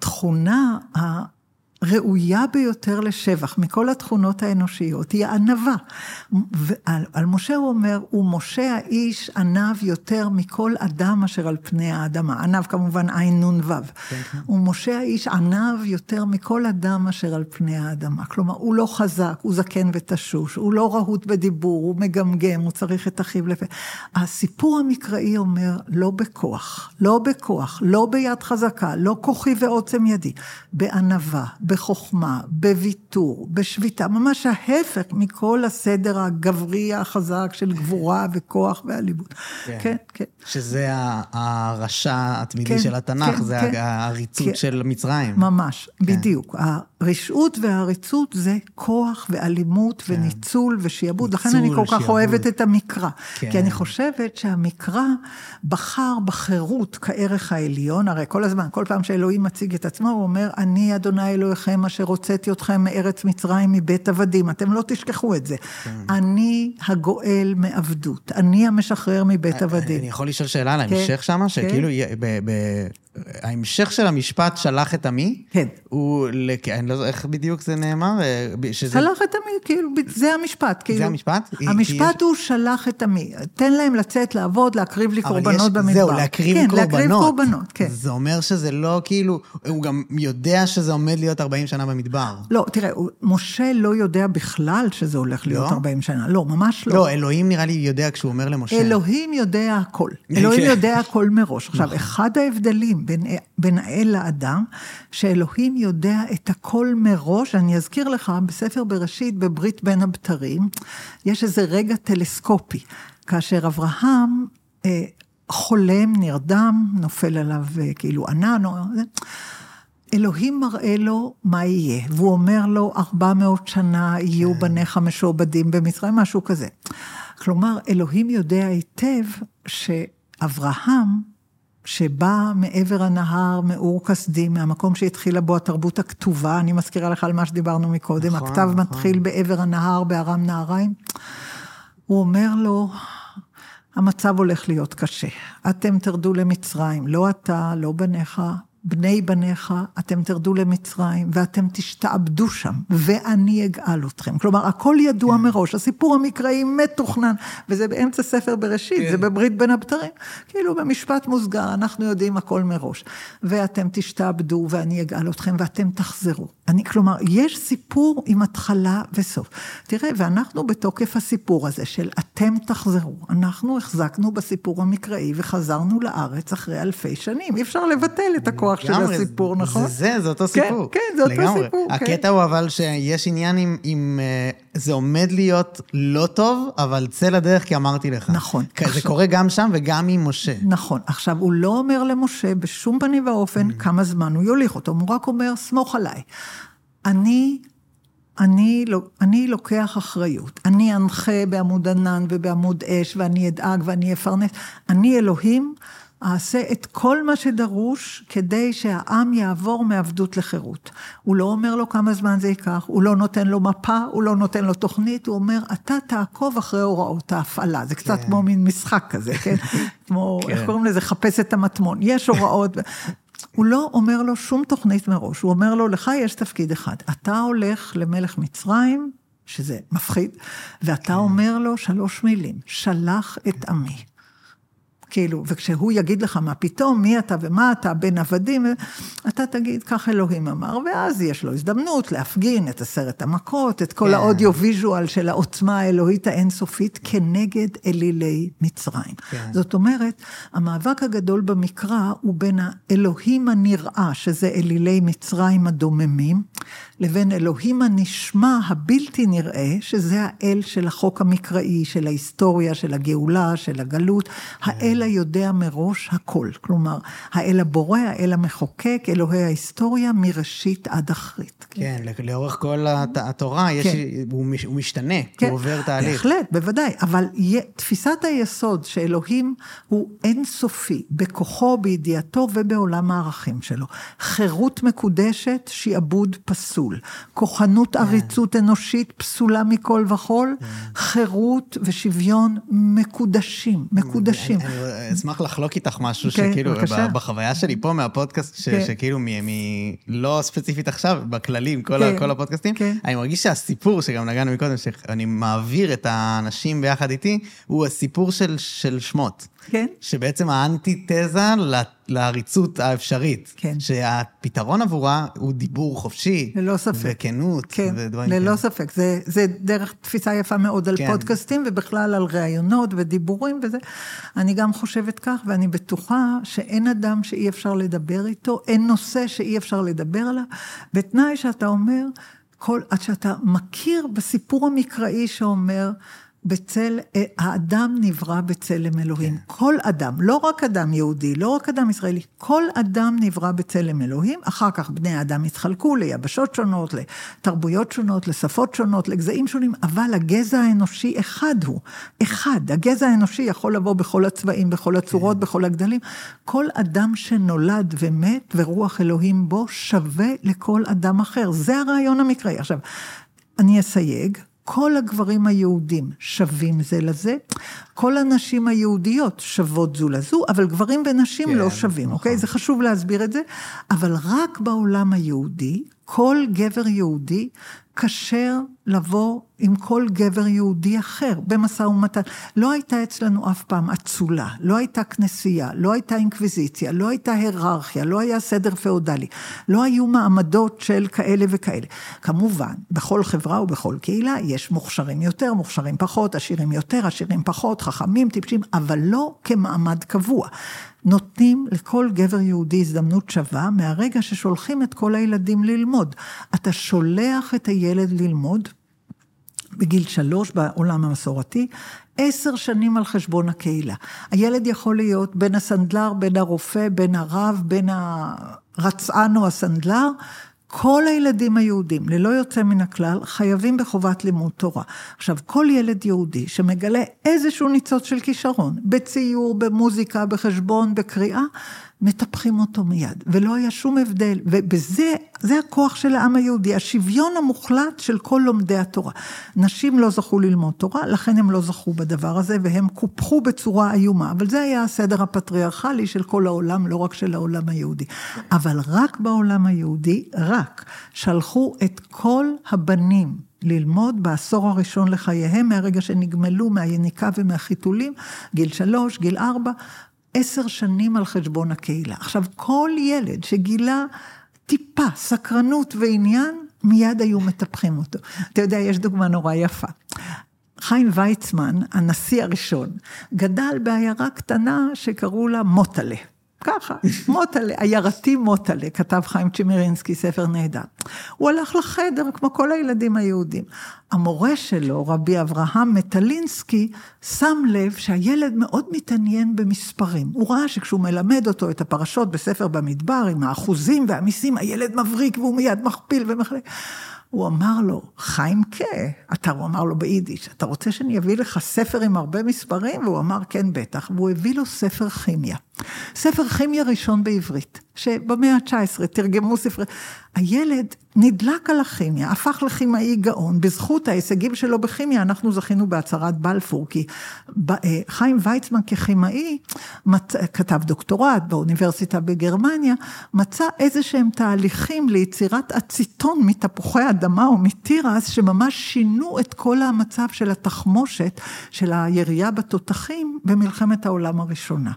[0.00, 0.78] שהתכונה
[1.84, 5.74] ראויה ביותר לשבח מכל התכונות האנושיות היא ענווה.
[6.52, 12.42] ועל על משה הוא אומר, ומשה האיש ענב יותר מכל אדם אשר על פני האדמה.
[12.42, 13.74] ענב כמובן עין נון וו.
[14.08, 14.52] כן, כן.
[14.52, 18.24] ומשה האיש ענב יותר מכל אדם אשר על פני האדמה.
[18.24, 23.08] כלומר, הוא לא חזק, הוא זקן ותשוש, הוא לא רהוט בדיבור, הוא מגמגם, הוא צריך
[23.08, 23.66] את אחיו לפה.
[24.14, 30.32] הסיפור המקראי אומר, לא בכוח, לא בכוח, לא ביד חזקה, לא כוחי ועוצם ידי,
[30.72, 31.46] בענווה.
[31.68, 39.34] בחוכמה, בוויתור, בשביתה, ממש ההפך מכל הסדר הגברי החזק של גבורה וכוח ועליבות.
[39.66, 39.96] כן, כן.
[40.14, 40.24] כן.
[40.46, 40.88] שזה
[41.32, 45.34] הרשע התמידי כן, של התנ"ך, כן, זה כן, העריצות כן, של מצרים.
[45.36, 46.06] ממש, כן.
[46.06, 46.56] בדיוק.
[47.00, 50.14] הרשעות והעריצות זה כוח ואלימות כן.
[50.14, 51.34] וניצול ושיעבוד.
[51.34, 53.08] לכן אני כל כך אוהבת את המקרא.
[53.34, 53.50] כן.
[53.50, 55.06] כי אני חושבת שהמקרא
[55.64, 60.50] בחר בחירות כערך העליון, הרי כל הזמן, כל פעם שאלוהים מציג את עצמו, הוא אומר,
[60.58, 65.56] אני אדוני אלוהיכם אשר הוצאתי אתכם מארץ מצרים מבית עבדים, אתם לא תשכחו את זה.
[65.84, 65.90] כן.
[66.10, 69.98] אני הגואל מעבדות, אני המשחרר מבית אה, עבדים.
[69.98, 71.44] אני יכול לשאול שאלה על כן, ההמשך שמה?
[71.44, 71.48] כן.
[71.48, 71.88] שכאילו,
[73.42, 75.68] ההמשך של המשפט שלח את עמי, כן.
[75.88, 76.28] הוא,
[76.72, 78.92] אני לא יודע איך בדיוק זה נאמר, אה, שזה...
[78.92, 80.98] שלח את עמי, כאילו, זה המשפט, כאילו.
[80.98, 81.54] זה המשפט?
[81.60, 82.22] המשפט.
[82.22, 83.32] הוא שלח את עמי.
[83.54, 85.68] תן להם לצאת, לעבוד, להקריב לי קורבנות יש...
[85.72, 85.92] במדבר.
[85.92, 86.92] זהו, להקריב כן, קורבנות.
[86.92, 87.88] להקריב קורבנות, כן.
[87.90, 92.34] זה אומר שזה לא כאילו, הוא גם יודע שזה עומד להיות 40 שנה במדבר.
[92.50, 92.90] לא, תראה,
[93.22, 95.74] משה לא יודע בכלל שזה הולך להיות לא?
[95.74, 96.28] 40 שנה.
[96.28, 96.94] לא, ממש לא.
[96.94, 98.80] לא, אלוהים נראה לי יודע כשהוא אומר למשה.
[98.80, 100.10] אלוהים יודע הכל.
[100.36, 101.68] אלוהים יודע הכל מראש.
[101.68, 101.94] עכשיו.
[101.94, 103.22] אחד ההבדלים בין
[103.58, 104.64] בין האל לאדם,
[105.12, 107.54] שאלוהים יודע את הכל מראש.
[107.54, 110.68] אני אזכיר לך, בספר בראשית, בברית בין הבתרים,
[111.24, 112.80] יש איזה רגע טלסקופי,
[113.26, 114.46] כאשר אברהם
[114.86, 115.04] אה,
[115.48, 118.72] חולם, נרדם, נופל עליו אה, כאילו ענן, או...
[120.14, 124.60] אלוהים מראה לו מה יהיה, והוא אומר לו, 400 שנה יהיו כן.
[124.60, 126.66] בניך משועבדים במצרים, משהו כזה.
[127.38, 129.24] כלומר, אלוהים יודע היטב
[129.66, 131.06] שאברהם
[131.88, 137.46] שבא מעבר הנהר, מאור כסדים, מהמקום שהתחילה בו התרבות הכתובה, אני מזכירה לך על מה
[137.46, 138.80] שדיברנו מקודם, נכון, הכתב נכון.
[138.80, 140.94] מתחיל בעבר הנהר, בארם נהריים.
[142.06, 142.90] הוא אומר לו,
[143.94, 145.28] המצב הולך להיות קשה.
[145.70, 148.42] אתם תרדו למצרים, לא אתה, לא בניך,
[148.88, 154.38] בני בניך, אתם תרדו למצרים, ואתם תשתעבדו שם, ואני אגאל אתכם.
[154.38, 155.42] כלומר, הכל ידוע כן.
[155.42, 157.34] מראש, הסיפור המקראי מתוכנן,
[157.68, 159.10] וזה באמצע ספר בראשית, כן.
[159.10, 160.10] זה בברית בין הבתרים.
[160.48, 163.04] כאילו, במשפט מוסגר, אנחנו יודעים הכל מראש.
[163.42, 166.48] ואתם תשתעבדו, ואני אגאל אתכם, ואתם תחזרו.
[166.68, 169.48] אני, כלומר, יש סיפור עם התחלה וסוף.
[169.86, 176.82] תראה, ואנחנו בתוקף הסיפור הזה של אתם תחזרו, אנחנו החזקנו בסיפור המקראי וחזרנו לארץ אחרי
[176.82, 177.56] אלפי שנים.
[177.56, 179.82] אי אפשר לבטל את הכוח של הסיפור, נכון?
[179.82, 180.90] זה זה, זה אותו כן, סיפור.
[180.90, 181.64] כן, כן, זה אותו לגמרי.
[181.64, 181.86] סיפור.
[181.88, 181.94] כן.
[181.94, 184.20] הקטע הוא אבל שיש עניין עם, עם...
[184.22, 188.30] אה, זה עומד להיות לא טוב, אבל צא לדרך כי אמרתי לך.
[188.30, 188.64] נכון.
[188.78, 189.02] זה עכשיו...
[189.02, 190.54] קורה גם שם וגם עם משה.
[190.62, 191.00] נכון.
[191.06, 193.74] עכשיו, הוא לא אומר למשה בשום פנים ואופן mm.
[193.78, 196.22] כמה זמן הוא יוליך אותו, הוא רק אומר, סמוך עליי.
[197.06, 197.58] אני
[198.40, 200.60] אני, לא, אני לוקח אחריות.
[200.64, 204.50] אני אנחה בעמוד ענן ובעמוד אש, ואני אדאג ואני אפרנס.
[204.88, 205.74] אני אלוהים,
[206.22, 210.90] אעשה את כל מה שדרוש כדי שהעם יעבור מעבדות לחירות.
[211.22, 214.36] הוא לא אומר לו כמה זמן זה ייקח, הוא לא נותן לו מפה, הוא לא
[214.36, 217.86] נותן לו תוכנית, הוא אומר, אתה תעקוב אחרי הוראות ההפעלה.
[217.86, 218.26] זה קצת כן.
[218.26, 219.54] כמו מין משחק כזה, כן?
[220.06, 220.50] כמו, כן.
[220.50, 221.00] איך קוראים לזה?
[221.00, 221.98] חפש את המטמון.
[222.02, 222.76] יש הוראות.
[223.56, 226.96] הוא לא אומר לו שום תוכנית מראש, הוא אומר לו, לך יש תפקיד אחד.
[227.10, 229.10] אתה הולך למלך מצרים,
[229.46, 230.30] שזה מפחיד,
[230.82, 231.12] ואתה כן.
[231.12, 233.96] אומר לו שלוש מילים, שלח את עמי.
[235.10, 238.66] כאילו, וכשהוא יגיד לך מה פתאום, מי אתה ומה אתה, בין עבדים,
[239.28, 244.08] אתה תגיד, כך אלוהים אמר, ואז יש לו הזדמנות להפגין את עשרת המכות, את כל
[244.08, 244.14] כן.
[244.14, 249.14] האודיו ויז'ואל של העוצמה האלוהית האינסופית כנגד אלילי מצרים.
[249.30, 249.50] כן.
[249.52, 252.58] זאת אומרת, המאבק הגדול במקרא הוא בין
[252.90, 256.42] האלוהים הנראה, שזה אלילי מצרים הדוממים,
[257.00, 263.80] לבין אלוהים הנשמע הבלתי נראה, שזה האל של החוק המקראי, של ההיסטוריה, של הגאולה, של
[263.80, 264.28] הגלות,
[264.62, 266.50] האל היודע מראש הכל.
[266.60, 266.98] כלומר,
[267.32, 271.66] האל הבורא, האל המחוקק, אלוהי ההיסטוריה, מראשית עד אחרית.
[271.70, 273.98] כן, כן לאורך כל התורה יש, כן.
[274.30, 275.46] הוא, הוא משתנה, כן.
[275.46, 276.12] הוא עובר תהליך.
[276.12, 277.24] בהחלט, בוודאי, אבל
[277.76, 279.54] תפיסת היסוד שאלוהים
[279.88, 283.86] הוא אינסופי, בכוחו, בידיעתו ובעולם הערכים שלו.
[284.20, 286.68] חירות מקודשת, שעבוד פסול.
[286.68, 286.98] פסול.
[287.34, 288.02] כוחנות כן.
[288.02, 290.66] עריצות אנושית פסולה מכל וכול, כן.
[290.94, 294.60] חירות ושוויון מקודשים, מקודשים.
[294.60, 294.68] אני
[295.12, 296.74] אשמח לחלוק איתך משהו כן, שכאילו,
[297.12, 299.18] בחוויה שלי פה מהפודקאסט, שכאילו,
[300.08, 301.82] לא ספציפית עכשיו, בכללים,
[302.18, 302.74] כל הפודקאסטים,
[303.04, 308.98] אני מרגיש שהסיפור, שגם נגענו מקודם, שאני מעביר את האנשים ביחד איתי, הוא הסיפור של
[309.00, 309.46] שמות.
[309.70, 309.86] כן.
[310.00, 311.40] שבעצם האנטיתזה
[312.08, 313.54] לעריצות האפשרית.
[313.56, 313.80] כן.
[313.80, 316.52] שהפתרון עבורה הוא דיבור חופשי.
[316.56, 316.98] ללא ספק.
[317.02, 317.64] וכנות.
[317.68, 318.56] כן, ודברים ללא כאלה.
[318.56, 318.92] ספק.
[318.92, 321.06] זה, זה דרך תפיסה יפה מאוד על כן.
[321.10, 323.78] פודקאסטים, ובכלל על ראיונות ודיבורים וזה.
[324.36, 329.58] אני גם חושבת כך, ואני בטוחה שאין אדם שאי אפשר לדבר איתו, אין נושא שאי
[329.58, 330.44] אפשר לדבר עליו,
[330.94, 332.04] בתנאי שאתה אומר,
[332.58, 335.90] כל, עד שאתה מכיר בסיפור המקראי שאומר,
[336.44, 339.36] בצל, אה, האדם נברא בצלם אלוהים.
[339.36, 339.42] כן.
[339.46, 344.40] כל אדם, לא רק אדם יהודי, לא רק אדם ישראלי, כל אדם נברא בצלם אלוהים,
[344.44, 350.58] אחר כך בני האדם התחלקו ליבשות שונות, לתרבויות שונות, לשפות שונות, לגזעים שונים, אבל הגזע
[350.58, 351.80] האנושי אחד הוא,
[352.22, 352.70] אחד.
[352.70, 355.40] הגזע האנושי יכול לבוא בכל הצבעים, בכל הצורות, כן.
[355.40, 356.00] בכל הגדלים.
[356.44, 361.50] כל אדם שנולד ומת ורוח אלוהים בו שווה לכל אדם אחר.
[361.52, 362.58] זה הרעיון המקראי.
[362.58, 362.78] עכשיו,
[363.58, 364.38] אני אסייג.
[364.70, 367.36] כל הגברים היהודים שווים זה לזה,
[367.94, 372.18] כל הנשים היהודיות שוות זו לזו, אבל גברים ונשים כן, לא שווים, נכון.
[372.18, 372.36] אוקיי?
[372.36, 373.40] זה חשוב להסביר את זה,
[373.90, 377.48] אבל רק בעולם היהודי, כל גבר יהודי
[377.96, 382.20] כשר לבוא עם כל גבר יהודי אחר במשא ומתן.
[382.56, 388.04] לא הייתה אצלנו אף פעם אצולה, לא הייתה כנסייה, לא הייתה אינקוויזיציה, לא הייתה היררכיה,
[388.04, 389.26] לא היה סדר פאודלי,
[389.68, 391.86] לא היו מעמדות של כאלה וכאלה.
[392.22, 398.28] כמובן, בכל חברה ובכל קהילה יש מוכשרים יותר, מוכשרים פחות, עשירים יותר, עשירים פחות, חכמים,
[398.28, 400.48] טיפשים, אבל לא כמעמד קבוע.
[401.04, 406.14] נותנים לכל גבר יהודי הזדמנות שווה מהרגע ששולחים את כל הילדים ללמוד.
[406.54, 408.68] אתה שולח את הילד ללמוד
[409.78, 411.66] בגיל שלוש בעולם המסורתי,
[412.18, 413.94] עשר שנים על חשבון הקהילה.
[414.30, 417.88] הילד יכול להיות בין הסנדלר, בין הרופא, בין הרב, בין
[418.78, 420.08] הרצען או הסנדלר.
[420.70, 424.82] כל הילדים היהודים, ללא יוצא מן הכלל, חייבים בחובת לימוד תורה.
[425.16, 431.42] עכשיו, כל ילד יהודי שמגלה איזשהו ניצוץ של כישרון, בציור, במוזיקה, בחשבון, בקריאה,
[432.02, 437.98] מטפחים אותו מיד, ולא היה שום הבדל, ובזה, זה הכוח של העם היהודי, השוויון המוחלט
[437.98, 439.12] של כל לומדי התורה.
[439.56, 444.30] נשים לא זכו ללמוד תורה, לכן הם לא זכו בדבר הזה, והם קופחו בצורה איומה,
[444.30, 448.04] אבל זה היה הסדר הפטריארכלי של כל העולם, לא רק של העולם היהודי.
[448.52, 456.70] אבל רק בעולם היהודי, רק, שלחו את כל הבנים ללמוד בעשור הראשון לחייהם, מהרגע שנגמלו
[456.70, 458.12] מהיניקה ומהחיתולים,
[458.54, 459.70] גיל שלוש, גיל ארבע,
[460.34, 462.14] עשר שנים על חשבון הקהילה.
[462.14, 464.04] עכשיו, כל ילד שגילה
[464.66, 468.18] טיפה סקרנות ועניין, מיד היו מטפחים אותו.
[468.52, 469.86] אתה יודע, יש דוגמה נורא יפה.
[470.80, 472.90] חיים ויצמן, הנשיא הראשון,
[473.34, 476.16] גדל בעיירה קטנה שקראו לה מוטלה.
[476.64, 476.94] ככה,
[477.28, 480.80] מוטלה, עיירתי מוטלה, כתב חיים צ'מירינסקי, ספר נהדר.
[481.36, 483.64] הוא הלך לחדר כמו כל הילדים היהודים.
[484.12, 486.88] המורה שלו, רבי אברהם מטלינסקי,
[487.22, 490.30] שם לב שהילד מאוד מתעניין במספרים.
[490.32, 495.56] הוא ראה שכשהוא מלמד אותו את הפרשות בספר במדבר, עם האחוזים והמיסים, הילד מבריק והוא
[495.56, 496.68] מיד מכפיל ומחלק.
[497.30, 498.84] הוא אמר לו, חיימקה,
[499.32, 503.06] אתה, הוא אמר לו ביידיש, אתה רוצה שאני אביא לך ספר עם הרבה מספרים?
[503.06, 504.10] והוא אמר, כן, בטח.
[504.14, 505.56] והוא הביא לו ספר כימיה.
[506.14, 509.84] ספר כימיה ראשון בעברית, שבמאה ה-19 תרגמו ספרי...
[510.38, 516.86] הילד נדלק על הכימיה, הפך לכימאי גאון, בזכות ההישגים שלו בכימיה, אנחנו זכינו בהצהרת בלפור,
[516.88, 517.06] כי
[518.08, 519.58] חיים ויצמן ככימאי,
[520.52, 522.94] כתב דוקטורט באוניברסיטה בגרמניה,
[523.34, 530.26] מצא איזה שהם תהליכים ליצירת אציטון מתפוחי אדמה או מתירס, שממש שינו את כל המצב
[530.32, 534.92] של התחמושת, של הירייה בתותחים, במלחמת העולם הראשונה.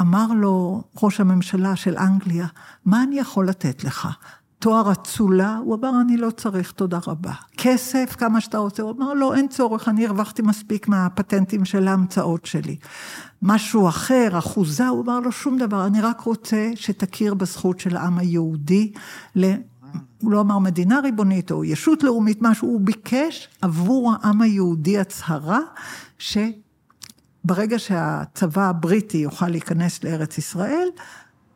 [0.00, 2.46] אמר לו ראש הממשלה של אנגליה,
[2.84, 4.08] מה אני יכול לתת לך?
[4.58, 5.56] תואר אצולה?
[5.56, 7.32] הוא אמר, אני לא צריך, תודה רבה.
[7.56, 8.82] כסף, כמה שאתה רוצה?
[8.82, 12.76] הוא אמר, לא, אין צורך, אני הרווחתי מספיק מהפטנטים של ההמצאות שלי.
[13.42, 18.18] משהו אחר, אחוזה, הוא אמר לו, שום דבר, אני רק רוצה שתכיר בזכות של העם
[18.18, 18.92] היהודי
[19.36, 19.52] ל...
[20.22, 25.60] הוא לא אמר מדינה ריבונית או ישות לאומית, משהו, הוא ביקש עבור העם היהודי הצהרה,
[26.18, 26.38] ש...
[27.46, 30.88] ברגע שהצבא הבריטי יוכל להיכנס לארץ ישראל,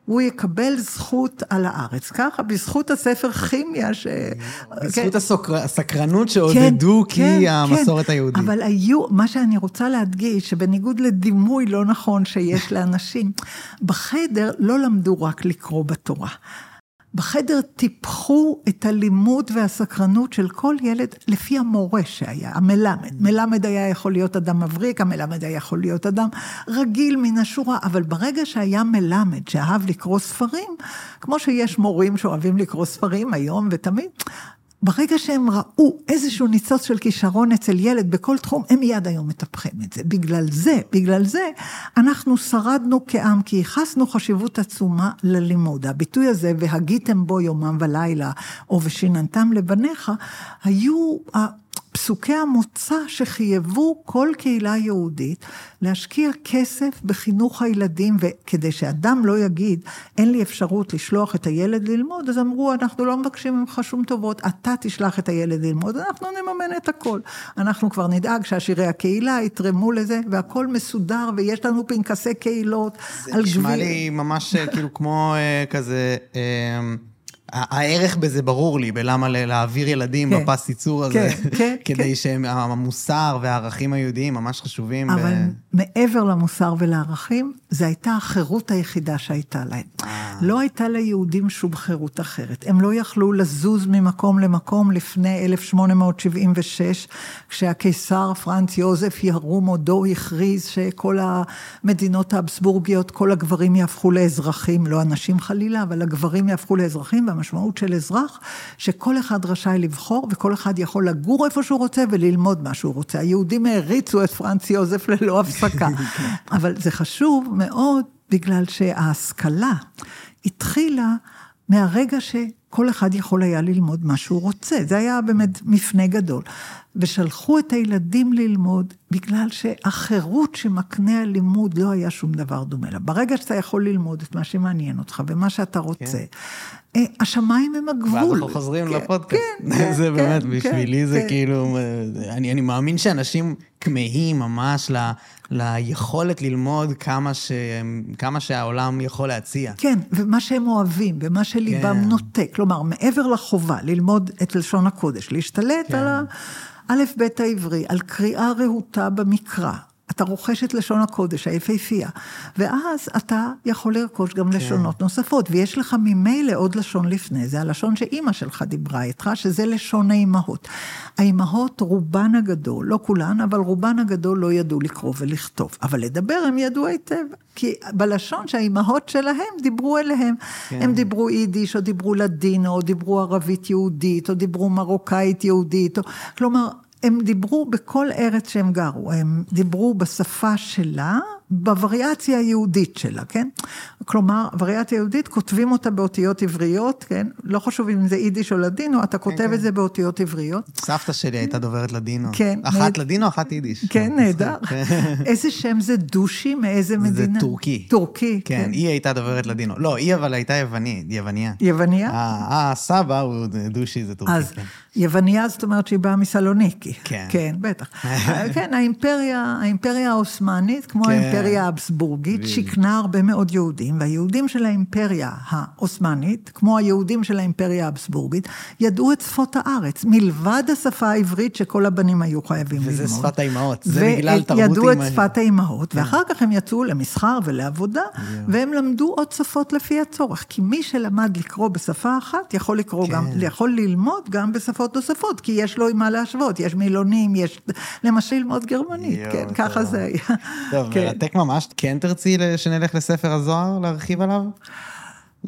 [0.05, 2.11] הוא יקבל זכות על הארץ.
[2.11, 4.07] ככה, בזכות הספר כימיה ש...
[4.83, 5.55] בזכות כן.
[5.55, 8.13] הסקרנות שעודדו כן, כי כן, המסורת כן.
[8.13, 8.45] היהודית.
[8.45, 13.33] אבל היו, מה שאני רוצה להדגיש, שבניגוד לדימוי לא נכון שיש לאנשים,
[13.83, 16.31] בחדר לא למדו רק לקרוא בתורה.
[17.15, 23.21] בחדר טיפחו את הלימוד והסקרנות של כל ילד לפי המורה שהיה, המלמד.
[23.21, 26.29] מלמד היה יכול להיות אדם מבריק, המלמד היה יכול להיות אדם
[26.69, 30.71] רגיל מן השורה, אבל ברגע שהיה מלמד שאהב לקרוא ספרים,
[31.21, 34.11] כמו שיש מורים שאוהבים לקרוא ספרים היום ותמיד,
[34.83, 39.73] ברגע שהם ראו איזשהו ניצוץ של כישרון אצל ילד בכל תחום, הם מיד היו מטפחים
[39.85, 40.03] את זה.
[40.05, 41.49] בגלל זה, בגלל זה,
[41.97, 45.87] אנחנו שרדנו כעם, כי ייחסנו חשיבות עצומה ללימוד.
[45.87, 48.31] הביטוי הזה, והגיתם בו יומם ולילה,
[48.71, 50.13] או ושיננתם לבניך,
[50.65, 51.17] היו
[51.93, 55.45] פסוקי המוצא שחייבו כל קהילה יהודית
[55.83, 59.85] להשקיע כסף בחינוך הילדים, וכדי שאדם לא יגיד,
[60.19, 64.41] אין לי אפשרות לשלוח את הילד ללמוד, אז אמרו, אנחנו לא מבקשים ממך שום טובות,
[64.47, 67.21] אתה תשלח את הילד ללמוד, אנחנו נממן את הכל.
[67.59, 72.99] אנחנו כבר נדאג שעשירי הקהילה יתרמו לזה, והכל מסודר, ויש לנו פנקסי קהילות
[73.33, 73.53] על גביר.
[73.53, 76.17] זה נשמע לי ממש כאילו כמו אה, כזה...
[77.53, 82.15] הערך בזה ברור לי, בלמה להעביר ילדים כן, בפס ייצור הזה, כן, כן, כדי כן.
[82.15, 85.11] שהמוסר והערכים היהודיים ממש חשובים.
[85.11, 85.51] אבל ו...
[85.73, 89.83] מעבר למוסר ולערכים, זו הייתה החירות היחידה שהייתה להם.
[90.03, 90.31] אה.
[90.41, 92.65] לא הייתה ליהודים שום חירות אחרת.
[92.69, 97.09] הם לא יכלו לזוז ממקום למקום לפני 1876,
[97.49, 105.41] כשהקיסר פרנץ יוזף ירום עודו הכריז שכל המדינות האבסבורגיות, כל הגברים יהפכו לאזרחים, לא הנשים
[105.41, 107.29] חלילה, אבל הגברים יהפכו לאזרחים.
[107.41, 108.41] המשמעות של אזרח,
[108.79, 113.19] שכל אחד רשאי לבחור וכל אחד יכול לגור איפה שהוא רוצה וללמוד מה שהוא רוצה.
[113.19, 115.89] היהודים העריצו את פרנץ יוזף ללא הפסקה.
[116.53, 119.73] אבל זה חשוב מאוד בגלל שההשכלה
[120.45, 121.15] התחילה
[121.69, 124.77] מהרגע שכל אחד יכול היה ללמוד מה שהוא רוצה.
[124.89, 126.43] זה היה באמת מפנה גדול.
[126.97, 132.99] ושלחו את הילדים ללמוד בגלל שהחירות שמקנה הלימוד לא היה שום דבר דומה לה.
[132.99, 136.25] ברגע שאתה יכול ללמוד את מה שמעניין אותך ומה שאתה רוצה, כן.
[136.97, 138.19] אה, השמיים הם הגבול.
[138.19, 139.43] ואז אנחנו חוזרים כן, לפודקאסט.
[139.59, 141.29] כן, כן, זה באמת, כן, בשבילי כן, זה כן.
[141.29, 141.79] כאילו,
[142.29, 145.11] אני, אני מאמין שאנשים כמהים ממש ל,
[145.51, 147.53] ליכולת ללמוד כמה, ש,
[148.19, 149.73] כמה שהעולם יכול להציע.
[149.77, 152.09] כן, ומה שהם אוהבים, ומה שליבם כן.
[152.09, 152.43] נוטה.
[152.55, 155.99] כלומר, מעבר לחובה ללמוד את לשון הקודש, להשתלט כן.
[155.99, 156.23] על ה...
[156.93, 159.73] א', ב' העברי, על קריאה רהוטה במקרא,
[160.11, 162.09] אתה רוכש את לשון הקודש היפהפייה,
[162.59, 164.57] ואז אתה יכול לרכוש גם כן.
[164.57, 169.67] לשונות נוספות, ויש לך ממילא עוד לשון לפני, זה הלשון שאימא שלך דיברה איתך, שזה
[169.67, 170.69] לשון האימהות.
[171.19, 176.59] האימהות, רובן הגדול, לא כולן, אבל רובן הגדול לא ידעו לקרוא ולכתוב, אבל לדבר הם
[176.59, 177.25] ידעו היטב,
[177.55, 180.35] כי בלשון שהאימהות שלהם דיברו אליהם.
[180.69, 180.83] כן.
[180.83, 186.03] הם דיברו יידיש, או דיברו לדינו, או דיברו ערבית יהודית, או דיברו מרוקאית יהודית, או...
[186.39, 186.69] כלומר,
[187.03, 191.19] הם דיברו בכל ארץ שהם גרו, הם דיברו בשפה שלה,
[191.51, 193.49] בווריאציה היהודית שלה, כן?
[194.05, 197.27] כלומר, וריאציה יהודית, כותבים אותה באותיות עבריות, כן?
[197.45, 199.57] לא חשוב אם זה יידיש או לדינו, אתה כותב כן, את כן.
[199.57, 200.71] זה באותיות עבריות.
[200.77, 202.29] סבתא שלי הייתה דוברת לדינו.
[202.33, 202.61] כן.
[202.63, 203.01] אחת נ...
[203.01, 203.85] לדינו, אחת יידיש.
[203.91, 204.55] כן, נהדר.
[205.27, 206.55] איזה שם זה דושי?
[206.55, 207.35] מאיזה מדינה?
[207.35, 207.87] זה טורקי.
[207.91, 208.63] טורקי, כן.
[208.65, 209.75] כן, היא הייתה דוברת לדינו.
[209.79, 211.53] לא, היא אבל הייתה יוונית, יווניה.
[211.61, 212.11] יווניה?
[212.11, 214.63] אה, הסבא הוא דושי, זה טורקי, אז, כן.
[214.97, 216.93] יווניה זאת אומרת שהיא באה מסלוניקי.
[217.05, 217.27] כן.
[217.29, 217.87] כן, בטח.
[218.55, 221.11] כן, האימפריה, האימפריה העות'מאנית, כמו כן.
[221.41, 228.49] האימפריה האבסבורגית, שיכנה הרבה מאוד יהודים, והיהודים של האימפריה העות'מאנית, כמו היהודים של האימפריה האבסבורגית,
[228.81, 233.05] ידעו את שפות הארץ, מלבד השפה העברית שכל הבנים היו חייבים וזה ללמוד.
[233.05, 234.79] וזה שפת האימהות, זה בגלל תרבות אימהות.
[234.79, 235.99] וידעו את שפת האימהות, כן.
[235.99, 238.03] ואחר כך הם יצאו למסחר ולעבודה,
[238.49, 243.13] והם למדו עוד שפות לפי הצורך, כי מי שלמד לקרוא בשפה אחת, יכול לקרוא כן.
[243.13, 247.37] גם, יכול ללמוד גם בשפות שפות נוספות, כי יש לו עם מה להשוות, יש מילונים,
[247.37, 247.61] יש...
[248.05, 249.47] למשל ללמוד גרמנית, כן.
[249.55, 250.39] ככה זה היה.
[250.71, 251.05] טוב, כן.
[251.05, 251.69] מרתק ממש.
[251.77, 254.43] כן תרצי שנלך לספר הזוהר, להרחיב עליו?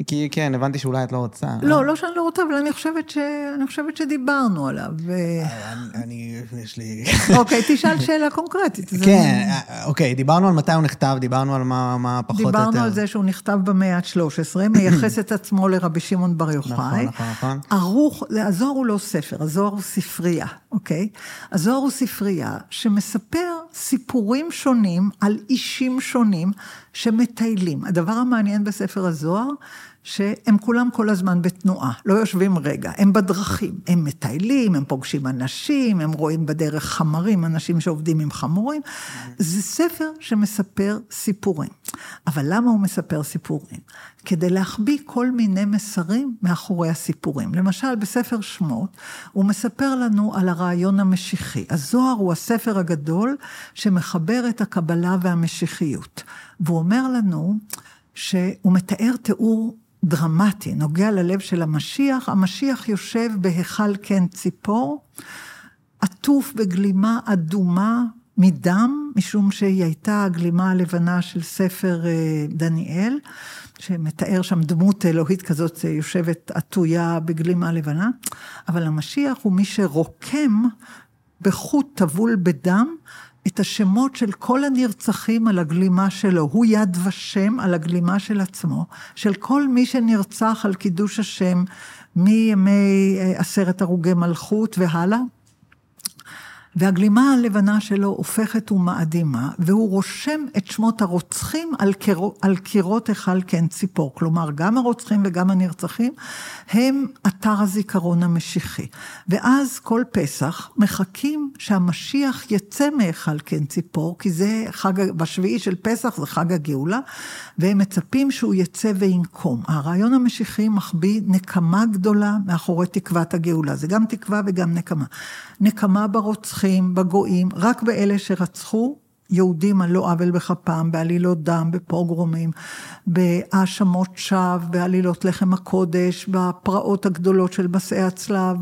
[0.07, 1.47] כי כן, הבנתי שאולי את לא רוצה.
[1.61, 3.17] לא, לא, לא שאני לא רוצה, אבל אני חושבת, ש...
[3.55, 4.89] אני חושבת שדיברנו עליו.
[5.09, 7.03] אה, אני, יש לי...
[7.37, 8.89] אוקיי, תשאל שאלה קונקרטית.
[9.03, 12.59] כן, אה, אוקיי, דיברנו על מתי הוא נכתב, דיברנו על מה, מה פחות או יותר.
[12.59, 16.73] דיברנו על זה שהוא נכתב במאה ה-13, מייחס את עצמו לרבי שמעון בר יוחאי.
[16.73, 17.59] נכון, נכון, נכון.
[17.69, 21.09] ערוך, הזוהר הוא לא ספר, הזוהר הוא ספרייה, אוקיי?
[21.51, 26.51] הזוהר הוא ספרייה שמספר סיפורים שונים על אישים שונים
[26.93, 27.85] שמטיילים.
[27.85, 29.49] הדבר המעניין בספר הזוהר,
[30.03, 36.01] שהם כולם כל הזמן בתנועה, לא יושבים רגע, הם בדרכים, הם מטיילים, הם פוגשים אנשים,
[36.01, 38.81] הם רואים בדרך חמרים, אנשים שעובדים עם חמורים.
[39.37, 41.69] זה ספר שמספר סיפורים.
[42.27, 43.79] אבל למה הוא מספר סיפורים?
[44.25, 47.55] כדי להחביא כל מיני מסרים מאחורי הסיפורים.
[47.55, 48.97] למשל, בספר שמות,
[49.31, 51.65] הוא מספר לנו על הרעיון המשיחי.
[51.69, 53.37] הזוהר הוא הספר הגדול
[53.73, 56.23] שמחבר את הקבלה והמשיחיות.
[56.59, 57.55] והוא אומר לנו
[58.13, 62.29] שהוא מתאר תיאור דרמטי, נוגע ללב של המשיח.
[62.29, 65.01] המשיח יושב בהיכל קן ציפור,
[65.99, 68.03] עטוף בגלימה אדומה
[68.37, 73.19] מדם, משום שהיא הייתה הגלימה הלבנה של ספר אה, דניאל,
[73.79, 78.09] שמתאר שם דמות אלוהית כזאת יושבת עטויה בגלימה לבנה,
[78.67, 80.63] אבל המשיח הוא מי שרוקם
[81.41, 82.95] בחוט טבול בדם
[83.47, 86.49] את השמות של כל הנרצחים על הגלימה שלו.
[86.51, 91.63] הוא יד ושם על הגלימה של עצמו, של כל מי שנרצח על קידוש השם
[92.15, 95.19] מימי אה, עשרת הרוגי מלכות והלאה.
[96.75, 103.41] והגלימה הלבנה שלו הופכת ומאדימה, והוא רושם את שמות הרוצחים על, קירו, על קירות היכל
[103.41, 104.15] קן ציפור.
[104.15, 106.13] כלומר, גם הרוצחים וגם הנרצחים
[106.69, 108.87] הם אתר הזיכרון המשיחי.
[109.27, 116.17] ואז כל פסח מחכים שהמשיח יצא מהיכל קן ציפור, כי זה חג, בשביעי של פסח
[116.19, 116.99] זה חג הגאולה,
[117.57, 119.61] והם מצפים שהוא יצא וינקום.
[119.67, 123.75] הרעיון המשיחי מחביא נקמה גדולה מאחורי תקוות הגאולה.
[123.75, 125.05] זה גם תקווה וגם נקמה.
[125.61, 126.62] נקמה ברוצחים,
[126.93, 128.97] בגויים, רק באלה שרצחו
[129.29, 132.51] יהודים על לא עוול בכפם, בעלילות דם, בפוגרומים,
[133.07, 138.57] בהאשמות שווא, בעלילות לחם הקודש, בפרעות הגדולות של מסעי הצלב,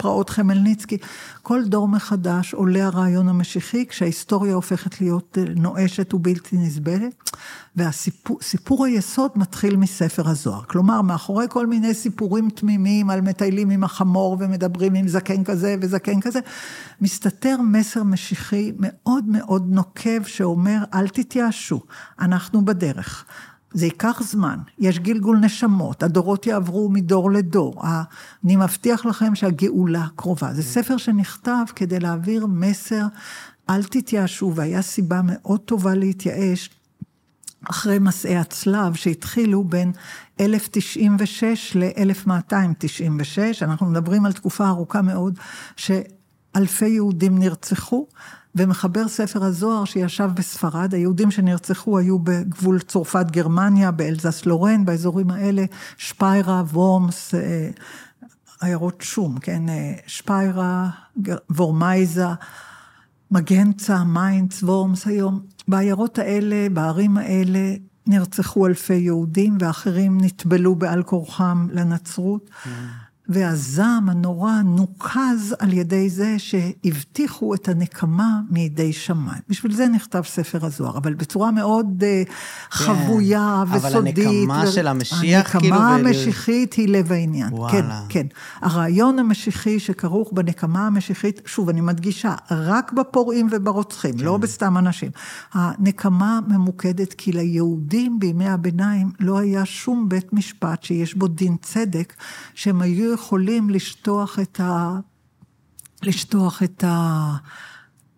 [0.00, 0.98] פרעות חמלניצקי,
[1.42, 7.30] כל דור מחדש עולה הרעיון המשיחי, כשההיסטוריה הופכת להיות אה, נואשת ובלתי נסבלת,
[7.76, 10.62] והסיפור היסוד מתחיל מספר הזוהר.
[10.62, 16.20] כלומר, מאחורי כל מיני סיפורים תמימים על מטיילים עם החמור ומדברים עם זקן כזה וזקן
[16.20, 16.40] כזה,
[17.00, 21.80] מסתתר מסר משיחי מאוד מאוד נוקב שאומר, אל תתייאשו,
[22.20, 23.24] אנחנו בדרך.
[23.72, 27.82] זה ייקח זמן, יש גלגול נשמות, הדורות יעברו מדור לדור.
[28.44, 30.54] אני מבטיח לכם שהגאולה קרובה.
[30.54, 33.06] זה ספר שנכתב כדי להעביר מסר,
[33.70, 36.70] אל תתייאשו, והיה סיבה מאוד טובה להתייאש.
[37.70, 39.92] אחרי מסעי הצלב שהתחילו בין
[40.40, 45.38] 1096 ל-1296, אנחנו מדברים על תקופה ארוכה מאוד,
[45.76, 48.06] שאלפי יהודים נרצחו,
[48.54, 55.64] ומחבר ספר הזוהר שישב בספרד, היהודים שנרצחו היו בגבול צרפת גרמניה, באלזס לורן, באזורים האלה,
[55.96, 57.70] שפיירה, וורמס, אה,
[58.60, 60.90] עיירות שום, כן, אה, שפיירה,
[61.50, 62.26] וורמייזה,
[63.30, 65.40] מגנצה, מיינץ, וורמס היום.
[65.68, 67.74] בעיירות האלה, בערים האלה,
[68.06, 72.50] נרצחו אלפי יהודים ואחרים נטבלו בעל כורחם לנצרות.
[72.50, 72.68] Mm.
[73.30, 79.40] והזעם הנורא נוקז על ידי זה שהבטיחו את הנקמה מידי שמיים.
[79.48, 82.04] בשביל זה נכתב ספר הזוהר, אבל בצורה מאוד
[82.70, 84.18] חבויה כן, וסודית.
[84.18, 84.72] אבל הנקמה ו...
[84.72, 85.76] של המשיח, כאילו...
[85.76, 87.52] הנקמה המשיחית היא לב העניין.
[87.52, 87.72] וואלה.
[87.72, 88.26] כן, כן.
[88.60, 94.24] הרעיון המשיחי שכרוך בנקמה המשיחית, שוב, אני מדגישה, רק בפורעים וברוצחים, כן.
[94.24, 95.10] לא בסתם אנשים.
[95.52, 102.14] הנקמה ממוקדת כי ליהודים בימי הביניים לא היה שום בית משפט שיש בו דין צדק,
[102.54, 104.98] שהם היו יכולים לשטוח את ה...
[106.02, 106.84] לשטוח את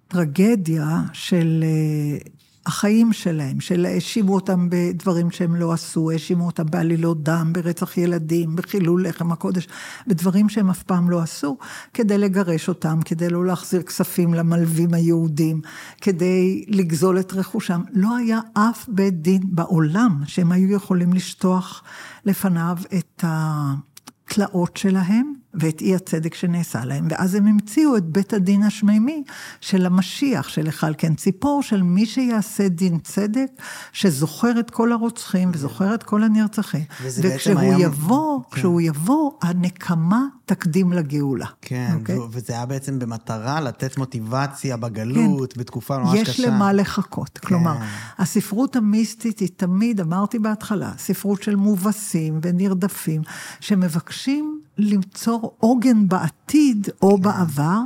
[0.08, 2.18] הטרגדיה של אה,
[2.66, 8.56] החיים שלהם, של האשימו אותם בדברים שהם לא עשו, האשימו אותם בעלילות דם, ברצח ילדים,
[8.56, 9.68] בחילול לחם הקודש,
[10.06, 11.58] בדברים שהם אף פעם לא עשו,
[11.94, 15.60] כדי לגרש אותם, כדי לא להחזיר כספים למלווים היהודים,
[16.00, 17.80] כדי לגזול את רכושם.
[17.92, 21.82] לא היה אף בית דין בעולם שהם היו יכולים לשטוח
[22.24, 23.91] לפניו את ה...
[24.32, 29.22] התלאות שלהם ואת אי הצדק שנעשה להם, ואז הם המציאו את בית הדין השמימי
[29.60, 33.46] של המשיח, של היכל כן ציפור, של מי שיעשה דין צדק,
[33.92, 36.84] שזוכר את כל הרוצחים וזוכר את כל הנרצחים.
[37.00, 37.78] וכשהוא היה...
[37.78, 38.56] יבוא, כן.
[38.56, 41.46] כשהוא יבוא, הנקמה תקדים לגאולה.
[41.60, 42.00] כן, okay?
[42.00, 42.18] אוקיי?
[42.30, 45.60] וזה היה בעצם במטרה לתת מוטיבציה בגלות, כן.
[45.60, 46.30] בתקופה ממש קשה.
[46.30, 47.38] יש למה לחכות.
[47.38, 47.48] כן.
[47.48, 47.76] כלומר,
[48.18, 53.22] הספרות המיסטית היא תמיד, אמרתי בהתחלה, ספרות של מובסים ונרדפים,
[53.60, 57.22] שמבקשים ליצור עוגן בעתיד או כן.
[57.22, 57.80] בעבר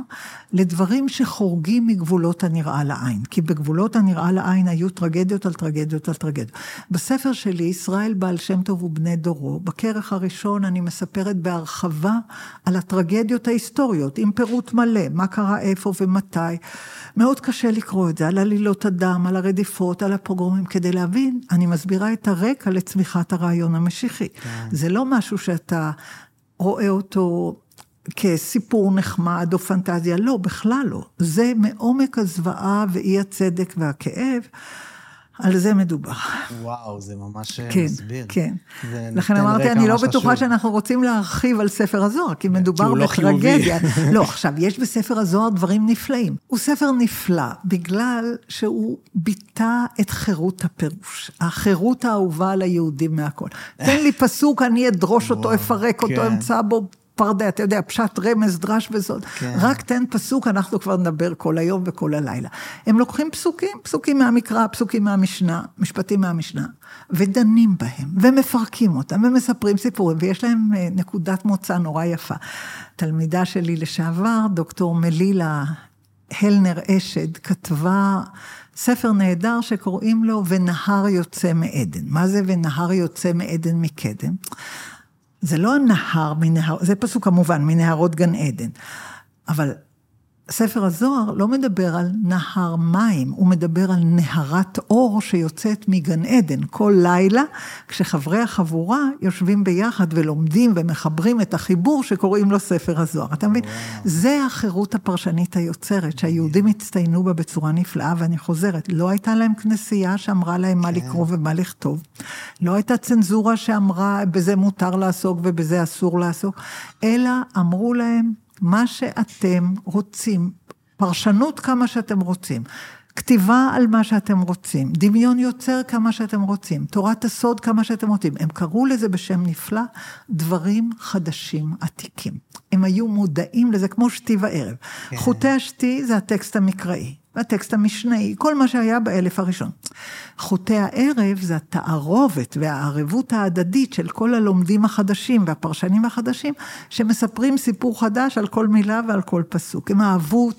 [0.53, 3.23] לדברים שחורגים מגבולות הנראה לעין.
[3.29, 6.51] כי בגבולות הנראה לעין היו טרגדיות על טרגדיות על טרגדיות.
[6.91, 12.13] בספר שלי, ישראל בעל שם טוב ובני דורו, בכרך הראשון אני מספרת בהרחבה
[12.65, 16.39] על הטרגדיות ההיסטוריות, עם פירוט מלא, מה קרה איפה ומתי.
[17.17, 21.65] מאוד קשה לקרוא את זה, על עלילות הדם, על הרדיפות, על הפוגרומים, כדי להבין, אני
[21.65, 24.29] מסבירה את הרקע לצמיחת הרעיון המשיחי.
[24.29, 24.67] כן.
[24.71, 25.91] זה לא משהו שאתה...
[26.57, 27.55] רואה אותו
[28.15, 31.05] כסיפור נחמד או פנטזיה, לא, בכלל לא.
[31.17, 34.41] זה מעומק הזוועה ואי הצדק והכאב.
[35.39, 36.11] על זה מדובר.
[36.61, 38.25] וואו, זה ממש כן, מסביר.
[38.29, 39.13] כן, כן.
[39.15, 40.35] לכן אמרתי, אני לא בטוחה חשוב.
[40.35, 43.79] שאנחנו רוצים להרחיב על ספר הזוהר, כי מדובר כי בטרגדיה.
[43.97, 46.35] לא, לא, עכשיו, יש בספר הזוהר דברים נפלאים.
[46.47, 51.31] הוא ספר נפלא, בגלל שהוא ביטא את חירות הפירוש.
[51.41, 53.47] החירות האהובה על היהודים מהכל.
[53.77, 56.25] תן לי פסוק, אני אדרוש אותו, אפרק אותו, כן.
[56.25, 56.87] אמצא בו
[57.17, 59.25] פרדה, אתה יודע, פשט, רמז, דרש וזאת.
[59.25, 59.57] כן.
[59.61, 62.49] רק תן פסוק, אנחנו כבר נדבר כל היום וכל הלילה.
[62.87, 66.65] הם לוקחים פסוקים, פסוקים מהמקרא, פסוקים מהמשנה, משפטים מהמשנה,
[67.09, 72.35] ודנים בהם, ומפרקים אותם, ומספרים סיפורים, ויש להם אה, נקודת מוצא נורא יפה.
[72.95, 75.63] תלמידה שלי לשעבר, דוקטור מלילה
[76.41, 78.21] הלנר אשד, כתבה
[78.75, 82.01] ספר נהדר שקוראים לו "ונהר יוצא מעדן".
[82.05, 84.33] מה זה "ונהר יוצא מעדן מקדם"?
[85.41, 88.69] זה לא הנהר מנהר, זה פסוק כמובן, מנהרות גן עדן.
[89.49, 89.73] אבל
[90.51, 96.59] ספר הזוהר לא מדבר על נהר מים, הוא מדבר על נהרת אור שיוצאת מגן עדן.
[96.69, 97.43] כל לילה,
[97.87, 103.33] כשחברי החבורה יושבים ביחד ולומדים ומחברים את החיבור שקוראים לו ספר הזוהר.
[103.33, 103.63] אתה מבין?
[104.03, 110.17] זה החירות הפרשנית היוצרת, שהיהודים הצטיינו בה בצורה נפלאה, ואני חוזרת, לא הייתה להם כנסייה
[110.17, 110.95] שאמרה להם מה כן.
[110.95, 112.03] לקרוא ומה לכתוב.
[112.61, 116.61] לא הייתה צנזורה שאמרה, בזה מותר לעסוק ובזה אסור לעסוק,
[117.03, 120.51] אלא אמרו להם, מה שאתם רוצים,
[120.97, 122.63] פרשנות כמה שאתם רוצים,
[123.15, 128.33] כתיבה על מה שאתם רוצים, דמיון יוצר כמה שאתם רוצים, תורת הסוד כמה שאתם רוצים.
[128.39, 129.81] הם קראו לזה בשם נפלא,
[130.29, 132.33] דברים חדשים עתיקים.
[132.71, 134.75] הם היו מודעים לזה כמו שתי וערב.
[135.09, 135.17] כן.
[135.17, 137.15] חוטי השתי זה הטקסט המקראי.
[137.37, 139.69] והטקסט המשנאי, כל מה שהיה באלף הראשון.
[140.37, 146.53] חוטי הערב זה התערובת והערבות ההדדית של כל הלומדים החדשים והפרשנים החדשים,
[146.89, 149.91] שמספרים סיפור חדש על כל מילה ועל כל פסוק.
[149.91, 150.49] הם אהבו,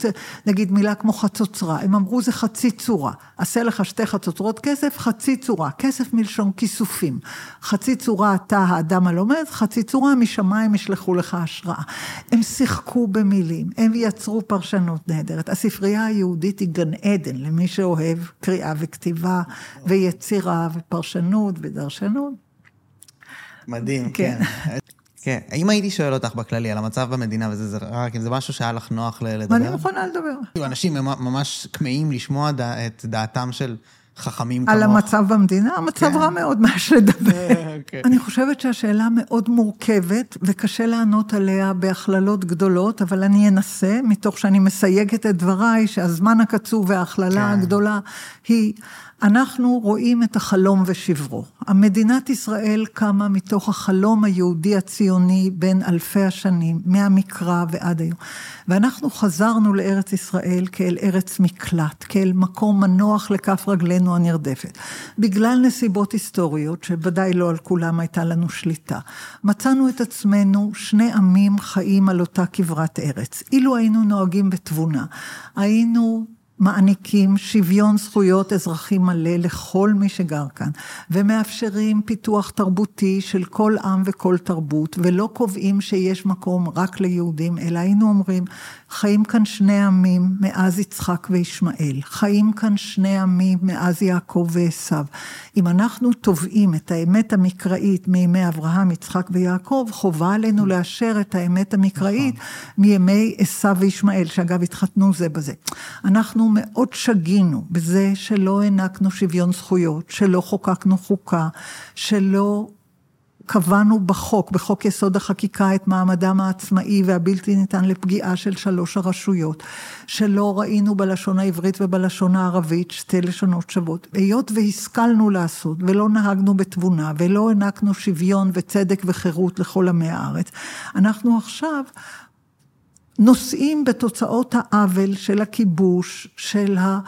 [0.46, 3.12] נגיד מילה כמו חצוצרה, הם אמרו זה חצי צורה.
[3.36, 5.70] עשה לך שתי חצוצרות כסף, חצי צורה.
[5.78, 7.18] כסף מלשון כיסופים.
[7.62, 11.82] חצי צורה אתה האדם הלומד, חצי צורה משמיים ישלחו לך השראה.
[12.32, 15.48] הם שיחקו במילים, הם יצרו פרשנות נהדרת.
[15.48, 19.42] הספרייה היהודית היא גן עדן למי שאוהב קריאה וכתיבה
[19.86, 22.34] ויצירה ופרשנות ודרשנות.
[23.68, 24.38] מדהים, כן.
[24.64, 24.78] כן.
[25.22, 28.52] כן, אם הייתי שואל אותך בכללי על המצב במדינה וזה, זה רק אם זה משהו
[28.52, 29.56] שהיה לך נוח לדבר?
[29.56, 30.64] אני מוכנה לדבר.
[30.66, 32.50] אנשים ממש כמהים לשמוע
[32.86, 33.76] את דעתם של
[34.18, 34.76] חכמים כמוך.
[34.76, 35.70] על המצב במדינה?
[35.76, 36.18] המצב כן.
[36.18, 37.32] רע מאוד מה לדבר.
[37.32, 38.02] אה, אוקיי.
[38.04, 44.58] אני חושבת שהשאלה מאוד מורכבת, וקשה לענות עליה בהכללות גדולות, אבל אני אנסה, מתוך שאני
[44.58, 47.60] מסייגת את דבריי, שהזמן הקצוב וההכללה כן.
[47.60, 47.98] הגדולה
[48.48, 48.72] היא...
[49.22, 51.44] אנחנו רואים את החלום ושברו.
[51.66, 58.14] המדינת ישראל קמה מתוך החלום היהודי הציוני בין אלפי השנים, מהמקרא ועד היום.
[58.68, 64.78] ואנחנו חזרנו לארץ ישראל כאל ארץ מקלט, כאל מקום מנוח לכף רגלינו הנרדפת.
[65.18, 68.98] בגלל נסיבות היסטוריות, שוודאי לא על כולם הייתה לנו שליטה,
[69.44, 73.42] מצאנו את עצמנו שני עמים חיים על אותה כברת ארץ.
[73.52, 75.04] אילו היינו נוהגים בתבונה,
[75.56, 80.70] היינו מעניקים שוויון זכויות אזרחי מלא לכל מי שגר כאן,
[81.10, 87.78] ומאפשרים פיתוח תרבותי של כל עם וכל תרבות, ולא קובעים שיש מקום רק ליהודים, אלא
[87.78, 88.44] היינו אומרים,
[88.90, 94.96] חיים כאן שני עמים מאז יצחק וישמעאל, חיים כאן שני עמים מאז יעקב ועשו.
[95.56, 101.74] אם אנחנו תובעים את האמת המקראית מימי אברהם, יצחק ויעקב, חובה עלינו לאשר את האמת
[101.74, 102.46] המקראית נכון.
[102.78, 105.52] מימי עשו וישמעאל, שאגב התחתנו זה בזה.
[106.04, 111.48] אנחנו מאוד שגינו בזה שלא הענקנו שוויון זכויות, שלא חוקקנו חוקה,
[111.94, 112.68] שלא
[113.48, 119.62] קבענו בחוק, בחוק יסוד החקיקה, את מעמדם העצמאי והבלתי ניתן לפגיעה של שלוש הרשויות,
[120.06, 124.06] שלא ראינו בלשון העברית ובלשון הערבית שתי לשונות שוות.
[124.12, 130.50] היות והשכלנו לעשות, ולא נהגנו בתבונה, ולא הענקנו שוויון וצדק וחירות לכל עמי הארץ,
[130.94, 131.84] אנחנו עכשיו
[133.18, 136.98] נושאים בתוצאות העוול של הכיבוש, של ה...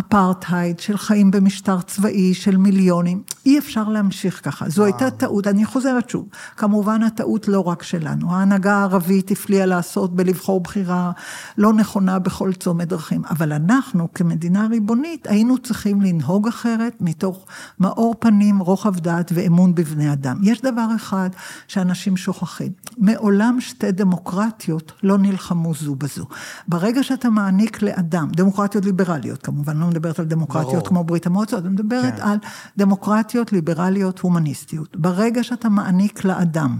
[0.00, 3.22] אפרטהייד, של חיים במשטר צבאי, של מיליונים.
[3.46, 4.68] אי אפשר להמשיך ככה.
[4.68, 4.94] זו וואו.
[4.94, 6.28] הייתה טעות, אני חוזרת שוב.
[6.56, 8.34] כמובן הטעות לא רק שלנו.
[8.34, 11.12] ההנהגה הערבית הפליאה לעשות בלבחור בחירה
[11.58, 13.22] לא נכונה בכל צומת דרכים.
[13.30, 17.46] אבל אנחנו, כמדינה ריבונית, היינו צריכים לנהוג אחרת מתוך
[17.80, 20.38] מאור פנים, רוחב דעת ואמון בבני אדם.
[20.42, 21.30] יש דבר אחד
[21.68, 22.72] שאנשים שוכחים.
[22.98, 26.26] מעולם שתי דמוקרטיות לא נלחמו זו בזו.
[26.68, 30.88] ברגע שאתה מעניק לאדם, דמוקרטיות ליברליות כמובן, לא מדברת על דמוקרטיות ברור.
[30.88, 32.22] כמו ברית המועצות, אני מדברת כן.
[32.22, 32.38] על
[32.76, 34.96] דמוקרטיות ליברליות הומניסטיות.
[34.96, 36.78] ברגע שאתה מעניק לאדם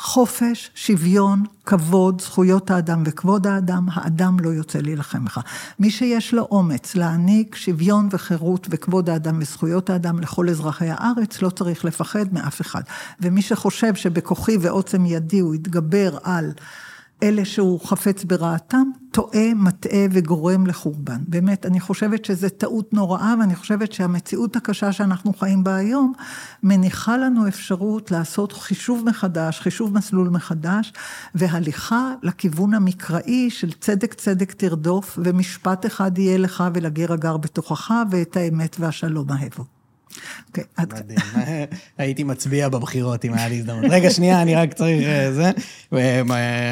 [0.00, 5.40] חופש, שוויון, כבוד, זכויות האדם וכבוד האדם, האדם לא יוצא להילחם בך.
[5.78, 11.50] מי שיש לו אומץ להעניק שוויון וחירות וכבוד האדם וזכויות האדם לכל אזרחי הארץ, לא
[11.50, 12.82] צריך לפחד מאף אחד.
[13.20, 16.52] ומי שחושב שבכוחי ועוצם ידי הוא יתגבר על...
[17.22, 21.18] אלה שהוא חפץ ברעתם, טועה, מטעה וגורם לחורבן.
[21.28, 26.12] באמת, אני חושבת שזו טעות נוראה, ואני חושבת שהמציאות הקשה שאנחנו חיים בה היום,
[26.62, 30.92] מניחה לנו אפשרות לעשות חישוב מחדש, חישוב מסלול מחדש,
[31.34, 38.36] והליכה לכיוון המקראי של צדק צדק תרדוף, ומשפט אחד יהיה לך ולגר הגר בתוכך, ואת
[38.36, 39.79] האמת והשלום אהבו.
[40.48, 41.18] אוקיי, מדהים.
[41.98, 43.90] הייתי מצביע בבחירות אם היה לי הזדמנות.
[43.90, 45.50] רגע, שנייה, אני רק צריך אה, זה.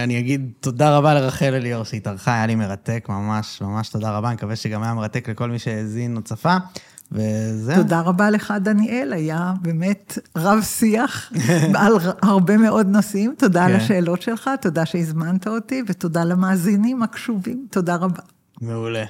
[0.04, 4.28] אני אגיד תודה רבה לרחל אליאור שהתארחה, היה לי מרתק, ממש, ממש תודה רבה.
[4.28, 6.56] אני מקווה שגם היה מרתק לכל מי שהאזין או צפה.
[7.12, 7.76] וזהו.
[7.76, 11.32] תודה רבה לך, דניאל, היה באמת רב שיח
[11.74, 11.92] על
[12.22, 13.34] הרבה מאוד נושאים.
[13.38, 13.76] תודה על כן.
[13.80, 17.66] השאלות שלך, תודה שהזמנת אותי, ותודה למאזינים הקשובים.
[17.70, 18.22] תודה רבה.
[18.60, 19.04] מעולה.